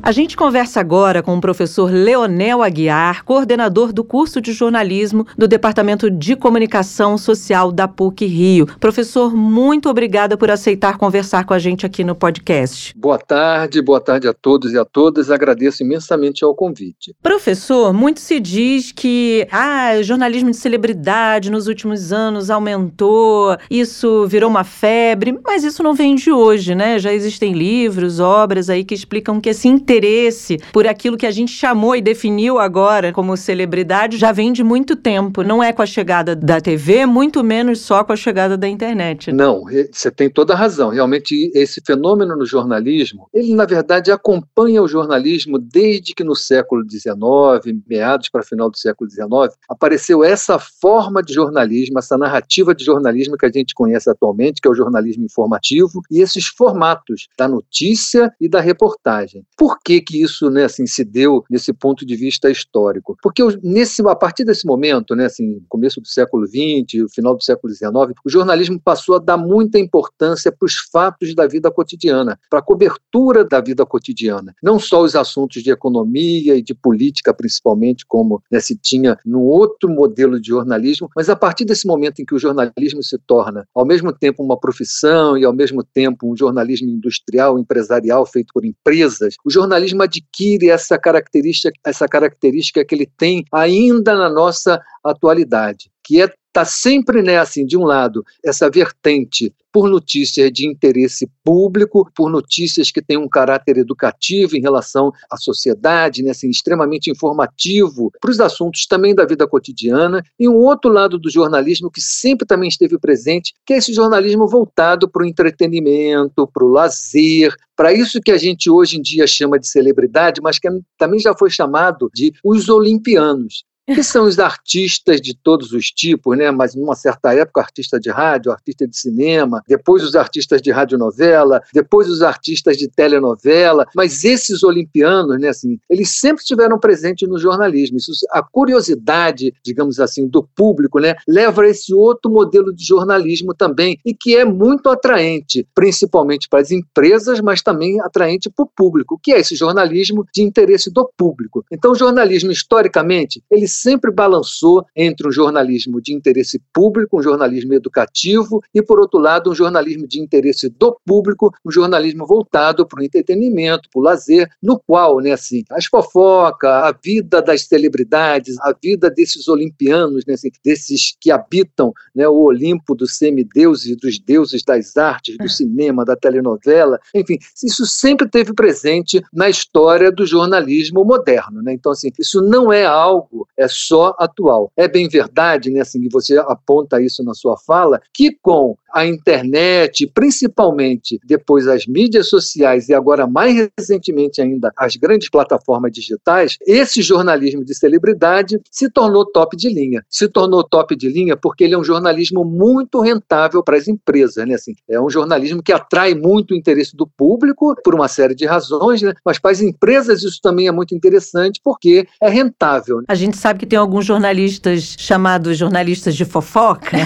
A 0.00 0.12
gente 0.12 0.36
conversa 0.36 0.80
agora 0.80 1.22
com 1.22 1.36
o 1.36 1.40
professor 1.40 1.90
Leonel 1.90 2.62
Aguiar, 2.62 3.24
coordenador 3.24 3.92
do 3.92 4.04
curso 4.04 4.40
de 4.40 4.52
jornalismo 4.52 5.26
do 5.36 5.48
Departamento 5.48 6.08
de 6.10 6.36
Comunicação 6.36 7.18
Social 7.18 7.72
da 7.72 7.88
PUC 7.88 8.24
Rio. 8.24 8.66
Professor, 8.78 9.34
muito 9.34 9.88
obrigada 9.88 10.36
por 10.36 10.50
aceitar 10.50 10.96
conversar 10.96 11.44
com 11.44 11.52
a 11.52 11.58
gente 11.58 11.84
aqui 11.84 12.04
no 12.04 12.14
podcast. 12.14 12.94
Boa 12.96 13.18
tarde, 13.18 13.82
boa 13.82 14.00
tarde 14.00 14.28
a 14.28 14.32
todos 14.32 14.72
e 14.72 14.78
a 14.78 14.84
todas. 14.84 15.30
Agradeço 15.30 15.82
imensamente 15.82 16.44
ao 16.44 16.54
convite. 16.54 17.14
Professor, 17.22 17.92
muito 17.92 18.20
se 18.20 18.38
diz 18.38 18.92
que 18.92 19.46
ah, 19.50 20.00
jornalismo 20.02 20.50
de 20.50 20.56
celebridade 20.56 21.50
nos 21.50 21.66
últimos 21.66 22.12
anos 22.12 22.50
aumentou, 22.50 23.56
isso 23.68 24.26
virou 24.26 24.48
uma 24.48 24.64
febre, 24.64 25.38
mas 25.44 25.64
isso 25.64 25.82
não 25.82 25.92
vem 25.92 26.14
de 26.14 26.30
hoje, 26.30 26.74
né? 26.74 26.98
Já 26.98 27.12
existem 27.12 27.52
livros, 27.52 28.20
obras 28.20 28.70
aí 28.70 28.84
que 28.84 28.94
explicam 28.94 29.40
que 29.40 29.48
esse 29.48 29.68
interesse 29.88 30.58
por 30.70 30.86
aquilo 30.86 31.16
que 31.16 31.24
a 31.24 31.30
gente 31.30 31.50
chamou 31.50 31.96
e 31.96 32.02
definiu 32.02 32.58
agora 32.58 33.10
como 33.10 33.34
celebridade 33.38 34.18
já 34.18 34.32
vem 34.32 34.52
de 34.52 34.62
muito 34.62 34.94
tempo. 34.94 35.42
Não 35.42 35.62
é 35.62 35.72
com 35.72 35.80
a 35.80 35.86
chegada 35.86 36.36
da 36.36 36.60
TV, 36.60 37.06
muito 37.06 37.42
menos 37.42 37.80
só 37.80 38.04
com 38.04 38.12
a 38.12 38.16
chegada 38.16 38.54
da 38.56 38.68
internet. 38.68 39.32
Não, 39.32 39.64
re- 39.64 39.88
você 39.90 40.10
tem 40.10 40.28
toda 40.28 40.52
a 40.52 40.56
razão. 40.56 40.90
Realmente, 40.90 41.50
esse 41.54 41.80
fenômeno 41.86 42.36
no 42.36 42.44
jornalismo, 42.44 43.28
ele, 43.32 43.54
na 43.54 43.64
verdade, 43.64 44.12
acompanha 44.12 44.82
o 44.82 44.88
jornalismo 44.88 45.58
desde 45.58 46.14
que 46.14 46.22
no 46.22 46.36
século 46.36 46.84
XIX, 46.88 47.80
meados 47.88 48.28
para 48.28 48.42
final 48.42 48.70
do 48.70 48.76
século 48.76 49.08
XIX, 49.08 49.56
apareceu 49.70 50.22
essa 50.22 50.58
forma 50.58 51.22
de 51.22 51.32
jornalismo, 51.32 51.98
essa 51.98 52.18
narrativa 52.18 52.74
de 52.74 52.84
jornalismo 52.84 53.38
que 53.38 53.46
a 53.46 53.50
gente 53.50 53.74
conhece 53.74 54.10
atualmente, 54.10 54.60
que 54.60 54.68
é 54.68 54.70
o 54.70 54.74
jornalismo 54.74 55.24
informativo, 55.24 56.02
e 56.10 56.20
esses 56.20 56.46
formatos 56.46 57.26
da 57.38 57.48
notícia 57.48 58.30
e 58.38 58.48
da 58.48 58.60
reportagem. 58.60 59.44
Por 59.56 59.77
que 59.84 60.00
que 60.00 60.22
isso, 60.22 60.50
né, 60.50 60.64
assim, 60.64 60.86
se 60.86 61.04
deu 61.04 61.44
nesse 61.50 61.72
ponto 61.72 62.04
de 62.04 62.16
vista 62.16 62.50
histórico? 62.50 63.16
Porque 63.22 63.42
nesse, 63.62 64.02
a 64.06 64.14
partir 64.14 64.44
desse 64.44 64.66
momento, 64.66 65.14
né, 65.14 65.26
assim, 65.26 65.60
começo 65.68 66.00
do 66.00 66.08
século 66.08 66.46
XX, 66.46 67.12
final 67.14 67.36
do 67.36 67.42
século 67.42 67.72
XIX, 67.72 67.92
o 68.24 68.30
jornalismo 68.30 68.80
passou 68.80 69.16
a 69.16 69.18
dar 69.18 69.36
muita 69.36 69.78
importância 69.78 70.52
para 70.52 70.66
os 70.66 70.76
fatos 70.76 71.34
da 71.34 71.46
vida 71.46 71.70
cotidiana, 71.70 72.38
para 72.50 72.60
a 72.60 72.62
cobertura 72.62 73.44
da 73.44 73.60
vida 73.60 73.84
cotidiana. 73.86 74.54
Não 74.62 74.78
só 74.78 75.02
os 75.02 75.14
assuntos 75.14 75.62
de 75.62 75.70
economia 75.70 76.56
e 76.56 76.62
de 76.62 76.74
política, 76.74 77.32
principalmente, 77.32 78.04
como 78.06 78.42
né, 78.50 78.60
se 78.60 78.76
tinha 78.76 79.16
no 79.24 79.42
outro 79.42 79.88
modelo 79.90 80.40
de 80.40 80.48
jornalismo, 80.48 81.08
mas 81.14 81.28
a 81.28 81.36
partir 81.36 81.64
desse 81.64 81.86
momento 81.86 82.20
em 82.20 82.24
que 82.24 82.34
o 82.34 82.38
jornalismo 82.38 83.02
se 83.02 83.18
torna, 83.18 83.66
ao 83.74 83.86
mesmo 83.86 84.12
tempo, 84.12 84.42
uma 84.42 84.58
profissão 84.58 85.36
e, 85.36 85.44
ao 85.44 85.52
mesmo 85.52 85.82
tempo, 85.82 86.30
um 86.30 86.36
jornalismo 86.36 86.88
industrial, 86.88 87.58
empresarial, 87.58 88.26
feito 88.26 88.52
por 88.52 88.64
empresas, 88.64 89.34
o 89.44 89.50
jornalismo 89.50 89.67
adquire 89.76 90.70
essa 90.70 90.98
característica, 90.98 91.72
essa 91.84 92.06
característica 92.08 92.84
que 92.84 92.94
ele 92.94 93.10
tem 93.18 93.44
ainda 93.52 94.14
na 94.16 94.28
nossa 94.28 94.80
atualidade, 95.04 95.90
que 96.04 96.22
é 96.22 96.32
tá 96.58 96.64
sempre 96.64 97.22
né 97.22 97.38
assim 97.38 97.64
de 97.64 97.76
um 97.76 97.84
lado 97.84 98.24
essa 98.44 98.68
vertente 98.68 99.54
por 99.72 99.88
notícias 99.88 100.50
de 100.50 100.66
interesse 100.66 101.30
público, 101.44 102.10
por 102.16 102.28
notícias 102.30 102.90
que 102.90 103.00
têm 103.00 103.16
um 103.16 103.28
caráter 103.28 103.76
educativo 103.76 104.56
em 104.56 104.60
relação 104.60 105.12
à 105.30 105.36
sociedade, 105.36 106.22
né, 106.22 106.30
assim, 106.30 106.48
extremamente 106.48 107.10
informativo 107.10 108.10
para 108.20 108.30
os 108.30 108.40
assuntos 108.40 108.86
também 108.86 109.14
da 109.14 109.26
vida 109.26 109.46
cotidiana, 109.46 110.24
e 110.40 110.48
um 110.48 110.56
outro 110.56 110.90
lado 110.90 111.18
do 111.18 111.30
jornalismo 111.30 111.90
que 111.90 112.00
sempre 112.00 112.46
também 112.46 112.68
esteve 112.68 112.98
presente, 112.98 113.52
que 113.64 113.74
é 113.74 113.76
esse 113.76 113.92
jornalismo 113.92 114.48
voltado 114.48 115.08
para 115.08 115.22
o 115.22 115.26
entretenimento, 115.26 116.48
para 116.48 116.64
o 116.64 116.68
lazer, 116.68 117.54
para 117.76 117.92
isso 117.92 118.20
que 118.20 118.32
a 118.32 118.38
gente 118.38 118.70
hoje 118.70 118.96
em 118.96 119.02
dia 119.02 119.26
chama 119.26 119.60
de 119.60 119.68
celebridade, 119.68 120.40
mas 120.40 120.58
que 120.58 120.68
também 120.96 121.20
já 121.20 121.36
foi 121.36 121.50
chamado 121.50 122.10
de 122.12 122.32
os 122.42 122.68
olimpianos. 122.68 123.64
Que 123.94 124.02
são 124.02 124.26
os 124.26 124.38
artistas 124.38 125.20
de 125.20 125.34
todos 125.34 125.72
os 125.72 125.86
tipos, 125.86 126.36
né? 126.36 126.50
Mas 126.50 126.74
numa 126.74 126.94
certa 126.94 127.32
época, 127.34 127.60
artista 127.60 127.98
de 127.98 128.10
rádio, 128.10 128.52
artista 128.52 128.86
de 128.86 128.96
cinema, 128.96 129.62
depois 129.66 130.02
os 130.02 130.14
artistas 130.14 130.60
de 130.60 130.70
radionovela, 130.70 131.62
depois 131.72 132.08
os 132.08 132.22
artistas 132.22 132.76
de 132.76 132.88
telenovela, 132.88 133.86
mas 133.94 134.24
esses 134.24 134.62
olimpianos, 134.62 135.40
né, 135.40 135.48
assim, 135.48 135.78
eles 135.88 136.18
sempre 136.18 136.42
estiveram 136.42 136.78
presentes 136.78 137.28
no 137.28 137.38
jornalismo. 137.38 137.96
Isso, 137.96 138.12
a 138.30 138.42
curiosidade, 138.42 139.54
digamos 139.64 139.98
assim, 140.00 140.26
do 140.26 140.42
público, 140.42 141.00
né, 141.00 141.14
leva 141.26 141.62
a 141.62 141.68
esse 141.68 141.94
outro 141.94 142.30
modelo 142.30 142.74
de 142.74 142.84
jornalismo 142.84 143.54
também 143.54 143.98
e 144.04 144.14
que 144.14 144.36
é 144.36 144.44
muito 144.44 144.88
atraente, 144.88 145.66
principalmente 145.74 146.48
para 146.48 146.60
as 146.60 146.70
empresas, 146.70 147.40
mas 147.40 147.62
também 147.62 148.00
atraente 148.00 148.50
para 148.50 148.64
o 148.64 148.68
público, 148.68 149.18
que 149.22 149.32
é 149.32 149.40
esse 149.40 149.54
jornalismo 149.54 150.26
de 150.34 150.42
interesse 150.42 150.90
do 150.90 151.08
público. 151.16 151.64
Então, 151.72 151.92
o 151.92 151.96
jornalismo, 151.96 152.50
historicamente, 152.50 153.42
ele 153.50 153.66
sempre 153.80 154.10
balançou 154.10 154.84
entre 154.94 155.28
um 155.28 155.32
jornalismo 155.32 156.00
de 156.00 156.14
interesse 156.14 156.60
público, 156.72 157.18
um 157.18 157.22
jornalismo 157.22 157.74
educativo, 157.74 158.62
e, 158.74 158.82
por 158.82 159.00
outro 159.00 159.18
lado, 159.18 159.50
um 159.50 159.54
jornalismo 159.54 160.06
de 160.06 160.20
interesse 160.20 160.68
do 160.68 160.98
público, 161.04 161.52
um 161.64 161.70
jornalismo 161.70 162.26
voltado 162.26 162.86
para 162.86 163.00
o 163.00 163.04
entretenimento, 163.04 163.88
para 163.92 164.00
o 164.00 164.02
lazer, 164.02 164.48
no 164.62 164.78
qual, 164.78 165.20
né, 165.20 165.32
assim, 165.32 165.62
as 165.70 165.86
fofocas, 165.86 166.70
a 166.70 166.92
vida 166.92 167.40
das 167.42 167.66
celebridades, 167.66 168.58
a 168.60 168.72
vida 168.72 169.10
desses 169.10 169.48
olimpianos, 169.48 170.24
né, 170.26 170.34
assim, 170.34 170.50
desses 170.64 171.16
que 171.20 171.30
habitam 171.30 171.92
né, 172.14 172.28
o 172.28 172.44
Olimpo 172.44 172.94
dos 172.94 173.16
semideuses 173.16 173.86
e 173.86 173.96
dos 173.96 174.18
deuses 174.18 174.62
das 174.64 174.96
artes, 174.96 175.36
do 175.38 175.48
cinema, 175.48 176.04
da 176.04 176.16
telenovela, 176.16 176.98
enfim, 177.14 177.38
isso 177.62 177.86
sempre 177.86 178.28
teve 178.28 178.52
presente 178.52 179.22
na 179.32 179.48
história 179.48 180.10
do 180.10 180.26
jornalismo 180.26 181.04
moderno. 181.04 181.62
Né? 181.62 181.72
Então, 181.72 181.92
assim, 181.92 182.10
isso 182.18 182.42
não 182.42 182.72
é 182.72 182.84
algo 182.84 183.46
é 183.56 183.67
só 183.68 184.14
atual. 184.18 184.72
É 184.76 184.88
bem 184.88 185.08
verdade, 185.08 185.70
né, 185.70 185.80
assim, 185.80 186.00
que 186.00 186.08
você 186.10 186.38
aponta 186.38 187.00
isso 187.00 187.22
na 187.22 187.34
sua 187.34 187.56
fala, 187.56 188.00
que 188.12 188.36
com 188.42 188.76
a 188.92 189.06
internet, 189.06 190.06
principalmente 190.06 191.20
depois 191.24 191.66
as 191.68 191.86
mídias 191.86 192.28
sociais 192.28 192.88
e 192.88 192.94
agora 192.94 193.26
mais 193.26 193.70
recentemente 193.78 194.40
ainda 194.40 194.72
as 194.76 194.96
grandes 194.96 195.28
plataformas 195.28 195.92
digitais, 195.92 196.56
esse 196.66 197.02
jornalismo 197.02 197.64
de 197.64 197.74
celebridade 197.74 198.58
se 198.70 198.90
tornou 198.90 199.24
top 199.26 199.56
de 199.56 199.68
linha. 199.68 200.02
Se 200.08 200.28
tornou 200.28 200.64
top 200.64 200.96
de 200.96 201.08
linha 201.08 201.36
porque 201.36 201.64
ele 201.64 201.74
é 201.74 201.78
um 201.78 201.84
jornalismo 201.84 202.44
muito 202.44 203.00
rentável 203.00 203.62
para 203.62 203.76
as 203.76 203.88
empresas, 203.88 204.46
né? 204.46 204.54
Assim, 204.54 204.74
é 204.88 205.00
um 205.00 205.10
jornalismo 205.10 205.62
que 205.62 205.72
atrai 205.72 206.14
muito 206.14 206.52
o 206.52 206.56
interesse 206.56 206.96
do 206.96 207.06
público 207.06 207.74
por 207.84 207.94
uma 207.94 208.08
série 208.08 208.34
de 208.34 208.46
razões, 208.46 209.02
né? 209.02 209.12
mas 209.24 209.38
para 209.38 209.50
as 209.50 209.60
empresas 209.60 210.22
isso 210.22 210.40
também 210.42 210.66
é 210.66 210.72
muito 210.72 210.94
interessante 210.94 211.60
porque 211.62 212.06
é 212.20 212.28
rentável. 212.28 212.98
Né? 212.98 213.04
A 213.08 213.14
gente 213.14 213.36
sabe 213.36 213.60
que 213.60 213.66
tem 213.66 213.78
alguns 213.78 214.06
jornalistas 214.06 214.96
chamados 214.98 215.56
jornalistas 215.58 216.14
de 216.14 216.24
fofoca 216.24 216.96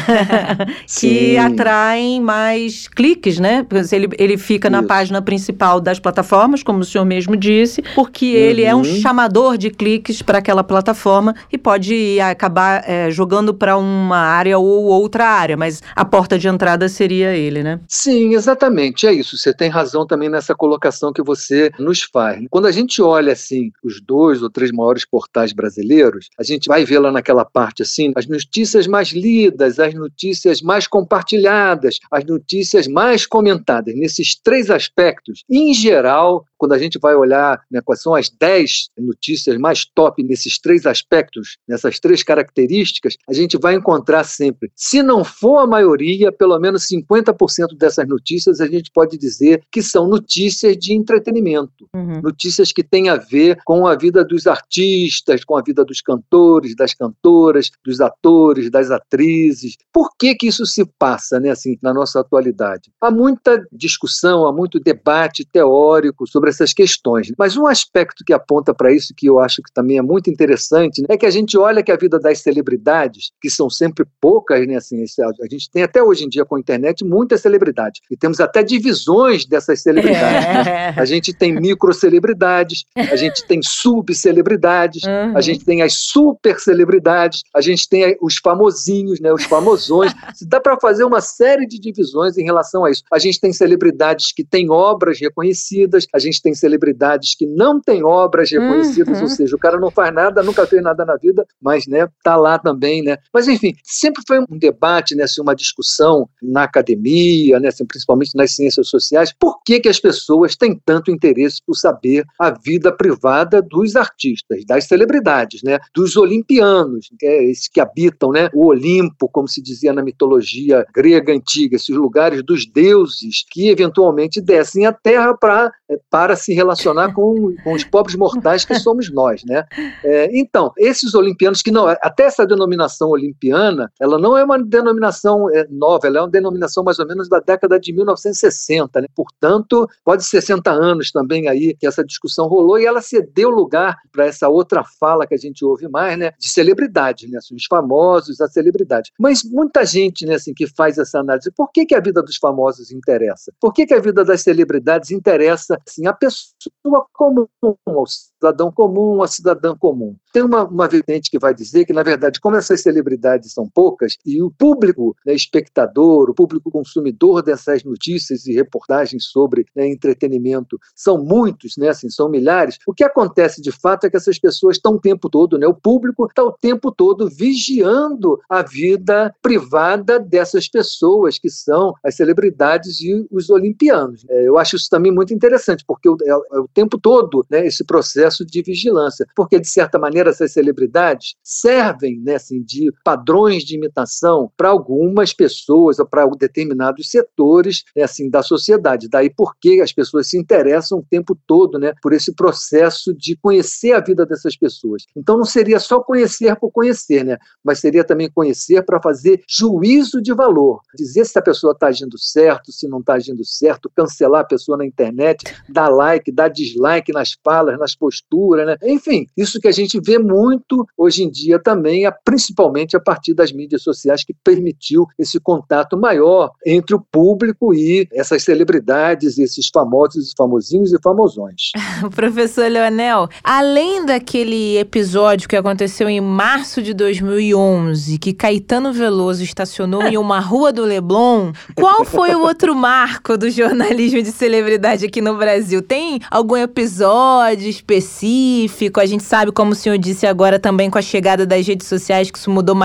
que 0.86 1.36
atraem 1.36 1.71
atraem 1.72 2.20
mais 2.20 2.86
cliques, 2.86 3.38
né? 3.40 3.66
Ele, 3.90 4.08
ele 4.18 4.36
fica 4.36 4.68
Isso. 4.68 4.72
na 4.72 4.82
página 4.82 5.22
principal 5.22 5.80
das 5.80 5.98
plataformas, 5.98 6.62
como 6.62 6.80
o 6.80 6.84
senhor 6.84 7.04
mesmo 7.04 7.34
disse, 7.34 7.82
porque 7.94 8.26
uhum. 8.26 8.32
ele 8.32 8.62
é 8.62 8.74
um 8.74 8.84
chamador 8.84 9.56
de 9.56 9.70
cliques 9.70 10.20
para 10.20 10.38
aquela 10.38 10.62
plataforma 10.62 11.34
e 11.50 11.56
pode 11.56 12.20
acabar 12.20 12.84
é, 12.86 13.10
jogando 13.10 13.54
para 13.54 13.76
uma 13.76 14.18
área 14.18 14.58
ou 14.58 14.84
outra 14.84 15.26
área, 15.26 15.56
mas 15.56 15.82
a 15.96 16.04
porta 16.04 16.38
de 16.38 16.46
entrada 16.46 16.88
seria 16.88 17.34
ele, 17.34 17.62
né? 17.62 17.80
Sim, 17.88 18.34
exatamente. 18.34 19.06
É 19.06 19.12
isso. 19.12 19.38
Você 19.38 19.54
tem 19.54 19.70
razão 19.70 20.06
também 20.06 20.28
nessa 20.28 20.54
colocação 20.54 21.12
que 21.12 21.22
você 21.22 21.70
nos 21.78 22.02
faz. 22.02 22.44
Quando 22.50 22.66
a 22.66 22.72
gente 22.72 23.00
olha 23.00 23.32
assim 23.32 23.70
os 23.82 24.00
dois 24.00 24.42
ou 24.42 24.50
três 24.50 24.70
maiores 24.70 25.06
portais 25.06 25.52
brasileiros, 25.52 26.28
a 26.38 26.42
gente 26.42 26.66
vai 26.66 26.84
ver 26.84 26.98
lá 26.98 27.10
naquela 27.10 27.44
parte 27.44 27.82
assim 27.82 28.12
as 28.14 28.26
notícias 28.26 28.86
mais 28.86 29.08
lidas, 29.08 29.78
as 29.78 29.94
notícias 29.94 30.60
mais 30.60 30.86
compartilhadas 30.86 31.61
as 32.10 32.24
notícias 32.24 32.86
mais 32.86 33.26
comentadas 33.26 33.94
nesses 33.94 34.34
três 34.34 34.70
aspectos, 34.70 35.44
em 35.48 35.72
geral, 35.72 36.44
quando 36.62 36.74
a 36.74 36.78
gente 36.78 36.96
vai 36.96 37.16
olhar 37.16 37.60
né, 37.68 37.80
quais 37.84 38.00
são 38.00 38.14
as 38.14 38.30
10 38.30 38.90
notícias 38.96 39.58
mais 39.58 39.84
top 39.84 40.22
nesses 40.22 40.60
três 40.60 40.86
aspectos, 40.86 41.56
nessas 41.68 41.98
três 41.98 42.22
características, 42.22 43.16
a 43.28 43.32
gente 43.32 43.58
vai 43.58 43.74
encontrar 43.74 44.22
sempre, 44.22 44.70
se 44.76 45.02
não 45.02 45.24
for 45.24 45.58
a 45.58 45.66
maioria, 45.66 46.30
pelo 46.30 46.56
menos 46.60 46.86
50% 46.86 47.76
dessas 47.76 48.06
notícias 48.06 48.60
a 48.60 48.68
gente 48.68 48.92
pode 48.94 49.18
dizer 49.18 49.64
que 49.72 49.82
são 49.82 50.06
notícias 50.06 50.76
de 50.76 50.94
entretenimento, 50.94 51.88
uhum. 51.92 52.20
notícias 52.22 52.70
que 52.70 52.84
têm 52.84 53.08
a 53.08 53.16
ver 53.16 53.58
com 53.64 53.84
a 53.84 53.96
vida 53.96 54.24
dos 54.24 54.46
artistas, 54.46 55.44
com 55.44 55.56
a 55.56 55.62
vida 55.62 55.84
dos 55.84 56.00
cantores, 56.00 56.76
das 56.76 56.94
cantoras, 56.94 57.72
dos 57.84 58.00
atores, 58.00 58.70
das 58.70 58.92
atrizes. 58.92 59.76
Por 59.92 60.10
que 60.16 60.36
que 60.36 60.46
isso 60.46 60.64
se 60.64 60.84
passa, 60.96 61.40
né, 61.40 61.50
assim, 61.50 61.76
na 61.82 61.92
nossa 61.92 62.20
atualidade? 62.20 62.92
Há 63.00 63.10
muita 63.10 63.66
discussão, 63.72 64.46
há 64.46 64.52
muito 64.52 64.78
debate 64.78 65.44
teórico 65.44 66.24
sobre 66.24 66.51
essas 66.54 66.72
questões. 66.72 67.32
Mas 67.38 67.56
um 67.56 67.66
aspecto 67.66 68.24
que 68.24 68.32
aponta 68.32 68.74
para 68.74 68.92
isso, 68.92 69.14
que 69.16 69.26
eu 69.26 69.38
acho 69.38 69.62
que 69.62 69.72
também 69.72 69.98
é 69.98 70.02
muito 70.02 70.30
interessante, 70.30 71.00
né, 71.02 71.08
é 71.10 71.16
que 71.16 71.26
a 71.26 71.30
gente 71.30 71.56
olha 71.58 71.82
que 71.82 71.92
a 71.92 71.96
vida 71.96 72.18
das 72.18 72.40
celebridades, 72.40 73.30
que 73.40 73.50
são 73.50 73.68
sempre 73.68 74.06
poucas, 74.20 74.66
né, 74.66 74.76
assim, 74.76 75.02
a 75.02 75.48
gente 75.48 75.70
tem 75.70 75.82
até 75.82 76.02
hoje 76.02 76.24
em 76.24 76.28
dia 76.28 76.44
com 76.44 76.56
a 76.56 76.60
internet 76.60 77.04
muitas 77.04 77.40
celebridades, 77.40 78.00
e 78.10 78.16
temos 78.16 78.40
até 78.40 78.62
divisões 78.62 79.46
dessas 79.46 79.82
celebridades. 79.82 80.46
Né? 80.46 80.60
É. 80.60 80.64
Né? 80.64 80.94
A 80.96 81.04
gente 81.04 81.32
tem 81.32 81.54
microcelebridades, 81.54 82.84
a 82.96 83.16
gente 83.16 83.44
tem 83.46 83.60
subcelebridades, 83.62 85.02
uhum. 85.04 85.36
a 85.36 85.40
gente 85.40 85.64
tem 85.64 85.82
as 85.82 85.94
super 85.94 86.58
celebridades, 86.58 87.42
a 87.54 87.60
gente 87.60 87.88
tem 87.88 88.16
os 88.20 88.36
famosinhos, 88.38 89.20
né, 89.20 89.32
os 89.32 89.44
famosões. 89.44 90.12
Dá 90.46 90.60
para 90.60 90.78
fazer 90.80 91.04
uma 91.04 91.20
série 91.20 91.66
de 91.66 91.78
divisões 91.78 92.36
em 92.36 92.44
relação 92.44 92.84
a 92.84 92.90
isso. 92.90 93.02
A 93.12 93.18
gente 93.18 93.40
tem 93.40 93.52
celebridades 93.52 94.32
que 94.32 94.44
têm 94.44 94.70
obras 94.70 95.20
reconhecidas, 95.20 96.06
a 96.12 96.18
gente 96.18 96.41
tem 96.42 96.54
celebridades 96.54 97.34
que 97.36 97.46
não 97.46 97.80
têm 97.80 98.04
obras 98.04 98.50
reconhecidas, 98.50 99.18
uhum. 99.18 99.24
ou 99.24 99.28
seja, 99.28 99.56
o 99.56 99.58
cara 99.58 99.78
não 99.78 99.90
faz 99.90 100.12
nada, 100.12 100.42
nunca 100.42 100.66
fez 100.66 100.82
nada 100.82 101.04
na 101.04 101.16
vida, 101.16 101.46
mas 101.60 101.86
né, 101.86 102.08
tá 102.22 102.36
lá 102.36 102.58
também, 102.58 103.02
né? 103.02 103.16
Mas 103.32 103.48
enfim, 103.48 103.72
sempre 103.84 104.22
foi 104.26 104.40
um 104.40 104.58
debate, 104.58 105.14
né, 105.14 105.24
assim, 105.24 105.40
uma 105.40 105.54
discussão 105.54 106.28
na 106.42 106.64
academia, 106.64 107.58
né, 107.60 107.68
assim, 107.68 107.86
principalmente 107.86 108.36
nas 108.36 108.54
ciências 108.54 108.88
sociais, 108.88 109.32
por 109.38 109.62
que 109.64 109.80
que 109.80 109.88
as 109.88 110.00
pessoas 110.00 110.56
têm 110.56 110.78
tanto 110.84 111.10
interesse 111.10 111.60
por 111.64 111.74
saber 111.74 112.24
a 112.38 112.50
vida 112.50 112.92
privada 112.92 113.62
dos 113.62 113.96
artistas, 113.96 114.64
das 114.66 114.84
celebridades, 114.84 115.62
né, 115.62 115.78
dos 115.94 116.16
olimpianos, 116.16 117.08
que 117.18 117.26
é 117.26 117.44
esses 117.44 117.68
que 117.68 117.80
habitam, 117.80 118.30
né, 118.30 118.50
o 118.52 118.66
Olimpo, 118.66 119.28
como 119.28 119.48
se 119.48 119.62
dizia 119.62 119.92
na 119.92 120.02
mitologia 120.02 120.84
grega 120.94 121.32
antiga, 121.32 121.76
esses 121.76 121.94
lugares 121.94 122.42
dos 122.42 122.66
deuses 122.66 123.44
que 123.50 123.68
eventualmente 123.68 124.40
descem 124.40 124.86
à 124.86 124.92
Terra 124.92 125.36
para 125.38 126.31
para 126.32 126.36
se 126.36 126.54
relacionar 126.54 127.12
com, 127.12 127.54
com 127.62 127.74
os 127.74 127.84
pobres 127.84 128.16
mortais 128.16 128.64
que 128.64 128.74
somos 128.76 129.12
nós, 129.12 129.44
né? 129.44 129.64
É, 130.02 130.30
então, 130.32 130.72
esses 130.78 131.14
olimpianos 131.14 131.60
que 131.60 131.70
não, 131.70 131.86
até 131.86 132.24
essa 132.24 132.46
denominação 132.46 133.10
olimpiana, 133.10 133.92
ela 134.00 134.18
não 134.18 134.36
é 134.36 134.42
uma 134.42 134.58
denominação 134.62 135.50
é, 135.50 135.66
nova, 135.70 136.06
ela 136.06 136.18
é 136.18 136.20
uma 136.22 136.30
denominação 136.30 136.82
mais 136.82 136.98
ou 136.98 137.06
menos 137.06 137.28
da 137.28 137.38
década 137.38 137.78
de 137.78 137.92
1960, 137.92 139.02
né? 139.02 139.06
Portanto, 139.14 139.86
pode 140.02 140.24
60 140.24 140.70
anos 140.70 141.10
também 141.10 141.48
aí 141.48 141.76
que 141.78 141.86
essa 141.86 142.02
discussão 142.02 142.46
rolou 142.46 142.78
e 142.78 142.86
ela 142.86 143.02
cedeu 143.02 143.50
lugar 143.50 143.98
para 144.10 144.24
essa 144.24 144.48
outra 144.48 144.82
fala 144.98 145.26
que 145.26 145.34
a 145.34 145.38
gente 145.38 145.62
ouve 145.64 145.86
mais, 145.88 146.16
né? 146.18 146.32
De 146.38 146.48
celebridades, 146.48 147.30
né? 147.30 147.38
Os 147.38 147.66
famosos, 147.68 148.40
a 148.40 148.48
celebridade. 148.48 149.12
Mas 149.18 149.42
muita 149.44 149.84
gente, 149.84 150.24
né, 150.24 150.36
assim, 150.36 150.54
que 150.54 150.66
faz 150.66 150.96
essa 150.96 151.18
análise, 151.18 151.50
por 151.54 151.70
que, 151.70 151.84
que 151.84 151.94
a 151.94 152.00
vida 152.00 152.22
dos 152.22 152.36
famosos 152.36 152.90
interessa? 152.90 153.52
Por 153.60 153.72
que, 153.72 153.84
que 153.84 153.92
a 153.92 154.00
vida 154.00 154.24
das 154.24 154.40
celebridades 154.40 155.10
interessa 155.10 155.78
assim, 155.86 156.06
a 156.12 156.14
pessoa 156.14 157.06
comum, 157.12 157.48
ao 157.86 158.06
cidadão 158.06 158.70
comum, 158.70 159.22
a 159.22 159.26
cidadã 159.26 159.74
comum. 159.76 160.14
Tem 160.32 160.42
uma, 160.42 160.64
uma 160.64 160.86
vertente 160.86 161.30
que 161.30 161.38
vai 161.38 161.54
dizer 161.54 161.84
que, 161.84 161.92
na 161.92 162.02
verdade, 162.02 162.40
como 162.40 162.56
essas 162.56 162.82
celebridades 162.82 163.52
são 163.52 163.68
poucas 163.68 164.16
e 164.24 164.42
o 164.42 164.50
público 164.50 165.16
né, 165.24 165.34
espectador, 165.34 166.30
o 166.30 166.34
público 166.34 166.70
consumidor 166.70 167.42
dessas 167.42 167.82
notícias 167.84 168.46
e 168.46 168.52
reportagens 168.52 169.24
sobre 169.24 169.64
né, 169.74 169.88
entretenimento 169.88 170.78
são 170.94 171.22
muitos, 171.22 171.76
né, 171.76 171.88
assim, 171.88 172.10
são 172.10 172.28
milhares, 172.28 172.78
o 172.86 172.94
que 172.94 173.04
acontece 173.04 173.60
de 173.62 173.72
fato 173.72 174.06
é 174.06 174.10
que 174.10 174.16
essas 174.16 174.38
pessoas 174.38 174.76
estão 174.76 174.94
o 174.94 175.00
tempo 175.00 175.28
todo, 175.30 175.58
né, 175.58 175.66
o 175.66 175.74
público 175.74 176.26
está 176.26 176.42
o 176.42 176.52
tempo 176.52 176.92
todo 176.92 177.28
vigiando 177.28 178.38
a 178.48 178.62
vida 178.62 179.34
privada 179.40 180.18
dessas 180.18 180.68
pessoas 180.68 181.38
que 181.38 181.48
são 181.50 181.94
as 182.04 182.16
celebridades 182.16 183.00
e 183.00 183.26
os 183.30 183.50
olimpianos. 183.50 184.24
É, 184.28 184.48
eu 184.48 184.58
acho 184.58 184.76
isso 184.76 184.88
também 184.90 185.12
muito 185.12 185.32
interessante, 185.32 185.84
porque 185.86 186.01
o, 186.08 186.16
é, 186.22 186.30
é 186.30 186.60
o 186.60 186.68
tempo 186.72 186.98
todo 186.98 187.44
né, 187.50 187.66
esse 187.66 187.84
processo 187.84 188.12
processo 188.32 188.44
de 188.44 188.62
vigilância, 188.62 189.26
porque 189.34 189.58
de 189.58 189.68
certa 189.68 189.98
maneira 189.98 190.30
essas 190.30 190.52
celebridades 190.52 191.34
servem 191.42 192.20
né, 192.20 192.34
assim, 192.34 192.62
de 192.62 192.92
padrões 193.04 193.62
de 193.64 193.76
imitação 193.76 194.50
para 194.56 194.68
algumas 194.68 195.32
pessoas 195.32 195.98
ou 195.98 196.06
para 196.06 196.26
determinados 196.38 197.10
setores 197.10 197.84
né, 197.96 198.02
assim, 198.02 198.28
da 198.28 198.42
sociedade. 198.42 199.08
Daí 199.08 199.30
porque 199.30 199.80
as 199.82 199.92
pessoas 199.92 200.28
se 200.28 200.38
interessam 200.38 200.98
o 200.98 201.06
tempo 201.08 201.36
todo 201.46 201.78
né, 201.78 201.92
por 202.02 202.12
esse 202.12 202.34
processo 202.34 203.14
de 203.14 203.36
conhecer 203.36 203.92
a 203.92 204.00
vida 204.00 204.26
dessas 204.26 204.56
pessoas. 204.56 205.04
Então 205.16 205.36
não 205.36 205.44
seria 205.44 205.78
só 205.78 206.00
conhecer 206.00 206.54
por 206.56 206.70
conhecer, 206.70 207.24
né, 207.24 207.38
mas 207.64 207.78
seria 207.78 208.04
também 208.04 208.30
conhecer 208.30 208.82
para 208.82 209.00
fazer 209.00 209.42
juízo 209.48 210.20
de 210.20 210.34
valor, 210.34 210.80
dizer 210.96 211.24
se 211.24 211.38
a 211.38 211.42
pessoa 211.42 211.72
está 211.72 211.88
agindo 211.88 212.18
certo, 212.18 212.72
se 212.72 212.88
não 212.88 213.00
está 213.00 213.14
agindo 213.14 213.44
certo, 213.44 213.90
cancelar 213.94 214.42
a 214.42 214.46
pessoa 214.46 214.76
na 214.76 214.84
internet, 214.84 215.44
dar 215.68 215.88
like, 215.92 216.30
dar 216.32 216.48
dislike 216.48 217.12
nas 217.12 217.36
falas, 217.44 217.78
nas 217.78 217.94
posturas, 217.94 218.66
né? 218.66 218.76
Enfim, 218.82 219.26
isso 219.36 219.60
que 219.60 219.68
a 219.68 219.72
gente 219.72 220.00
vê 220.00 220.18
muito 220.18 220.86
hoje 220.96 221.22
em 221.22 221.30
dia 221.30 221.58
também, 221.58 222.04
principalmente 222.24 222.96
a 222.96 223.00
partir 223.00 223.34
das 223.34 223.52
mídias 223.52 223.82
sociais 223.82 224.24
que 224.24 224.34
permitiu 224.44 225.06
esse 225.18 225.38
contato 225.40 225.96
maior 225.96 226.50
entre 226.66 226.94
o 226.94 227.00
público 227.00 227.74
e 227.74 228.06
essas 228.12 228.42
celebridades, 228.42 229.38
esses 229.38 229.68
famosos, 229.72 230.32
famosinhos 230.36 230.92
e 230.92 231.00
famosões. 231.02 231.72
Professor 232.14 232.70
Leonel, 232.70 233.28
além 233.42 234.04
daquele 234.04 234.78
episódio 234.78 235.48
que 235.48 235.56
aconteceu 235.56 236.08
em 236.08 236.20
março 236.20 236.82
de 236.82 236.94
2011, 236.94 238.18
que 238.18 238.32
Caetano 238.32 238.92
Veloso 238.92 239.42
estacionou 239.42 240.02
em 240.02 240.16
uma 240.16 240.40
rua 240.40 240.72
do 240.72 240.84
Leblon, 240.84 241.52
qual 241.74 242.04
foi 242.04 242.34
o 242.34 242.42
outro 242.42 242.74
marco 242.74 243.36
do 243.36 243.50
jornalismo 243.50 244.22
de 244.22 244.32
celebridade 244.32 245.06
aqui 245.06 245.20
no 245.20 245.36
Brasil? 245.36 245.81
Tem 245.82 246.20
algum 246.30 246.56
episódio 246.56 247.68
específico? 247.68 249.00
A 249.00 249.06
gente 249.06 249.22
sabe, 249.22 249.52
como 249.52 249.72
o 249.72 249.74
senhor 249.74 249.98
disse 249.98 250.26
agora 250.26 250.58
também 250.58 250.90
com 250.90 250.98
a 250.98 251.02
chegada 251.02 251.44
das 251.44 251.66
redes 251.66 251.86
sociais, 251.86 252.30
que 252.30 252.38
isso 252.38 252.50
mudou 252.50 252.76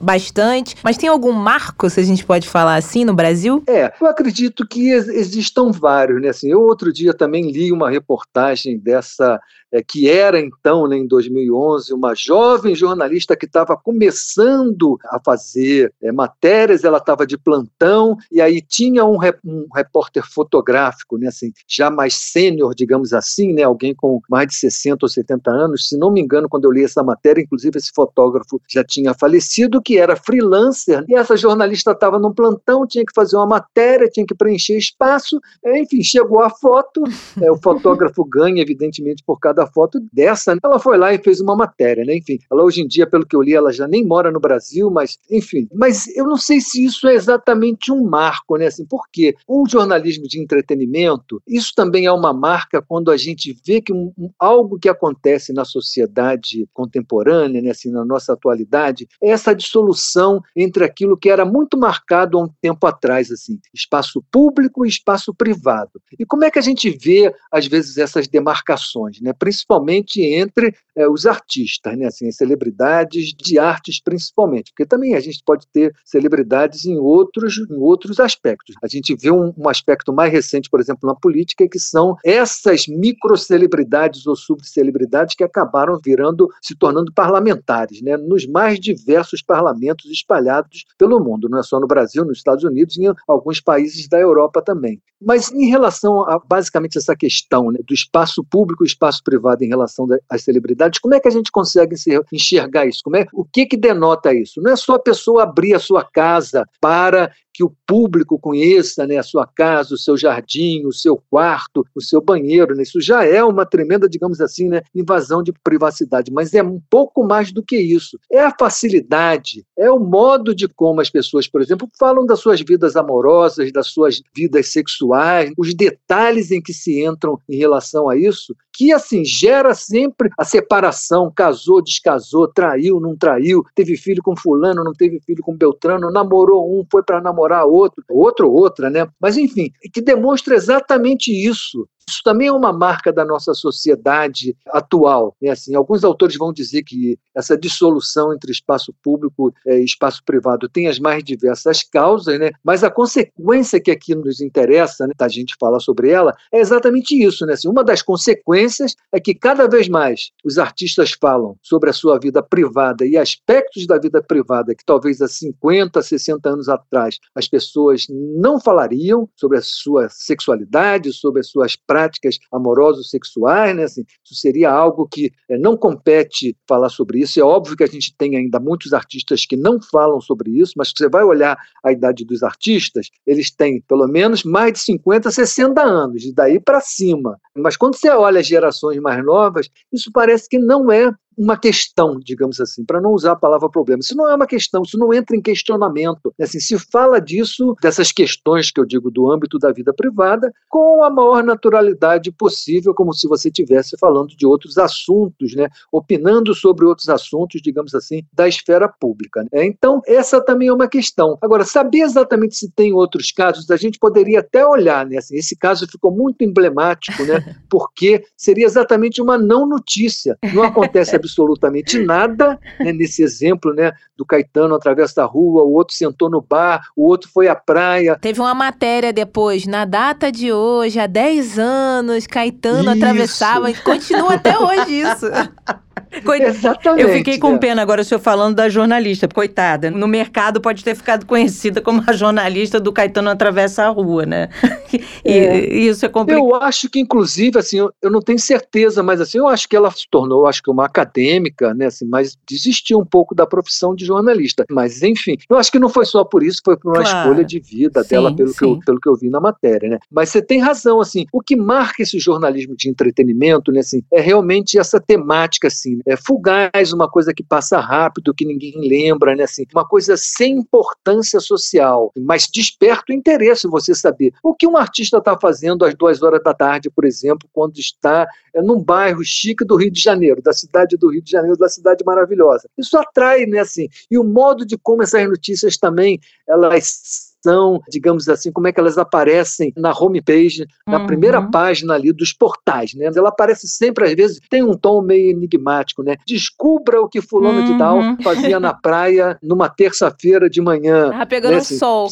bastante. 0.00 0.76
Mas 0.82 0.96
tem 0.96 1.08
algum 1.08 1.32
marco, 1.32 1.90
se 1.90 2.00
a 2.00 2.02
gente 2.02 2.24
pode 2.24 2.48
falar 2.48 2.76
assim, 2.76 3.04
no 3.04 3.14
Brasil? 3.14 3.62
É, 3.66 3.92
eu 4.00 4.06
acredito 4.06 4.66
que 4.66 4.90
existam 4.90 5.70
vários, 5.70 6.20
né? 6.20 6.28
Assim, 6.28 6.50
eu 6.50 6.60
outro 6.60 6.92
dia 6.92 7.12
também 7.12 7.50
li 7.50 7.72
uma 7.72 7.90
reportagem 7.90 8.78
dessa 8.78 9.40
é, 9.72 9.82
que 9.82 10.08
era 10.08 10.40
então, 10.40 10.86
né, 10.88 10.96
em 10.96 11.06
2011, 11.06 11.92
uma 11.92 12.14
jovem 12.14 12.74
jornalista 12.74 13.36
que 13.36 13.46
estava 13.46 13.76
começando 13.76 14.98
a 15.04 15.20
fazer 15.24 15.92
é, 16.02 16.10
matérias, 16.10 16.84
ela 16.84 16.98
estava 16.98 17.26
de 17.26 17.38
plantão, 17.38 18.16
e 18.32 18.40
aí 18.40 18.60
tinha 18.60 19.04
um, 19.04 19.18
um 19.44 19.66
repórter 19.74 20.24
fotográfico, 20.26 21.16
né, 21.18 21.28
assim, 21.28 21.52
já 21.68 21.90
mais 21.90 22.14
sênior, 22.20 22.74
digamos 22.74 23.12
assim, 23.12 23.52
né, 23.52 23.62
alguém 23.62 23.94
com 23.94 24.20
mais 24.28 24.48
de 24.48 24.54
60 24.56 25.04
ou 25.04 25.08
70 25.08 25.50
anos, 25.50 25.88
se 25.88 25.96
não 25.96 26.10
me 26.10 26.20
engano, 26.20 26.48
quando 26.48 26.64
eu 26.64 26.72
li 26.72 26.84
essa 26.84 27.02
matéria, 27.02 27.42
inclusive 27.42 27.78
esse 27.78 27.92
fotógrafo 27.94 28.60
já 28.68 28.82
tinha 28.82 29.14
falecido, 29.14 29.80
que 29.80 29.98
era 29.98 30.16
freelancer, 30.16 31.04
e 31.08 31.14
essa 31.14 31.36
jornalista 31.36 31.92
estava 31.92 32.18
num 32.18 32.32
plantão, 32.32 32.86
tinha 32.86 33.04
que 33.04 33.14
fazer 33.14 33.36
uma 33.36 33.46
matéria, 33.46 34.08
tinha 34.08 34.26
que 34.26 34.34
preencher 34.34 34.76
espaço, 34.76 35.40
enfim, 35.64 36.02
chegou 36.02 36.40
a 36.40 36.50
foto, 36.50 37.02
é, 37.40 37.50
o 37.50 37.56
fotógrafo 37.56 38.24
ganha, 38.24 38.62
evidentemente, 38.62 39.22
por 39.24 39.38
cada 39.38 39.60
da 39.60 39.66
foto 39.66 40.00
dessa. 40.12 40.54
Né? 40.54 40.60
Ela 40.64 40.78
foi 40.78 40.96
lá 40.96 41.12
e 41.12 41.18
fez 41.18 41.40
uma 41.40 41.54
matéria, 41.54 42.04
né? 42.04 42.16
Enfim, 42.16 42.38
ela 42.50 42.64
hoje 42.64 42.80
em 42.80 42.88
dia, 42.88 43.06
pelo 43.06 43.26
que 43.26 43.36
eu 43.36 43.42
li, 43.42 43.54
ela 43.54 43.72
já 43.72 43.86
nem 43.86 44.04
mora 44.04 44.30
no 44.30 44.40
Brasil, 44.40 44.90
mas 44.90 45.18
enfim. 45.30 45.68
Mas 45.74 46.06
eu 46.16 46.24
não 46.24 46.36
sei 46.36 46.60
se 46.60 46.84
isso 46.84 47.06
é 47.06 47.14
exatamente 47.14 47.92
um 47.92 48.02
marco, 48.04 48.56
né? 48.56 48.66
Assim, 48.66 48.86
por 48.86 49.04
quê? 49.12 49.34
O 49.46 49.64
jornalismo 49.68 50.26
de 50.26 50.40
entretenimento, 50.40 51.42
isso 51.46 51.72
também 51.76 52.06
é 52.06 52.09
uma 52.12 52.32
marca 52.32 52.82
quando 52.82 53.10
a 53.10 53.16
gente 53.16 53.56
vê 53.64 53.80
que 53.80 53.92
um, 53.92 54.12
um, 54.18 54.30
algo 54.38 54.78
que 54.78 54.88
acontece 54.88 55.52
na 55.52 55.64
sociedade 55.64 56.68
contemporânea, 56.72 57.60
né? 57.62 57.70
Assim, 57.70 57.90
na 57.90 58.04
nossa 58.04 58.32
atualidade, 58.32 59.08
é 59.22 59.30
essa 59.30 59.54
dissolução 59.54 60.40
entre 60.54 60.84
aquilo 60.84 61.16
que 61.16 61.30
era 61.30 61.44
muito 61.44 61.76
marcado 61.78 62.38
há 62.38 62.42
um 62.42 62.48
tempo 62.60 62.86
atrás, 62.86 63.30
assim, 63.30 63.58
espaço 63.74 64.22
público 64.30 64.84
e 64.84 64.88
espaço 64.88 65.34
privado. 65.34 66.00
E 66.18 66.24
como 66.24 66.44
é 66.44 66.50
que 66.50 66.58
a 66.58 66.62
gente 66.62 66.90
vê, 66.90 67.32
às 67.50 67.66
vezes, 67.66 67.96
essas 67.96 68.28
demarcações, 68.28 69.20
né? 69.20 69.32
principalmente 69.32 70.20
entre 70.20 70.74
é, 70.96 71.08
os 71.08 71.26
artistas, 71.26 71.96
né? 71.96 72.06
assim, 72.06 72.28
as 72.28 72.36
celebridades 72.36 73.32
de 73.32 73.58
artes 73.58 74.00
principalmente, 74.00 74.72
porque 74.72 74.86
também 74.86 75.14
a 75.14 75.20
gente 75.20 75.42
pode 75.44 75.66
ter 75.68 75.94
celebridades 76.04 76.84
em 76.84 76.98
outros, 76.98 77.58
em 77.58 77.76
outros 77.76 78.20
aspectos. 78.20 78.74
A 78.82 78.88
gente 78.88 79.14
vê 79.14 79.30
um, 79.30 79.52
um 79.56 79.68
aspecto 79.68 80.12
mais 80.12 80.32
recente, 80.32 80.68
por 80.68 80.80
exemplo, 80.80 81.08
na 81.08 81.14
política, 81.14 81.68
que 81.68 81.78
são 81.78 81.99
essas 82.24 82.86
microcelebridades 82.86 84.26
ou 84.26 84.36
subcelebridades 84.36 85.34
que 85.34 85.44
acabaram 85.44 85.98
virando, 86.02 86.48
se 86.60 86.74
tornando 86.74 87.12
parlamentares, 87.12 88.02
né? 88.02 88.16
nos 88.16 88.46
mais 88.46 88.78
diversos 88.78 89.42
parlamentos 89.42 90.10
espalhados 90.10 90.84
pelo 90.98 91.20
mundo, 91.20 91.48
não 91.48 91.58
é 91.58 91.62
só 91.62 91.78
no 91.80 91.86
Brasil, 91.86 92.24
nos 92.24 92.38
Estados 92.38 92.64
Unidos 92.64 92.96
e 92.96 93.06
em 93.06 93.14
alguns 93.26 93.60
países 93.60 94.08
da 94.08 94.18
Europa 94.18 94.62
também. 94.62 95.00
Mas 95.22 95.52
em 95.52 95.68
relação 95.68 96.22
a 96.22 96.38
basicamente 96.38 96.96
essa 96.96 97.14
questão 97.14 97.70
né, 97.70 97.80
do 97.86 97.92
espaço 97.92 98.42
público 98.42 98.82
e 98.82 98.86
espaço 98.86 99.22
privado, 99.22 99.62
em 99.62 99.68
relação 99.68 100.06
às 100.28 100.42
celebridades, 100.42 100.98
como 100.98 101.14
é 101.14 101.20
que 101.20 101.28
a 101.28 101.30
gente 101.30 101.52
consegue 101.52 101.94
enxergar 102.32 102.86
isso? 102.86 103.00
Como 103.04 103.16
é, 103.16 103.26
o 103.34 103.44
que, 103.44 103.66
que 103.66 103.76
denota 103.76 104.32
isso? 104.32 104.62
Não 104.62 104.70
é 104.70 104.76
só 104.76 104.94
a 104.94 104.98
pessoa 104.98 105.42
abrir 105.42 105.74
a 105.74 105.78
sua 105.78 106.02
casa 106.04 106.66
para 106.80 107.30
que 107.60 107.64
o 107.64 107.76
público 107.86 108.38
conheça 108.38 109.06
né, 109.06 109.18
a 109.18 109.22
sua 109.22 109.46
casa, 109.46 109.94
o 109.94 109.98
seu 109.98 110.16
jardim, 110.16 110.86
o 110.86 110.92
seu 110.92 111.22
quarto, 111.28 111.84
o 111.94 112.00
seu 112.00 112.18
banheiro. 112.18 112.74
Né? 112.74 112.82
Isso 112.82 113.02
já 113.02 113.22
é 113.22 113.44
uma 113.44 113.66
tremenda, 113.66 114.08
digamos 114.08 114.40
assim, 114.40 114.66
né, 114.66 114.80
invasão 114.94 115.42
de 115.42 115.52
privacidade, 115.52 116.32
mas 116.32 116.54
é 116.54 116.62
um 116.62 116.80
pouco 116.88 117.22
mais 117.22 117.52
do 117.52 117.62
que 117.62 117.76
isso. 117.76 118.18
É 118.32 118.40
a 118.40 118.54
facilidade, 118.58 119.62
é 119.76 119.90
o 119.90 119.98
modo 119.98 120.54
de 120.54 120.66
como 120.68 121.02
as 121.02 121.10
pessoas, 121.10 121.46
por 121.46 121.60
exemplo, 121.60 121.86
falam 121.98 122.24
das 122.24 122.40
suas 122.40 122.62
vidas 122.62 122.96
amorosas, 122.96 123.70
das 123.70 123.88
suas 123.88 124.22
vidas 124.34 124.68
sexuais, 124.68 125.52
os 125.58 125.74
detalhes 125.74 126.50
em 126.50 126.62
que 126.62 126.72
se 126.72 127.04
entram 127.04 127.38
em 127.46 127.58
relação 127.58 128.08
a 128.08 128.16
isso, 128.16 128.56
que 128.72 128.92
assim 128.92 129.24
gera 129.24 129.74
sempre 129.74 130.30
a 130.38 130.44
separação, 130.44 131.32
casou, 131.34 131.82
descasou, 131.82 132.48
traiu, 132.48 133.00
não 133.00 133.16
traiu, 133.16 133.62
teve 133.74 133.96
filho 133.96 134.22
com 134.22 134.36
fulano, 134.36 134.84
não 134.84 134.92
teve 134.92 135.20
filho 135.20 135.42
com 135.42 135.56
Beltrano, 135.56 136.10
namorou 136.10 136.70
um, 136.70 136.84
foi 136.90 137.02
para 137.02 137.20
namorar 137.20 137.66
outro, 137.66 138.02
outro 138.08 138.48
ou 138.48 138.58
outra, 138.58 138.90
né? 138.90 139.06
Mas 139.20 139.36
enfim, 139.36 139.70
que 139.92 140.00
demonstra 140.00 140.54
exatamente 140.54 141.30
isso. 141.30 141.86
Isso 142.10 142.22
também 142.24 142.48
é 142.48 142.52
uma 142.52 142.72
marca 142.72 143.12
da 143.12 143.24
nossa 143.24 143.54
sociedade 143.54 144.56
atual. 144.68 145.36
Né? 145.40 145.50
Assim, 145.50 145.74
alguns 145.74 146.02
autores 146.02 146.36
vão 146.36 146.52
dizer 146.52 146.82
que 146.82 147.16
essa 147.34 147.56
dissolução 147.56 148.34
entre 148.34 148.50
espaço 148.50 148.92
público 149.02 149.54
e 149.64 149.84
espaço 149.84 150.22
privado 150.24 150.68
tem 150.68 150.88
as 150.88 150.98
mais 150.98 151.22
diversas 151.22 151.82
causas, 151.84 152.38
né? 152.38 152.50
mas 152.64 152.82
a 152.82 152.90
consequência 152.90 153.80
que 153.80 153.90
aqui 153.90 154.14
nos 154.14 154.40
interessa, 154.40 155.06
né, 155.06 155.12
a 155.20 155.28
gente 155.28 155.54
falar 155.58 155.78
sobre 155.78 156.10
ela, 156.10 156.34
é 156.52 156.58
exatamente 156.58 157.14
isso. 157.14 157.46
Né? 157.46 157.52
Assim, 157.52 157.68
uma 157.68 157.84
das 157.84 158.02
consequências 158.02 158.96
é 159.12 159.20
que 159.20 159.34
cada 159.34 159.68
vez 159.68 159.88
mais 159.88 160.30
os 160.44 160.58
artistas 160.58 161.12
falam 161.12 161.56
sobre 161.62 161.90
a 161.90 161.92
sua 161.92 162.18
vida 162.18 162.42
privada 162.42 163.06
e 163.06 163.16
aspectos 163.16 163.86
da 163.86 163.98
vida 163.98 164.20
privada 164.20 164.74
que 164.74 164.84
talvez 164.84 165.20
há 165.20 165.28
50, 165.28 166.02
60 166.02 166.48
anos 166.48 166.68
atrás 166.68 167.18
as 167.34 167.46
pessoas 167.46 168.06
não 168.10 168.60
falariam 168.60 169.28
sobre 169.36 169.58
a 169.58 169.62
sua 169.62 170.08
sexualidade, 170.08 171.12
sobre 171.12 171.40
as 171.40 171.48
suas 171.48 171.76
práticas 171.76 171.99
práticas 172.00 172.38
amorosos 172.50 173.10
sexuais, 173.10 173.76
né? 173.76 173.84
Assim, 173.84 174.04
isso 174.24 174.34
seria 174.34 174.70
algo 174.70 175.06
que 175.06 175.30
é, 175.48 175.58
não 175.58 175.76
compete 175.76 176.56
falar 176.66 176.88
sobre 176.88 177.20
isso. 177.20 177.38
É 177.38 177.42
óbvio 177.42 177.76
que 177.76 177.84
a 177.84 177.86
gente 177.86 178.14
tem 178.16 178.36
ainda 178.36 178.58
muitos 178.58 178.92
artistas 178.92 179.44
que 179.44 179.56
não 179.56 179.80
falam 179.80 180.20
sobre 180.20 180.50
isso, 180.50 180.72
mas 180.76 180.92
você 180.96 181.08
vai 181.08 181.22
olhar 181.22 181.58
a 181.84 181.92
idade 181.92 182.24
dos 182.24 182.42
artistas, 182.42 183.08
eles 183.26 183.50
têm 183.50 183.82
pelo 183.82 184.06
menos 184.06 184.44
mais 184.44 184.72
de 184.72 184.78
50, 184.80 185.30
60 185.30 185.82
anos, 185.82 186.24
e 186.24 186.32
daí 186.32 186.58
para 186.58 186.80
cima. 186.80 187.38
Mas 187.56 187.76
quando 187.76 187.96
você 187.96 188.10
olha 188.10 188.40
as 188.40 188.46
gerações 188.46 188.98
mais 189.00 189.24
novas, 189.24 189.68
isso 189.92 190.10
parece 190.12 190.48
que 190.48 190.58
não 190.58 190.90
é 190.90 191.12
uma 191.40 191.56
questão, 191.56 192.20
digamos 192.22 192.60
assim, 192.60 192.84
para 192.84 193.00
não 193.00 193.12
usar 193.12 193.32
a 193.32 193.36
palavra 193.36 193.70
problema. 193.70 194.00
Isso 194.00 194.14
não 194.14 194.28
é 194.28 194.34
uma 194.34 194.46
questão, 194.46 194.82
isso 194.82 194.98
não 194.98 195.12
entra 195.14 195.34
em 195.34 195.40
questionamento. 195.40 196.34
Assim, 196.38 196.60
se 196.60 196.78
fala 196.78 197.18
disso, 197.18 197.74
dessas 197.80 198.12
questões 198.12 198.70
que 198.70 198.78
eu 198.78 198.84
digo 198.84 199.10
do 199.10 199.30
âmbito 199.30 199.58
da 199.58 199.72
vida 199.72 199.90
privada, 199.94 200.52
com 200.68 201.02
a 201.02 201.08
maior 201.08 201.42
naturalidade 201.42 202.30
possível, 202.30 202.92
como 202.92 203.14
se 203.14 203.26
você 203.26 203.48
estivesse 203.48 203.96
falando 203.98 204.36
de 204.36 204.46
outros 204.46 204.76
assuntos, 204.76 205.54
né? 205.54 205.68
opinando 205.90 206.54
sobre 206.54 206.84
outros 206.84 207.08
assuntos, 207.08 207.62
digamos 207.62 207.94
assim, 207.94 208.22
da 208.30 208.46
esfera 208.46 208.86
pública. 208.86 209.42
Né? 209.50 209.64
Então, 209.64 210.02
essa 210.06 210.44
também 210.44 210.68
é 210.68 210.72
uma 210.74 210.88
questão. 210.88 211.38
Agora, 211.40 211.64
saber 211.64 212.00
exatamente 212.00 212.54
se 212.54 212.70
tem 212.70 212.92
outros 212.92 213.32
casos, 213.32 213.70
a 213.70 213.76
gente 213.78 213.98
poderia 213.98 214.40
até 214.40 214.66
olhar, 214.66 215.06
né? 215.06 215.16
Assim, 215.16 215.36
esse 215.36 215.56
caso 215.56 215.86
ficou 215.90 216.12
muito 216.12 216.44
emblemático, 216.44 217.22
né? 217.24 217.56
porque 217.70 218.24
seria 218.36 218.66
exatamente 218.66 219.22
uma 219.22 219.38
não 219.38 219.66
notícia. 219.66 220.36
Não 220.52 220.62
acontece 220.62 221.16
absolutamente 221.16 221.29
absolutamente 221.30 221.98
nada 221.98 222.58
né, 222.78 222.92
nesse 222.92 223.22
exemplo 223.22 223.72
né, 223.72 223.92
do 224.16 224.24
Caetano 224.26 224.74
atravessa 224.74 225.22
a 225.22 225.26
rua, 225.26 225.62
o 225.62 225.72
outro 225.72 225.94
sentou 225.94 226.28
no 226.28 226.40
bar, 226.40 226.82
o 226.96 227.06
outro 227.06 227.30
foi 227.32 227.48
à 227.48 227.54
praia. 227.54 228.18
Teve 228.20 228.40
uma 228.40 228.54
matéria 228.54 229.12
depois, 229.12 229.66
na 229.66 229.84
data 229.84 230.30
de 230.30 230.52
hoje, 230.52 230.98
há 230.98 231.06
10 231.06 231.58
anos, 231.58 232.26
Caetano 232.26 232.80
Isso. 232.80 232.90
atravessava, 232.90 233.70
e 233.70 233.74
continua 233.74 234.34
até 234.34 234.58
hoje 234.58 235.00
isso. 235.00 235.26
Coit- 236.24 236.42
Exatamente. 236.42 237.02
Eu 237.02 237.12
fiquei 237.14 237.38
com 237.38 237.52
né? 237.52 237.58
pena 237.58 237.82
agora 237.82 238.00
o 238.00 238.04
senhor 238.04 238.20
falando 238.20 238.56
da 238.56 238.68
jornalista, 238.68 239.28
coitada. 239.28 239.90
No 239.92 240.08
mercado 240.08 240.60
pode 240.60 240.82
ter 240.82 240.96
ficado 240.96 241.24
conhecida 241.24 241.80
como 241.80 242.02
a 242.04 242.12
jornalista 242.12 242.80
do 242.80 242.92
Caetano 242.92 243.30
Atravessa 243.30 243.84
a 243.84 243.88
Rua, 243.90 244.26
né? 244.26 244.48
E 245.24 245.30
É. 245.30 245.72
isso 245.72 246.04
é 246.04 246.08
complicado. 246.08 246.42
Eu 246.44 246.54
acho 246.56 246.88
que, 246.90 246.98
inclusive, 246.98 247.56
assim, 247.58 247.78
eu, 247.78 247.92
eu 248.02 248.10
não 248.10 248.20
tenho 248.20 248.38
certeza, 248.40 249.02
mas 249.04 249.20
assim, 249.20 249.38
eu 249.38 249.46
acho 249.46 249.68
que 249.68 249.76
ela 249.76 249.88
se 249.90 250.04
tornou, 250.10 250.46
acho 250.48 250.60
que 250.62 250.70
uma 250.70 250.86
acadêmica, 250.86 251.19
né, 251.74 251.86
assim, 251.86 252.06
mas 252.06 252.36
desistiu 252.48 252.98
um 252.98 253.04
pouco 253.04 253.34
da 253.34 253.46
profissão 253.46 253.94
de 253.94 254.04
jornalista. 254.04 254.64
Mas, 254.70 255.02
enfim, 255.02 255.36
eu 255.48 255.56
acho 255.56 255.70
que 255.70 255.78
não 255.78 255.88
foi 255.88 256.04
só 256.04 256.24
por 256.24 256.42
isso, 256.42 256.60
foi 256.64 256.76
por 256.76 256.90
uma 256.90 257.02
Claro. 257.02 257.18
escolha 257.18 257.44
de 257.44 257.58
vida 257.58 258.02
Sim, 258.02 258.08
dela, 258.10 258.34
pelo 258.34 258.54
que, 258.54 258.64
eu, 258.64 258.78
pelo 258.84 259.00
que 259.00 259.08
eu 259.08 259.16
vi 259.16 259.28
na 259.28 259.40
matéria, 259.40 259.88
né? 259.88 259.98
Mas 260.10 260.30
você 260.30 260.42
tem 260.42 260.58
razão, 260.60 261.00
assim, 261.00 261.26
o 261.32 261.40
que 261.40 261.56
marca 261.56 262.02
esse 262.02 262.18
jornalismo 262.18 262.74
de 262.76 262.88
entretenimento, 262.88 263.72
né, 263.72 263.80
assim, 263.80 264.02
é 264.12 264.20
realmente 264.20 264.78
essa 264.78 265.00
temática, 265.00 265.68
assim, 265.68 266.00
é 266.06 266.16
fugaz, 266.16 266.92
uma 266.92 267.08
coisa 267.08 267.32
que 267.34 267.42
passa 267.42 267.78
rápido, 267.80 268.34
que 268.34 268.44
ninguém 268.44 268.74
lembra, 268.76 269.34
né, 269.34 269.44
assim, 269.44 269.64
uma 269.72 269.86
coisa 269.86 270.16
sem 270.16 270.58
importância 270.58 271.40
social, 271.40 272.12
mas 272.18 272.48
desperta 272.52 273.12
o 273.12 273.14
interesse 273.14 273.68
você 273.68 273.94
saber 273.94 274.32
o 274.42 274.54
que 274.54 274.66
um 274.66 274.76
artista 274.76 275.18
está 275.18 275.38
fazendo 275.38 275.84
às 275.84 275.94
duas 275.94 276.22
horas 276.22 276.42
da 276.42 276.54
tarde, 276.54 276.90
por 276.90 277.04
exemplo, 277.04 277.48
quando 277.52 277.78
está 277.78 278.26
é, 278.54 278.62
num 278.62 278.82
bairro 278.82 279.22
chique 279.24 279.64
do 279.64 279.76
Rio 279.76 279.90
de 279.90 280.00
Janeiro, 280.00 280.42
da 280.42 280.52
cidade 280.52 280.96
do 281.00 281.10
Rio 281.10 281.22
de 281.22 281.30
Janeiro, 281.32 281.56
da 281.56 281.68
cidade 281.68 282.04
maravilhosa. 282.04 282.68
Isso 282.78 282.96
atrai, 282.98 283.46
né, 283.46 283.58
assim, 283.60 283.88
e 284.10 284.18
o 284.18 284.22
modo 284.24 284.64
de 284.64 284.76
como 284.78 285.02
essas 285.02 285.26
notícias 285.28 285.76
também, 285.76 286.20
elas 286.48 287.28
são, 287.42 287.80
digamos 287.88 288.28
assim, 288.28 288.52
como 288.52 288.68
é 288.68 288.72
que 288.72 288.78
elas 288.78 288.98
aparecem 288.98 289.72
na 289.74 289.92
homepage, 289.98 290.66
na 290.86 290.98
Uhum. 290.98 291.06
primeira 291.06 291.40
página 291.40 291.94
ali 291.94 292.12
dos 292.12 292.34
portais, 292.34 292.92
né? 292.92 293.10
Ela 293.16 293.30
aparece 293.30 293.66
sempre, 293.66 294.04
às 294.04 294.12
vezes, 294.14 294.38
tem 294.50 294.62
um 294.62 294.74
tom 294.74 295.00
meio 295.00 295.30
enigmático, 295.30 296.02
né? 296.02 296.16
Descubra 296.26 297.00
o 297.00 297.08
que 297.08 297.22
fulano 297.22 297.62
de 297.64 297.78
tal 297.78 297.96
Uhum. 298.00 298.16
fazia 298.22 298.60
na 298.60 298.74
praia 298.74 299.38
numa 299.42 299.70
terça-feira 299.70 300.50
de 300.50 300.60
manhã. 300.60 301.08
Tava 301.10 301.24
pegando 301.24 301.52
né, 301.52 301.58
assim, 301.60 301.78
sol. 301.78 302.08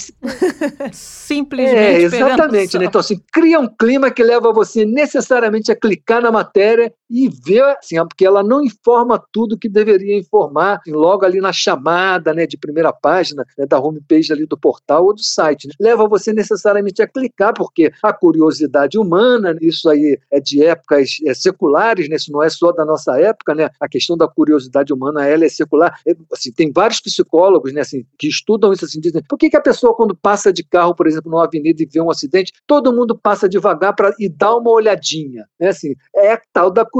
Simplesmente 0.93 1.77
é, 1.79 2.09
pegando 2.11 2.15
exatamente, 2.31 2.71
sol. 2.73 2.81
né? 2.81 2.87
Então, 2.87 3.01
assim, 3.01 3.21
cria 3.33 3.61
um 3.61 3.69
clima 3.69 4.11
que 4.11 4.23
leva 4.23 4.53
você 4.53 4.85
necessariamente 4.85 5.71
a 5.71 5.77
clicar 5.77 6.23
na 6.23 6.31
matéria 6.33 6.93
e 7.11 7.29
ver, 7.29 7.63
assim, 7.79 7.97
porque 8.07 8.27
ela 8.27 8.43
não 8.43 8.63
informa 8.63 9.23
tudo 9.33 9.59
que 9.59 9.69
deveria 9.69 10.17
informar, 10.17 10.81
logo 10.87 11.25
ali 11.25 11.41
na 11.41 11.53
chamada, 11.53 12.35
né, 12.35 12.47
de 12.47 12.57
primeira 12.57 12.93
página, 12.93 13.45
né, 13.57 13.67
da 13.67 13.79
homepage 13.79 14.33
ali 14.33 14.47
do 14.47 14.59
portal 14.59 15.07
ou 15.07 15.15
do 15.15 15.23
site. 15.23 15.67
né? 15.69 15.75
Leva 15.81 16.09
você 16.09 16.33
necessariamente 16.33 17.03
a 17.03 17.09
clicar, 17.09 17.55
porque 17.55 17.91
a 18.03 18.13
curiosidade 18.13 18.99
humana, 18.99 19.57
isso 19.61 19.89
aí 19.89 20.19
é 20.31 20.41
de 20.41 20.63
épocas 20.63 21.17
é, 21.27 21.35
seculares, 21.35 22.09
né? 22.09 22.17
Isso 22.17 22.33
não 22.33 22.43
é 22.43 22.51
só 22.51 22.73
da 22.73 22.85
nossa 22.85 23.19
época, 23.21 23.55
né? 23.55 23.71
A 23.81 23.89
questão 23.89 24.17
da 24.17 24.29
curiosidade 24.29 24.93
humana, 24.93 25.27
ela 25.27 25.45
é 25.45 25.49
secular. 25.49 25.99
É, 26.07 26.15
assim, 26.33 26.53
tem 26.53 26.73
vários 26.73 27.01
psicólogos, 27.01 27.73
né, 27.73 27.81
assim, 27.81 28.05
que 28.19 28.29
estudam 28.29 28.73
isso 28.73 28.85
assim, 28.85 29.01
dizem, 29.01 29.23
por 29.29 29.39
que, 29.39 29.51
que 29.51 29.57
a 29.57 29.61
pessoa 29.61 29.95
quando 29.95 30.15
passa 30.15 30.53
de 30.53 30.63
carro, 30.65 30.95
por 30.95 31.07
exemplo, 31.07 31.31
numa 31.31 31.45
avenida 31.45 31.83
e 31.83 31.87
vê 31.87 32.01
um 32.01 32.11
acidente, 32.11 32.53
todo 32.67 32.93
mundo 32.93 33.17
passa 33.17 33.49
devagar 33.49 33.95
para 33.95 34.15
e 34.19 34.29
dá 34.29 34.55
uma 34.57 34.71
olhadinha, 34.71 35.47
né? 35.59 35.69
Assim, 35.69 35.95
é 36.15 36.39
tal 36.53 36.71
da 36.71 36.85
curiosidade. 36.85 36.98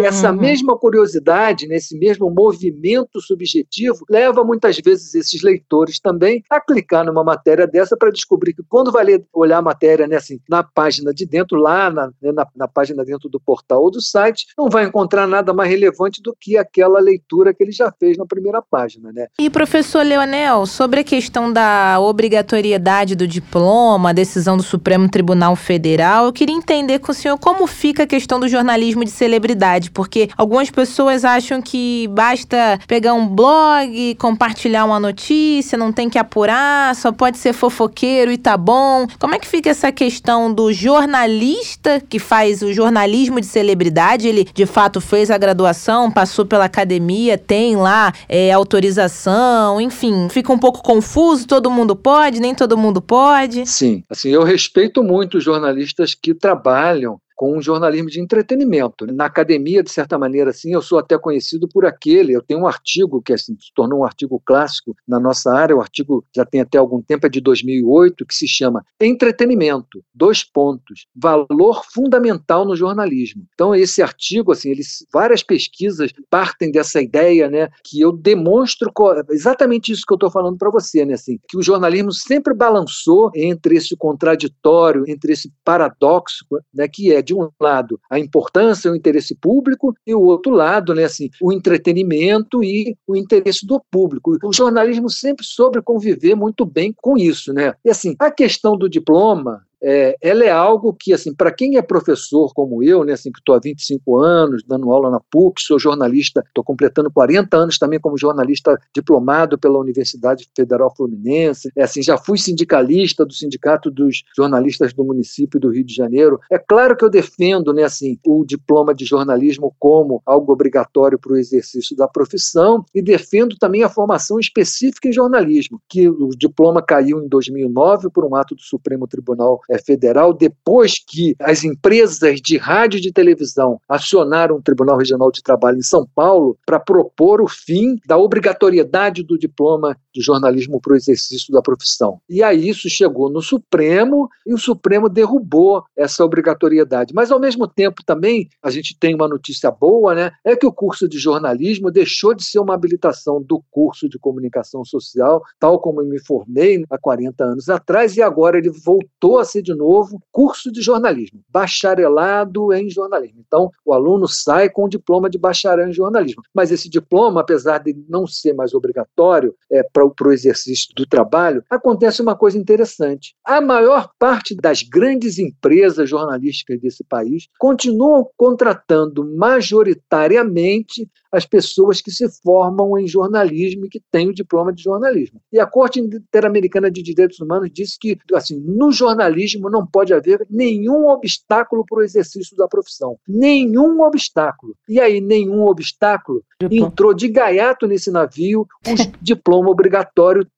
Essa 0.00 0.30
Uhum. 0.30 0.40
mesma 0.40 0.76
curiosidade, 0.78 1.66
né, 1.66 1.76
esse 1.76 1.96
mesmo 1.98 2.30
movimento 2.30 3.20
subjetivo, 3.20 4.04
leva 4.08 4.44
muitas 4.44 4.78
vezes 4.78 5.14
esses 5.14 5.42
leitores 5.42 5.98
também 6.00 6.42
a 6.50 6.60
clicar 6.60 7.04
numa 7.04 7.24
matéria 7.24 7.66
dessa 7.66 7.96
para 7.96 8.10
descobrir 8.10 8.54
que 8.54 8.62
quando 8.68 8.92
vai 8.92 9.04
ler, 9.04 9.24
olhar 9.32 9.58
a 9.58 9.62
matéria, 9.62 10.06
né, 10.06 10.16
assim, 10.16 10.38
na 10.48 10.62
página 10.62 11.12
de 11.12 11.26
dentro, 11.26 11.56
lá 11.58 11.90
na, 11.90 12.06
né, 12.20 12.32
na, 12.32 12.46
na 12.56 12.68
página 12.68 13.04
dentro 13.04 13.28
do 13.28 13.40
portal 13.40 13.82
ou 13.82 13.90
do 13.90 14.00
site, 14.00 14.46
não 14.58 14.68
vai 14.68 14.84
encontrar 14.84 15.26
nada 15.26 15.52
mais 15.52 15.70
relevante 15.70 16.22
do 16.22 16.34
que 16.38 16.56
aquela 16.56 17.00
leitura 17.00 17.54
que 17.54 17.62
ele 17.62 17.72
já 17.72 17.92
fez 17.98 18.16
na 18.16 18.26
primeira 18.26 18.60
página, 18.62 19.12
né? 19.12 19.26
E 19.38 19.48
professor 19.50 20.04
Leonel, 20.04 20.66
sobre 20.66 21.00
a 21.00 21.04
questão 21.04 21.52
da 21.52 21.98
obrigatoriedade 22.00 23.14
do 23.14 23.26
diploma, 23.26 24.10
a 24.10 24.12
decisão 24.12 24.56
do 24.56 24.62
Supremo 24.62 25.08
Tribunal 25.08 25.56
Federal, 25.56 26.26
eu 26.26 26.32
queria 26.32 26.54
entender 26.54 26.98
com 26.98 27.12
o 27.12 27.14
senhor 27.14 27.38
como 27.38 27.66
fica 27.66 28.02
a 28.02 28.06
questão 28.06 28.38
do 28.38 28.48
jornalismo 28.48 29.04
de 29.04 29.10
celebridade, 29.14 29.90
porque 29.90 30.28
algumas 30.36 30.70
pessoas 30.70 31.24
acham 31.24 31.62
que 31.62 32.08
basta 32.08 32.78
pegar 32.86 33.14
um 33.14 33.26
blog, 33.26 34.14
compartilhar 34.16 34.84
uma 34.84 35.00
notícia, 35.00 35.78
não 35.78 35.92
tem 35.92 36.08
que 36.10 36.18
apurar, 36.18 36.94
só 36.94 37.12
pode 37.12 37.38
ser 37.38 37.52
fofoqueiro 37.52 38.30
e 38.30 38.38
tá 38.38 38.56
bom. 38.56 39.06
Como 39.18 39.34
é 39.34 39.38
que 39.38 39.46
fica 39.46 39.70
essa 39.70 39.90
questão 39.90 40.52
do 40.52 40.72
jornalista 40.72 42.02
que 42.08 42.18
faz 42.18 42.62
o 42.62 42.72
jornalismo 42.72 43.40
de 43.40 43.46
celebridade? 43.46 44.28
Ele 44.28 44.44
de 44.52 44.66
fato 44.66 45.00
fez 45.00 45.30
a 45.30 45.38
graduação, 45.38 46.10
passou 46.10 46.44
pela 46.44 46.64
academia, 46.64 47.38
tem 47.38 47.76
lá 47.76 48.12
é, 48.28 48.52
autorização, 48.52 49.80
enfim, 49.80 50.28
fica 50.28 50.52
um 50.52 50.58
pouco 50.58 50.82
confuso. 50.82 51.46
Todo 51.46 51.70
mundo 51.70 51.94
pode, 51.96 52.40
nem 52.40 52.54
todo 52.54 52.76
mundo 52.76 53.00
pode. 53.00 53.66
Sim, 53.66 54.02
assim, 54.10 54.30
eu 54.30 54.42
respeito 54.42 55.02
muito 55.02 55.38
os 55.38 55.44
jornalistas 55.44 56.14
que 56.14 56.34
trabalham 56.34 57.18
com 57.34 57.56
um 57.56 57.62
jornalismo 57.62 58.08
de 58.08 58.20
entretenimento. 58.20 59.06
Na 59.06 59.26
academia, 59.26 59.82
de 59.82 59.90
certa 59.90 60.18
maneira, 60.18 60.50
assim, 60.50 60.72
eu 60.72 60.82
sou 60.82 60.98
até 60.98 61.18
conhecido 61.18 61.68
por 61.68 61.84
aquele. 61.84 62.32
Eu 62.32 62.42
tenho 62.42 62.60
um 62.60 62.66
artigo 62.66 63.20
que 63.22 63.32
assim, 63.32 63.56
se 63.58 63.72
tornou 63.74 64.00
um 64.00 64.04
artigo 64.04 64.40
clássico 64.44 64.94
na 65.06 65.18
nossa 65.18 65.52
área. 65.52 65.76
O 65.76 65.80
artigo 65.80 66.24
já 66.34 66.44
tem 66.44 66.60
até 66.60 66.78
algum 66.78 67.02
tempo, 67.02 67.26
é 67.26 67.28
de 67.28 67.40
2008, 67.40 68.24
que 68.26 68.34
se 68.34 68.46
chama 68.46 68.84
Entretenimento. 69.00 70.02
Dois 70.14 70.44
pontos. 70.44 71.06
Valor 71.14 71.84
fundamental 71.92 72.64
no 72.64 72.76
jornalismo. 72.76 73.44
Então, 73.54 73.74
esse 73.74 74.02
artigo, 74.02 74.52
assim, 74.52 74.70
eles, 74.70 75.06
várias 75.12 75.42
pesquisas 75.42 76.12
partem 76.30 76.70
dessa 76.70 77.00
ideia, 77.00 77.48
né, 77.48 77.68
que 77.84 78.00
eu 78.00 78.12
demonstro 78.12 78.92
exatamente 79.30 79.92
isso 79.92 80.04
que 80.06 80.12
eu 80.12 80.16
estou 80.16 80.30
falando 80.30 80.56
para 80.56 80.70
você, 80.70 81.04
né, 81.04 81.14
assim, 81.14 81.38
que 81.48 81.56
o 81.56 81.62
jornalismo 81.62 82.12
sempre 82.12 82.54
balançou 82.54 83.30
entre 83.34 83.76
esse 83.76 83.96
contraditório, 83.96 85.04
entre 85.08 85.32
esse 85.32 85.52
paradoxo, 85.64 86.44
né, 86.72 86.88
que 86.88 87.12
é 87.12 87.22
de 87.24 87.34
um 87.34 87.48
lado 87.60 87.98
a 88.10 88.18
importância 88.18 88.88
e 88.88 88.92
o 88.92 88.96
interesse 88.96 89.34
público 89.34 89.94
e 90.06 90.14
o 90.14 90.20
outro 90.20 90.52
lado, 90.52 90.94
né, 90.94 91.04
assim, 91.04 91.30
o 91.40 91.52
entretenimento 91.52 92.62
e 92.62 92.96
o 93.06 93.16
interesse 93.16 93.66
do 93.66 93.80
público. 93.90 94.36
O 94.42 94.52
jornalismo 94.52 95.08
sempre 95.10 95.44
soube 95.44 95.80
conviver 95.82 96.34
muito 96.34 96.64
bem 96.64 96.94
com 96.96 97.16
isso, 97.16 97.52
né? 97.52 97.74
E 97.84 97.90
assim, 97.90 98.14
a 98.18 98.30
questão 98.30 98.76
do 98.76 98.88
diploma, 98.88 99.62
é, 99.84 100.16
ela 100.22 100.44
é 100.44 100.50
algo 100.50 100.96
que, 100.98 101.12
assim, 101.12 101.34
para 101.34 101.52
quem 101.52 101.76
é 101.76 101.82
professor 101.82 102.52
como 102.54 102.82
eu, 102.82 103.04
né, 103.04 103.12
assim, 103.12 103.30
que 103.30 103.38
estou 103.38 103.54
há 103.54 103.60
25 103.62 104.16
anos 104.16 104.62
dando 104.66 104.90
aula 104.90 105.10
na 105.10 105.20
PUC, 105.30 105.60
sou 105.60 105.78
jornalista, 105.78 106.42
estou 106.46 106.64
completando 106.64 107.10
40 107.10 107.54
anos 107.54 107.78
também 107.78 108.00
como 108.00 108.16
jornalista 108.16 108.80
diplomado 108.94 109.58
pela 109.58 109.78
Universidade 109.78 110.48
Federal 110.56 110.94
Fluminense, 110.96 111.70
é, 111.76 111.82
assim, 111.82 112.02
já 112.02 112.16
fui 112.16 112.38
sindicalista 112.38 113.26
do 113.26 113.34
Sindicato 113.34 113.90
dos 113.90 114.24
Jornalistas 114.34 114.94
do 114.94 115.04
Município 115.04 115.60
do 115.60 115.68
Rio 115.68 115.84
de 115.84 115.94
Janeiro. 115.94 116.40
É 116.50 116.58
claro 116.58 116.96
que 116.96 117.04
eu 117.04 117.10
defendo, 117.10 117.72
né, 117.74 117.82
assim, 117.82 118.18
o 118.24 118.44
diploma 118.44 118.94
de 118.94 119.04
jornalismo 119.04 119.74
como 119.78 120.22
algo 120.24 120.52
obrigatório 120.52 121.18
para 121.18 121.32
o 121.32 121.36
exercício 121.36 121.94
da 121.94 122.08
profissão 122.08 122.84
e 122.94 123.02
defendo 123.02 123.56
também 123.58 123.82
a 123.82 123.88
formação 123.88 124.38
específica 124.38 125.08
em 125.08 125.12
jornalismo, 125.12 125.80
que 125.88 126.08
o 126.08 126.30
diploma 126.30 126.80
caiu 126.80 127.22
em 127.22 127.28
2009 127.28 128.08
por 128.10 128.24
um 128.24 128.34
ato 128.34 128.54
do 128.54 128.62
Supremo 128.62 129.06
Tribunal 129.06 129.60
eh, 129.70 129.73
Federal, 129.78 130.32
depois 130.32 130.98
que 130.98 131.34
as 131.40 131.64
empresas 131.64 132.40
de 132.40 132.56
rádio 132.56 132.98
e 132.98 133.00
de 133.00 133.12
televisão 133.12 133.80
acionaram 133.88 134.56
o 134.56 134.62
Tribunal 134.62 134.98
Regional 134.98 135.30
de 135.30 135.42
Trabalho 135.42 135.78
em 135.78 135.82
São 135.82 136.06
Paulo 136.14 136.56
para 136.66 136.80
propor 136.80 137.40
o 137.40 137.48
fim 137.48 137.98
da 138.06 138.16
obrigatoriedade 138.16 139.22
do 139.22 139.38
diploma 139.38 139.96
de 140.14 140.20
jornalismo 140.20 140.80
para 140.80 140.92
o 140.92 140.96
exercício 140.96 141.52
da 141.52 141.60
profissão. 141.60 142.20
E 142.28 142.42
aí 142.42 142.68
isso 142.68 142.88
chegou 142.88 143.28
no 143.28 143.42
Supremo 143.42 144.28
e 144.46 144.54
o 144.54 144.58
Supremo 144.58 145.08
derrubou 145.08 145.84
essa 145.96 146.24
obrigatoriedade. 146.24 147.12
Mas 147.12 147.32
ao 147.32 147.40
mesmo 147.40 147.66
tempo 147.66 148.02
também 148.04 148.48
a 148.62 148.70
gente 148.70 148.96
tem 148.98 149.14
uma 149.14 149.28
notícia 149.28 149.70
boa, 149.70 150.14
né? 150.14 150.30
É 150.44 150.54
que 150.54 150.66
o 150.66 150.72
curso 150.72 151.08
de 151.08 151.18
jornalismo 151.18 151.90
deixou 151.90 152.34
de 152.34 152.44
ser 152.44 152.60
uma 152.60 152.74
habilitação 152.74 153.42
do 153.42 153.62
curso 153.70 154.08
de 154.08 154.18
comunicação 154.18 154.84
social, 154.84 155.42
tal 155.58 155.80
como 155.80 156.00
eu 156.00 156.06
me 156.06 156.20
formei 156.20 156.84
há 156.88 156.98
40 156.98 157.44
anos 157.44 157.68
atrás, 157.68 158.16
e 158.16 158.22
agora 158.22 158.58
ele 158.58 158.70
voltou 158.70 159.38
a 159.38 159.44
ser 159.44 159.62
de 159.62 159.74
novo 159.74 160.20
curso 160.30 160.70
de 160.70 160.80
jornalismo, 160.80 161.40
bacharelado 161.48 162.72
em 162.72 162.88
jornalismo. 162.88 163.42
Então, 163.46 163.70
o 163.84 163.92
aluno 163.92 164.28
sai 164.28 164.68
com 164.68 164.84
o 164.84 164.88
diploma 164.88 165.28
de 165.28 165.38
bacharel 165.38 165.88
em 165.88 165.92
jornalismo. 165.92 166.42
Mas 166.52 166.70
esse 166.70 166.88
diploma, 166.88 167.40
apesar 167.40 167.78
de 167.78 167.96
não 168.08 168.26
ser 168.26 168.52
mais 168.52 168.74
obrigatório 168.74 169.54
é, 169.70 169.82
para 169.82 170.03
para 170.10 170.28
o 170.28 170.32
exercício 170.32 170.88
do 170.94 171.06
trabalho, 171.06 171.62
acontece 171.70 172.22
uma 172.22 172.36
coisa 172.36 172.58
interessante. 172.58 173.34
A 173.44 173.60
maior 173.60 174.10
parte 174.18 174.54
das 174.54 174.82
grandes 174.82 175.38
empresas 175.38 176.08
jornalísticas 176.08 176.80
desse 176.80 177.04
país 177.04 177.48
continuam 177.58 178.28
contratando 178.36 179.24
majoritariamente 179.36 181.08
as 181.34 181.44
pessoas 181.44 182.00
que 182.00 182.12
se 182.12 182.28
formam 182.42 182.96
em 182.96 183.08
jornalismo 183.08 183.86
e 183.86 183.88
que 183.88 184.00
têm 184.10 184.28
o 184.28 184.34
diploma 184.34 184.72
de 184.72 184.82
jornalismo. 184.82 185.40
E 185.52 185.58
a 185.58 185.66
Corte 185.66 186.00
Interamericana 186.00 186.88
de 186.90 187.02
Direitos 187.02 187.40
Humanos 187.40 187.70
disse 187.72 187.98
que, 187.98 188.16
assim, 188.34 188.60
no 188.60 188.92
jornalismo 188.92 189.68
não 189.68 189.84
pode 189.84 190.14
haver 190.14 190.46
nenhum 190.48 191.08
obstáculo 191.08 191.84
para 191.84 191.98
o 191.98 192.02
exercício 192.02 192.56
da 192.56 192.68
profissão. 192.68 193.16
Nenhum 193.26 194.00
obstáculo. 194.02 194.76
E 194.88 195.00
aí, 195.00 195.20
nenhum 195.20 195.62
obstáculo 195.62 196.42
entrou 196.70 197.12
de 197.12 197.28
gaiato 197.28 197.86
nesse 197.86 198.10
navio 198.10 198.60
o 198.60 198.94
diploma 199.20 199.70
obrigatório 199.70 199.93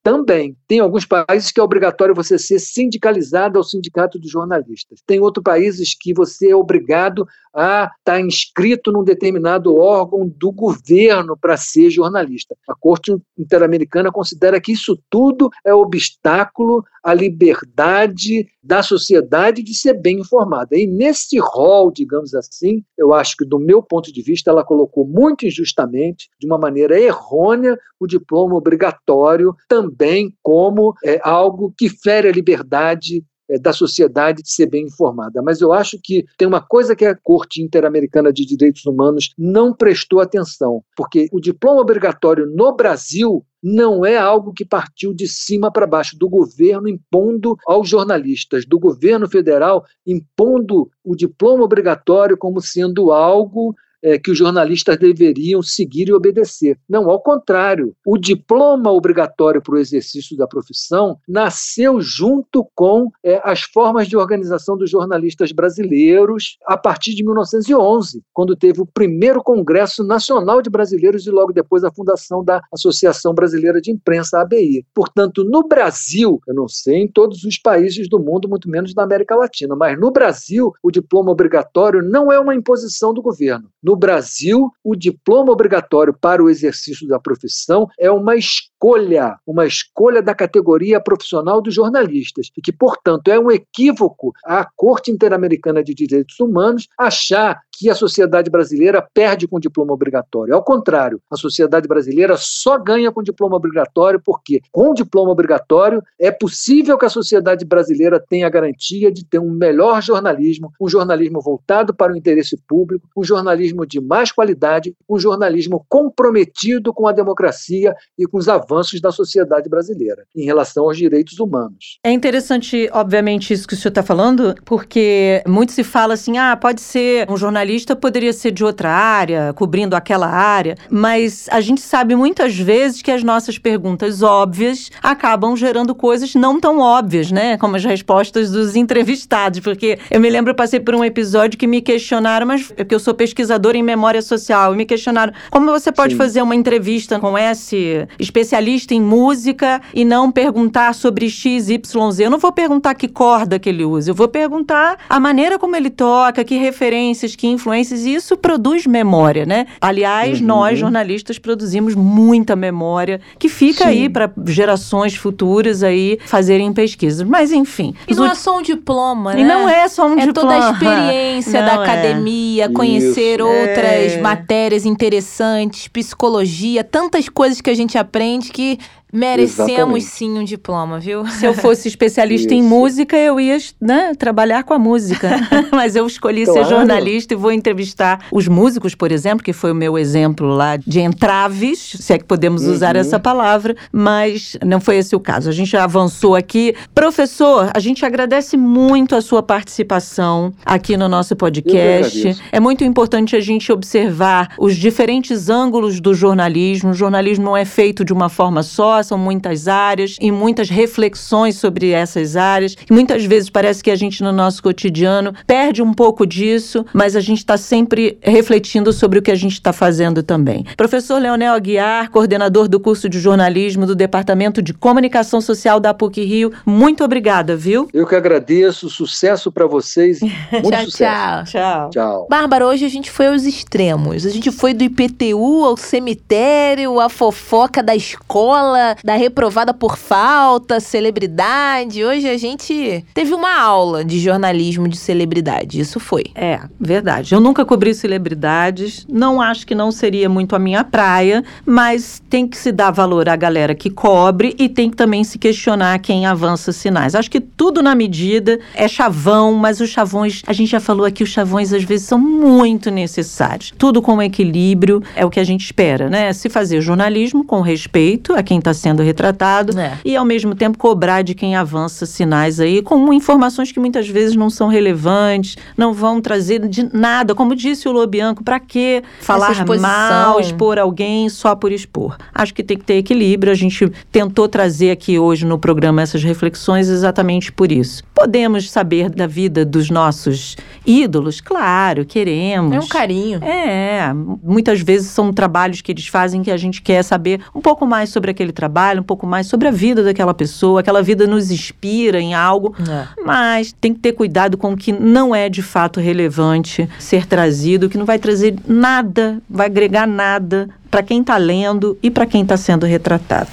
também. 0.02 0.56
Tem 0.68 0.78
alguns 0.78 1.04
países 1.04 1.50
que 1.50 1.58
é 1.58 1.62
obrigatório 1.62 2.14
você 2.14 2.38
ser 2.38 2.60
sindicalizado 2.60 3.58
ao 3.58 3.64
sindicato 3.64 4.18
dos 4.18 4.30
jornalistas. 4.30 5.02
Tem 5.04 5.18
outros 5.18 5.42
países 5.42 5.96
que 5.98 6.14
você 6.14 6.50
é 6.50 6.56
obrigado 6.56 7.26
a 7.52 7.84
estar 7.84 7.92
tá 8.04 8.20
inscrito 8.20 8.92
num 8.92 9.02
determinado 9.02 9.74
órgão 9.74 10.28
do 10.28 10.52
governo 10.52 11.36
para 11.36 11.56
ser 11.56 11.90
jornalista. 11.90 12.54
A 12.68 12.74
Corte 12.74 13.16
Interamericana 13.36 14.12
considera 14.12 14.60
que 14.60 14.72
isso 14.72 14.96
tudo 15.10 15.50
é 15.64 15.74
obstáculo 15.74 16.84
à 17.02 17.14
liberdade 17.14 18.46
da 18.62 18.82
sociedade 18.82 19.62
de 19.62 19.74
ser 19.74 19.94
bem 19.94 20.18
informada. 20.18 20.76
E 20.76 20.86
nesse 20.86 21.38
rol, 21.38 21.90
digamos 21.90 22.34
assim, 22.34 22.84
eu 22.98 23.14
acho 23.14 23.36
que, 23.36 23.44
do 23.44 23.58
meu 23.58 23.82
ponto 23.82 24.12
de 24.12 24.20
vista, 24.20 24.50
ela 24.50 24.64
colocou 24.64 25.06
muito 25.06 25.46
injustamente, 25.46 26.28
de 26.38 26.46
uma 26.46 26.58
maneira 26.58 27.00
errônea, 27.00 27.78
o 27.98 28.06
diploma 28.06 28.56
obrigatório 28.56 29.25
também 29.68 30.32
como 30.42 30.94
é, 31.04 31.20
algo 31.22 31.72
que 31.76 31.88
fere 31.88 32.28
a 32.28 32.32
liberdade 32.32 33.24
é, 33.48 33.58
da 33.58 33.72
sociedade 33.72 34.42
de 34.42 34.50
ser 34.50 34.66
bem 34.66 34.86
informada. 34.86 35.40
Mas 35.40 35.60
eu 35.60 35.72
acho 35.72 35.98
que 36.02 36.24
tem 36.36 36.48
uma 36.48 36.60
coisa 36.60 36.96
que 36.96 37.04
a 37.04 37.14
Corte 37.14 37.62
Interamericana 37.62 38.32
de 38.32 38.44
Direitos 38.44 38.84
Humanos 38.84 39.32
não 39.38 39.72
prestou 39.72 40.20
atenção, 40.20 40.82
porque 40.96 41.28
o 41.30 41.40
diploma 41.40 41.80
obrigatório 41.80 42.46
no 42.46 42.74
Brasil 42.74 43.44
não 43.62 44.04
é 44.04 44.16
algo 44.16 44.52
que 44.52 44.64
partiu 44.64 45.14
de 45.14 45.26
cima 45.28 45.70
para 45.72 45.86
baixo, 45.86 46.16
do 46.18 46.28
governo 46.28 46.88
impondo 46.88 47.56
aos 47.66 47.88
jornalistas, 47.88 48.64
do 48.66 48.78
governo 48.78 49.28
federal 49.28 49.84
impondo 50.06 50.90
o 51.04 51.14
diploma 51.14 51.64
obrigatório 51.64 52.36
como 52.36 52.60
sendo 52.60 53.12
algo 53.12 53.74
é, 54.06 54.18
que 54.20 54.30
os 54.30 54.38
jornalistas 54.38 54.96
deveriam 54.96 55.60
seguir 55.60 56.08
e 56.08 56.12
obedecer. 56.12 56.78
Não, 56.88 57.10
ao 57.10 57.20
contrário. 57.20 57.92
O 58.06 58.16
diploma 58.16 58.92
obrigatório 58.92 59.60
para 59.60 59.74
o 59.74 59.78
exercício 59.78 60.36
da 60.36 60.46
profissão 60.46 61.18
nasceu 61.26 62.00
junto 62.00 62.64
com 62.72 63.10
é, 63.24 63.40
as 63.42 63.62
formas 63.62 64.06
de 64.06 64.16
organização 64.16 64.76
dos 64.76 64.88
jornalistas 64.88 65.50
brasileiros 65.50 66.56
a 66.66 66.76
partir 66.76 67.14
de 67.16 67.24
1911, 67.24 68.22
quando 68.32 68.54
teve 68.54 68.80
o 68.80 68.86
primeiro 68.86 69.42
Congresso 69.42 70.04
Nacional 70.04 70.62
de 70.62 70.70
Brasileiros 70.70 71.26
e 71.26 71.30
logo 71.30 71.52
depois 71.52 71.82
a 71.82 71.90
fundação 71.90 72.44
da 72.44 72.60
Associação 72.72 73.34
Brasileira 73.34 73.80
de 73.80 73.90
Imprensa, 73.90 74.40
ABI. 74.40 74.86
Portanto, 74.94 75.42
no 75.42 75.66
Brasil, 75.66 76.40
eu 76.46 76.54
não 76.54 76.68
sei 76.68 76.98
em 76.98 77.08
todos 77.08 77.42
os 77.42 77.58
países 77.58 78.08
do 78.08 78.20
mundo, 78.20 78.48
muito 78.48 78.70
menos 78.70 78.94
na 78.94 79.02
América 79.02 79.34
Latina, 79.34 79.74
mas 79.74 79.98
no 79.98 80.12
Brasil, 80.12 80.72
o 80.80 80.92
diploma 80.92 81.32
obrigatório 81.32 82.02
não 82.02 82.30
é 82.30 82.38
uma 82.38 82.54
imposição 82.54 83.12
do 83.12 83.20
governo. 83.20 83.68
No 83.82 83.95
Brasil, 83.96 84.70
o 84.84 84.94
diploma 84.94 85.52
obrigatório 85.52 86.12
para 86.12 86.42
o 86.42 86.50
exercício 86.50 87.06
da 87.08 87.18
profissão 87.18 87.88
é 87.98 88.10
uma 88.10 88.36
escolha, 88.76 89.36
uma 89.46 89.66
escolha 89.66 90.22
da 90.22 90.34
categoria 90.34 91.00
profissional 91.00 91.60
dos 91.60 91.74
jornalistas, 91.74 92.50
e 92.56 92.60
que, 92.60 92.72
portanto, 92.72 93.28
é 93.28 93.38
um 93.38 93.50
equívoco 93.50 94.32
a 94.44 94.66
Corte 94.76 95.10
Interamericana 95.10 95.82
de 95.82 95.94
Direitos 95.94 96.38
Humanos 96.38 96.86
achar 96.98 97.58
que 97.72 97.90
a 97.90 97.94
sociedade 97.94 98.50
brasileira 98.50 99.06
perde 99.14 99.46
com 99.46 99.56
o 99.56 99.60
diploma 99.60 99.92
obrigatório. 99.92 100.54
Ao 100.54 100.62
contrário, 100.62 101.20
a 101.30 101.36
sociedade 101.36 101.86
brasileira 101.86 102.36
só 102.38 102.78
ganha 102.78 103.12
com 103.12 103.20
o 103.20 103.24
diploma 103.24 103.56
obrigatório 103.56 104.20
porque, 104.24 104.60
com 104.72 104.94
diploma 104.94 105.30
obrigatório, 105.30 106.02
é 106.18 106.30
possível 106.30 106.96
que 106.96 107.04
a 107.04 107.10
sociedade 107.10 107.64
brasileira 107.64 108.18
tenha 108.18 108.46
a 108.46 108.50
garantia 108.50 109.12
de 109.12 109.24
ter 109.24 109.38
um 109.38 109.50
melhor 109.50 110.02
jornalismo, 110.02 110.72
um 110.80 110.88
jornalismo 110.88 111.40
voltado 111.40 111.94
para 111.94 112.12
o 112.12 112.16
interesse 112.16 112.56
público, 112.66 113.08
um 113.16 113.24
jornalismo 113.24 113.86
de 113.86 114.00
mais 114.00 114.32
qualidade, 114.32 114.94
um 115.08 115.18
jornalismo 115.18 115.84
comprometido 115.88 116.94
com 116.94 117.06
a 117.06 117.12
democracia 117.12 117.94
e 118.18 118.26
com 118.26 118.38
os 118.38 118.48
avanços 118.48 118.75
da 119.00 119.10
sociedade 119.10 119.68
brasileira 119.68 120.24
em 120.34 120.44
relação 120.44 120.84
aos 120.84 120.96
direitos 120.96 121.38
humanos. 121.38 121.98
É 122.04 122.10
interessante, 122.10 122.88
obviamente, 122.92 123.52
isso 123.52 123.66
que 123.66 123.74
o 123.74 123.76
senhor 123.76 123.90
está 123.90 124.02
falando, 124.02 124.54
porque 124.64 125.42
muito 125.46 125.72
se 125.72 125.84
fala 125.84 126.14
assim: 126.14 126.38
ah, 126.38 126.56
pode 126.56 126.80
ser 126.80 127.30
um 127.30 127.36
jornalista 127.36 127.56
jornalista 127.56 127.96
poderia 127.96 128.32
ser 128.32 128.50
de 128.50 128.64
outra 128.64 128.90
área, 128.90 129.52
cobrindo 129.54 129.96
aquela 129.96 130.28
área, 130.28 130.76
mas 130.90 131.48
a 131.50 131.60
gente 131.60 131.80
sabe 131.80 132.14
muitas 132.14 132.56
vezes 132.56 133.02
que 133.02 133.10
as 133.10 133.22
nossas 133.22 133.58
perguntas 133.58 134.22
óbvias 134.22 134.90
acabam 135.02 135.56
gerando 135.56 135.94
coisas 135.94 136.34
não 136.34 136.60
tão 136.60 136.78
óbvias, 136.78 137.30
né? 137.30 137.56
Como 137.56 137.76
as 137.76 137.84
respostas 137.84 138.50
dos 138.50 138.76
entrevistados, 138.76 139.60
porque 139.60 139.98
eu 140.10 140.20
me 140.20 140.28
lembro, 140.30 140.50
eu 140.50 140.54
passei 140.54 140.80
por 140.80 140.94
um 140.94 141.04
episódio 141.04 141.58
que 141.58 141.66
me 141.66 141.80
questionaram, 141.80 142.46
mas 142.46 142.66
porque 142.66 142.94
eu 142.94 143.00
sou 143.00 143.14
pesquisadora 143.14 143.76
em 143.76 143.82
memória 143.82 144.22
social, 144.22 144.74
e 144.74 144.76
me 144.76 144.84
questionaram 144.84 145.32
como 145.50 145.70
você 145.70 145.90
pode 145.90 146.12
Sim. 146.12 146.18
fazer 146.18 146.42
uma 146.42 146.54
entrevista 146.54 147.18
com 147.18 147.36
esse 147.38 148.06
especialista 148.18 148.55
em 148.94 149.00
música 149.00 149.80
e 149.94 150.04
não 150.04 150.30
perguntar 150.30 150.94
sobre 150.94 151.28
X, 151.28 151.68
Y, 151.68 152.10
Z. 152.10 152.24
Eu 152.24 152.30
não 152.30 152.38
vou 152.38 152.52
perguntar 152.52 152.94
que 152.94 153.08
corda 153.08 153.58
que 153.58 153.68
ele 153.68 153.84
usa, 153.84 154.10
eu 154.10 154.14
vou 154.14 154.28
perguntar 154.28 154.98
a 155.08 155.20
maneira 155.20 155.58
como 155.58 155.76
ele 155.76 155.90
toca, 155.90 156.44
que 156.44 156.56
referências, 156.56 157.36
que 157.36 157.46
influências, 157.46 158.04
e 158.04 158.14
isso 158.14 158.36
produz 158.36 158.86
memória, 158.86 159.44
né? 159.44 159.66
Aliás, 159.80 160.40
uhum. 160.40 160.46
nós, 160.46 160.78
jornalistas, 160.78 161.38
produzimos 161.38 161.94
muita 161.94 162.56
memória 162.56 163.20
que 163.38 163.48
fica 163.48 163.84
Sim. 163.84 163.90
aí 163.90 164.08
para 164.08 164.30
gerações 164.46 165.14
futuras 165.14 165.82
aí 165.82 166.18
fazerem 166.24 166.72
pesquisas. 166.72 167.26
Mas, 167.26 167.52
enfim. 167.52 167.94
E 168.08 168.14
não 168.14 168.26
é 168.26 168.34
só 168.34 168.58
um 168.58 168.62
diploma, 168.62 169.34
né? 169.34 169.40
E 169.40 169.44
não 169.44 169.68
é 169.68 169.88
só 169.88 170.06
um 170.06 170.18
é 170.18 170.26
diploma. 170.26 170.54
É 170.54 170.60
toda 170.60 170.66
a 170.68 170.72
experiência 170.72 171.60
não 171.60 171.66
da 171.66 171.72
é. 171.72 171.84
academia, 171.84 172.68
conhecer 172.70 173.40
isso. 173.40 173.46
outras 173.46 174.12
é. 174.12 174.20
matérias 174.20 174.84
interessantes, 174.84 175.88
psicologia, 175.88 176.82
tantas 176.84 177.28
coisas 177.28 177.60
que 177.60 177.70
a 177.70 177.74
gente 177.74 177.98
aprende 177.98 178.45
que 178.50 178.78
Merecemos 179.16 179.70
Exatamente. 179.70 180.04
sim 180.04 180.38
um 180.38 180.44
diploma, 180.44 181.00
viu? 181.00 181.26
Se 181.26 181.46
eu 181.46 181.54
fosse 181.54 181.88
especialista 181.88 182.52
em 182.52 182.62
música, 182.62 183.16
eu 183.16 183.40
ia 183.40 183.56
né, 183.80 184.14
trabalhar 184.14 184.62
com 184.62 184.74
a 184.74 184.78
música. 184.78 185.30
Mas 185.72 185.96
eu 185.96 186.06
escolhi 186.06 186.44
claro. 186.44 186.62
ser 186.62 186.68
jornalista 186.68 187.32
e 187.32 187.36
vou 187.36 187.50
entrevistar 187.50 188.26
os 188.30 188.46
músicos, 188.46 188.94
por 188.94 189.10
exemplo, 189.10 189.42
que 189.42 189.54
foi 189.54 189.72
o 189.72 189.74
meu 189.74 189.96
exemplo 189.96 190.46
lá 190.48 190.76
de 190.76 191.00
entraves, 191.00 191.96
se 191.98 192.12
é 192.12 192.18
que 192.18 192.24
podemos 192.24 192.64
uhum. 192.64 192.72
usar 192.72 192.94
essa 192.94 193.18
palavra, 193.18 193.74
mas 193.90 194.58
não 194.62 194.80
foi 194.80 194.98
esse 194.98 195.16
o 195.16 195.20
caso. 195.20 195.48
A 195.48 195.52
gente 195.52 195.70
já 195.70 195.84
avançou 195.84 196.34
aqui. 196.34 196.74
Professor, 196.94 197.70
a 197.72 197.78
gente 197.78 198.04
agradece 198.04 198.56
muito 198.58 199.16
a 199.16 199.22
sua 199.22 199.42
participação 199.42 200.52
aqui 200.64 200.94
no 200.94 201.08
nosso 201.08 201.34
podcast. 201.34 202.36
É 202.52 202.60
muito 202.60 202.84
importante 202.84 203.34
a 203.34 203.40
gente 203.40 203.72
observar 203.72 204.50
os 204.58 204.76
diferentes 204.76 205.48
ângulos 205.48 206.00
do 206.00 206.12
jornalismo. 206.12 206.90
O 206.90 206.94
jornalismo 206.94 207.46
não 207.46 207.56
é 207.56 207.64
feito 207.64 208.04
de 208.04 208.12
uma 208.12 208.28
forma 208.28 208.62
só, 208.62 209.05
são 209.06 209.18
muitas 209.18 209.68
áreas 209.68 210.16
e 210.20 210.30
muitas 210.30 210.68
reflexões 210.68 211.56
sobre 211.56 211.90
essas 211.90 212.36
áreas. 212.36 212.76
E 212.88 212.92
muitas 212.92 213.24
vezes 213.24 213.50
parece 213.50 213.82
que 213.82 213.90
a 213.90 213.96
gente, 213.96 214.22
no 214.22 214.32
nosso 214.32 214.62
cotidiano, 214.62 215.32
perde 215.46 215.82
um 215.82 215.92
pouco 215.92 216.26
disso, 216.26 216.84
mas 216.92 217.16
a 217.16 217.20
gente 217.20 217.38
está 217.38 217.56
sempre 217.56 218.18
refletindo 218.22 218.92
sobre 218.92 219.18
o 219.18 219.22
que 219.22 219.30
a 219.30 219.36
gente 219.36 219.52
está 219.52 219.72
fazendo 219.72 220.22
também. 220.22 220.64
Professor 220.76 221.20
Leonel 221.20 221.54
Aguiar, 221.54 222.10
coordenador 222.10 222.68
do 222.68 222.78
curso 222.78 223.08
de 223.08 223.18
jornalismo 223.18 223.86
do 223.86 223.94
Departamento 223.94 224.60
de 224.60 224.72
Comunicação 224.72 225.40
Social 225.40 225.80
da 225.80 225.94
PUC 225.94 226.24
Rio, 226.24 226.52
muito 226.64 227.04
obrigada, 227.04 227.56
viu? 227.56 227.88
Eu 227.92 228.06
que 228.06 228.14
agradeço, 228.14 228.88
sucesso 228.88 229.50
para 229.50 229.66
vocês. 229.66 230.20
Muito 230.52 230.70
tchau, 230.70 230.84
sucesso. 230.84 231.52
tchau. 231.52 231.90
Tchau. 231.90 231.90
Tchau. 231.90 232.26
Bárbara, 232.28 232.66
hoje 232.66 232.84
a 232.84 232.88
gente 232.88 233.10
foi 233.10 233.26
aos 233.26 233.44
extremos. 233.44 234.26
A 234.26 234.30
gente 234.30 234.50
foi 234.50 234.72
do 234.74 234.84
IPTU 234.84 235.64
ao 235.64 235.76
cemitério, 235.76 237.00
a 237.00 237.08
fofoca 237.08 237.82
da 237.82 237.94
escola, 237.94 238.85
da 239.02 239.16
reprovada 239.16 239.72
por 239.72 239.96
falta, 239.96 240.80
celebridade. 240.80 242.04
Hoje 242.04 242.28
a 242.28 242.36
gente 242.36 243.04
teve 243.14 243.32
uma 243.34 243.58
aula 243.60 244.04
de 244.04 244.18
jornalismo 244.20 244.86
de 244.88 244.96
celebridade. 244.96 245.80
Isso 245.80 245.98
foi. 245.98 246.24
É, 246.34 246.60
verdade. 246.78 247.34
Eu 247.34 247.40
nunca 247.40 247.64
cobri 247.64 247.94
celebridades. 247.94 249.06
Não 249.08 249.40
acho 249.40 249.66
que 249.66 249.74
não 249.74 249.90
seria 249.90 250.28
muito 250.28 250.54
a 250.54 250.58
minha 250.58 250.84
praia, 250.84 251.42
mas 251.64 252.22
tem 252.28 252.46
que 252.46 252.56
se 252.56 252.70
dar 252.70 252.90
valor 252.90 253.28
à 253.28 253.36
galera 253.36 253.74
que 253.74 253.90
cobre 253.90 254.54
e 254.58 254.68
tem 254.68 254.90
que 254.90 254.96
também 254.96 255.24
se 255.24 255.38
questionar 255.38 255.98
quem 256.00 256.26
avança 256.26 256.72
sinais. 256.72 257.14
Acho 257.14 257.30
que 257.30 257.40
tudo 257.40 257.82
na 257.82 257.94
medida 257.94 258.58
é 258.74 258.86
chavão, 258.86 259.54
mas 259.54 259.80
os 259.80 259.90
chavões, 259.90 260.42
a 260.46 260.52
gente 260.52 260.70
já 260.70 260.80
falou 260.80 261.06
aqui, 261.06 261.22
os 261.22 261.30
chavões 261.30 261.72
às 261.72 261.84
vezes 261.84 262.06
são 262.06 262.18
muito 262.18 262.90
necessários. 262.90 263.72
Tudo 263.78 264.02
com 264.02 264.20
equilíbrio 264.22 265.02
é 265.14 265.24
o 265.24 265.30
que 265.30 265.40
a 265.40 265.44
gente 265.44 265.64
espera, 265.64 266.10
né? 266.10 266.32
Se 266.32 266.48
fazer 266.48 266.80
jornalismo 266.80 267.44
com 267.44 267.60
respeito 267.60 268.34
a 268.34 268.42
quem 268.42 268.58
está 268.58 268.74
sendo 268.76 269.02
retratado 269.02 269.78
É. 269.78 269.98
e, 270.04 270.16
ao 270.16 270.24
mesmo 270.24 270.54
tempo, 270.54 270.78
cobrar 270.78 271.22
de 271.22 271.34
quem 271.34 271.56
avança 271.56 272.06
sinais 272.06 272.60
aí 272.60 272.82
com 272.82 273.12
informações 273.12 273.72
que 273.72 273.80
muitas 273.80 274.08
vezes 274.08 274.36
não 274.36 274.48
são 274.50 274.68
relevantes, 274.68 275.56
não 275.76 275.92
vão 275.92 276.20
trazer 276.20 276.66
de 276.68 276.88
nada. 276.94 277.34
Como 277.34 277.54
disse 277.56 277.88
o 277.88 277.92
Lobianco, 277.92 278.44
para 278.44 278.60
que 278.60 279.02
falar 279.20 279.64
mal, 279.80 280.38
expor 280.38 280.78
alguém 280.78 281.28
só 281.28 281.54
por 281.54 281.72
expor? 281.72 282.16
Acho 282.34 282.54
que 282.54 282.62
tem 282.62 282.76
que 282.76 282.84
ter 282.84 282.94
equilíbrio. 282.94 283.52
A 283.52 283.56
gente 283.56 283.90
tentou 284.12 284.48
trazer 284.48 284.90
aqui 284.90 285.18
hoje 285.18 285.44
no 285.46 285.58
programa 285.58 286.02
essas 286.02 286.22
reflexões 286.22 286.88
exatamente 286.88 287.50
por 287.50 287.72
isso. 287.72 288.04
Podemos 288.14 288.70
saber 288.70 289.10
da 289.10 289.26
vida 289.26 289.64
dos 289.64 289.90
nossos 289.90 290.56
ídolos? 290.84 291.40
Claro, 291.40 292.04
queremos. 292.04 292.74
É 292.74 292.80
um 292.80 292.86
carinho. 292.86 293.42
É, 293.42 294.12
muitas 294.42 294.80
vezes 294.80 295.10
são 295.10 295.32
trabalhos 295.32 295.80
que 295.80 295.92
eles 295.92 296.06
fazem 296.06 296.42
que 296.42 296.50
a 296.50 296.56
gente 296.56 296.82
quer 296.82 297.02
saber 297.02 297.40
um 297.54 297.60
pouco 297.60 297.86
mais 297.86 298.10
sobre 298.10 298.30
aquele 298.30 298.52
trabalho, 298.52 298.65
um 299.00 299.02
pouco 299.02 299.26
mais 299.26 299.46
sobre 299.46 299.68
a 299.68 299.70
vida 299.70 300.02
daquela 300.02 300.34
pessoa. 300.34 300.80
Aquela 300.80 301.02
vida 301.02 301.26
nos 301.26 301.50
inspira 301.50 302.20
em 302.20 302.34
algo, 302.34 302.74
É. 302.88 303.06
mas 303.24 303.72
tem 303.80 303.92
que 303.94 304.00
ter 304.00 304.12
cuidado 304.12 304.56
com 304.56 304.72
o 304.72 304.76
que 304.76 304.92
não 304.92 305.34
é 305.34 305.48
de 305.48 305.62
fato 305.62 306.00
relevante 306.00 306.88
ser 306.98 307.26
trazido, 307.26 307.88
que 307.88 307.98
não 307.98 308.04
vai 308.04 308.18
trazer 308.18 308.54
nada, 308.66 309.38
vai 309.48 309.66
agregar 309.66 310.06
nada 310.06 310.68
para 310.90 311.02
quem 311.02 311.20
está 311.20 311.36
lendo 311.36 311.98
e 312.02 312.10
para 312.10 312.26
quem 312.26 312.42
está 312.42 312.56
sendo 312.56 312.86
retratado. 312.86 313.50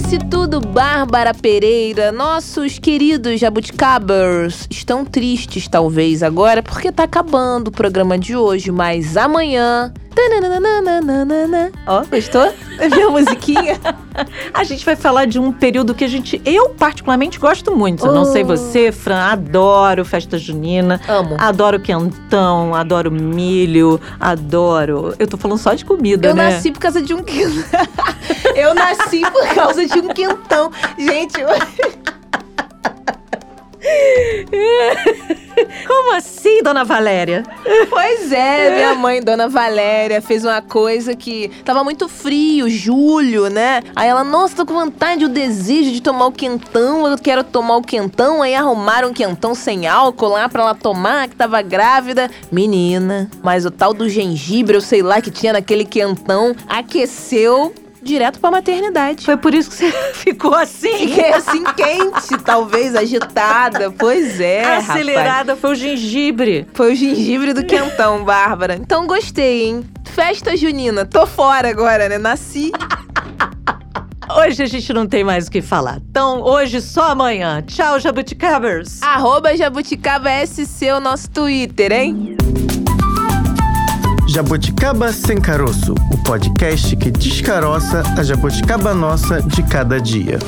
Disse 0.00 0.18
tudo 0.18 0.62
Bárbara 0.62 1.34
Pereira. 1.34 2.10
Nossos 2.10 2.78
queridos 2.78 3.38
jabuticabers 3.38 4.66
estão 4.70 5.04
tristes, 5.04 5.68
talvez, 5.68 6.22
agora, 6.22 6.62
porque 6.62 6.90
tá 6.90 7.02
acabando 7.02 7.68
o 7.68 7.70
programa 7.70 8.18
de 8.18 8.34
hoje, 8.34 8.72
mas 8.72 9.18
amanhã. 9.18 9.92
Ó, 11.86 12.04
gostou? 12.04 12.52
minha 12.94 13.10
musiquinha? 13.10 13.78
A 14.52 14.64
gente 14.64 14.84
vai 14.84 14.96
falar 14.96 15.24
de 15.26 15.38
um 15.38 15.52
período 15.52 15.94
que 15.94 16.04
a 16.04 16.08
gente, 16.08 16.40
eu 16.44 16.70
particularmente 16.70 17.38
gosto 17.38 17.74
muito. 17.74 18.04
Não 18.06 18.24
sei 18.24 18.42
Oh. 18.42 18.46
você, 18.46 18.92
Fran, 18.92 19.18
adoro 19.18 20.04
festa 20.04 20.36
junina. 20.36 21.00
Amo. 21.08 21.36
Adoro 21.38 21.78
quentão, 21.80 22.74
adoro 22.74 23.10
milho, 23.10 24.00
adoro. 24.18 25.14
Eu 25.18 25.26
tô 25.26 25.36
falando 25.36 25.58
só 25.58 25.72
de 25.74 25.84
comida, 25.84 26.28
Eu 26.28 26.34
né? 26.34 26.50
nasci 26.50 26.70
por 26.70 26.80
causa 26.80 27.00
de 27.00 27.14
um 27.14 27.22
quentão. 27.22 27.80
Eu 28.54 28.74
nasci 28.74 29.20
por 29.20 29.54
causa 29.54 29.86
de 29.86 29.98
um 30.00 30.08
quentão. 30.08 30.70
Gente, 30.98 31.40
eu... 31.40 31.48
Como 35.86 36.14
assim, 36.14 36.62
dona 36.62 36.84
Valéria? 36.84 37.42
Pois 37.88 38.32
é, 38.32 38.74
minha 38.74 38.94
mãe, 38.94 39.22
Dona 39.22 39.48
Valéria, 39.48 40.20
fez 40.20 40.44
uma 40.44 40.60
coisa 40.60 41.16
que 41.16 41.48
tava 41.64 41.82
muito 41.82 42.08
frio, 42.08 42.68
julho, 42.68 43.48
né? 43.48 43.82
Aí 43.96 44.08
ela, 44.08 44.24
nossa, 44.24 44.56
tô 44.56 44.66
com 44.66 44.74
vontade, 44.74 45.24
o 45.24 45.28
desejo 45.28 45.90
de 45.90 46.02
tomar 46.02 46.26
o 46.26 46.32
quentão, 46.32 47.06
eu 47.06 47.18
quero 47.18 47.42
tomar 47.42 47.76
o 47.76 47.82
quentão. 47.82 48.42
Aí 48.42 48.54
arrumaram 48.54 49.10
um 49.10 49.12
quentão 49.12 49.54
sem 49.54 49.86
álcool 49.86 50.28
lá 50.28 50.48
pra 50.48 50.62
ela 50.62 50.74
tomar, 50.74 51.28
que 51.28 51.36
tava 51.36 51.60
grávida. 51.62 52.30
Menina, 52.50 53.30
mas 53.42 53.64
o 53.64 53.70
tal 53.70 53.92
do 53.92 54.08
gengibre, 54.08 54.76
eu 54.76 54.80
sei 54.80 55.02
lá, 55.02 55.20
que 55.20 55.30
tinha 55.30 55.52
naquele 55.52 55.84
quentão, 55.84 56.54
aqueceu 56.68 57.72
direto 58.02 58.40
pra 58.40 58.50
maternidade. 58.50 59.24
Foi 59.24 59.36
por 59.36 59.54
isso 59.54 59.70
que 59.70 59.76
você 59.76 59.92
ficou 60.14 60.54
assim? 60.54 61.08
Fiquei 61.08 61.32
assim 61.32 61.64
quente, 61.76 62.38
talvez, 62.44 62.94
agitada. 62.94 63.90
Pois 63.90 64.40
é, 64.40 64.62
rapaz. 64.62 64.90
Acelerada 64.90 65.56
foi 65.56 65.72
o 65.72 65.74
gengibre. 65.74 66.66
Foi 66.74 66.92
o 66.92 66.96
gengibre 66.96 67.52
do 67.52 67.64
quentão, 67.64 68.22
Bárbara. 68.24 68.74
Então 68.74 69.06
gostei, 69.06 69.64
hein? 69.64 69.84
Festa 70.12 70.56
junina. 70.56 71.04
Tô 71.04 71.26
fora 71.26 71.68
agora, 71.70 72.08
né? 72.08 72.18
Nasci. 72.18 72.72
Hoje 74.36 74.62
a 74.62 74.66
gente 74.66 74.92
não 74.92 75.06
tem 75.08 75.24
mais 75.24 75.48
o 75.48 75.50
que 75.50 75.60
falar. 75.60 76.00
Então, 76.08 76.40
hoje 76.42 76.80
só 76.80 77.10
amanhã. 77.10 77.62
Tchau, 77.62 77.98
jabuticabers. 77.98 79.02
Arroba 79.02 79.56
Jabuticaba 79.56 80.30
SC, 80.46 80.92
o 80.96 81.00
nosso 81.00 81.28
Twitter, 81.30 81.90
hein? 81.92 82.36
Jabuticaba 84.32 85.12
Sem 85.12 85.40
Caroço, 85.40 85.92
o 86.12 86.16
podcast 86.22 86.94
que 86.94 87.10
descaroça 87.10 88.04
a 88.16 88.22
jabuticaba 88.22 88.94
nossa 88.94 89.42
de 89.42 89.60
cada 89.64 90.00
dia. 90.00 90.38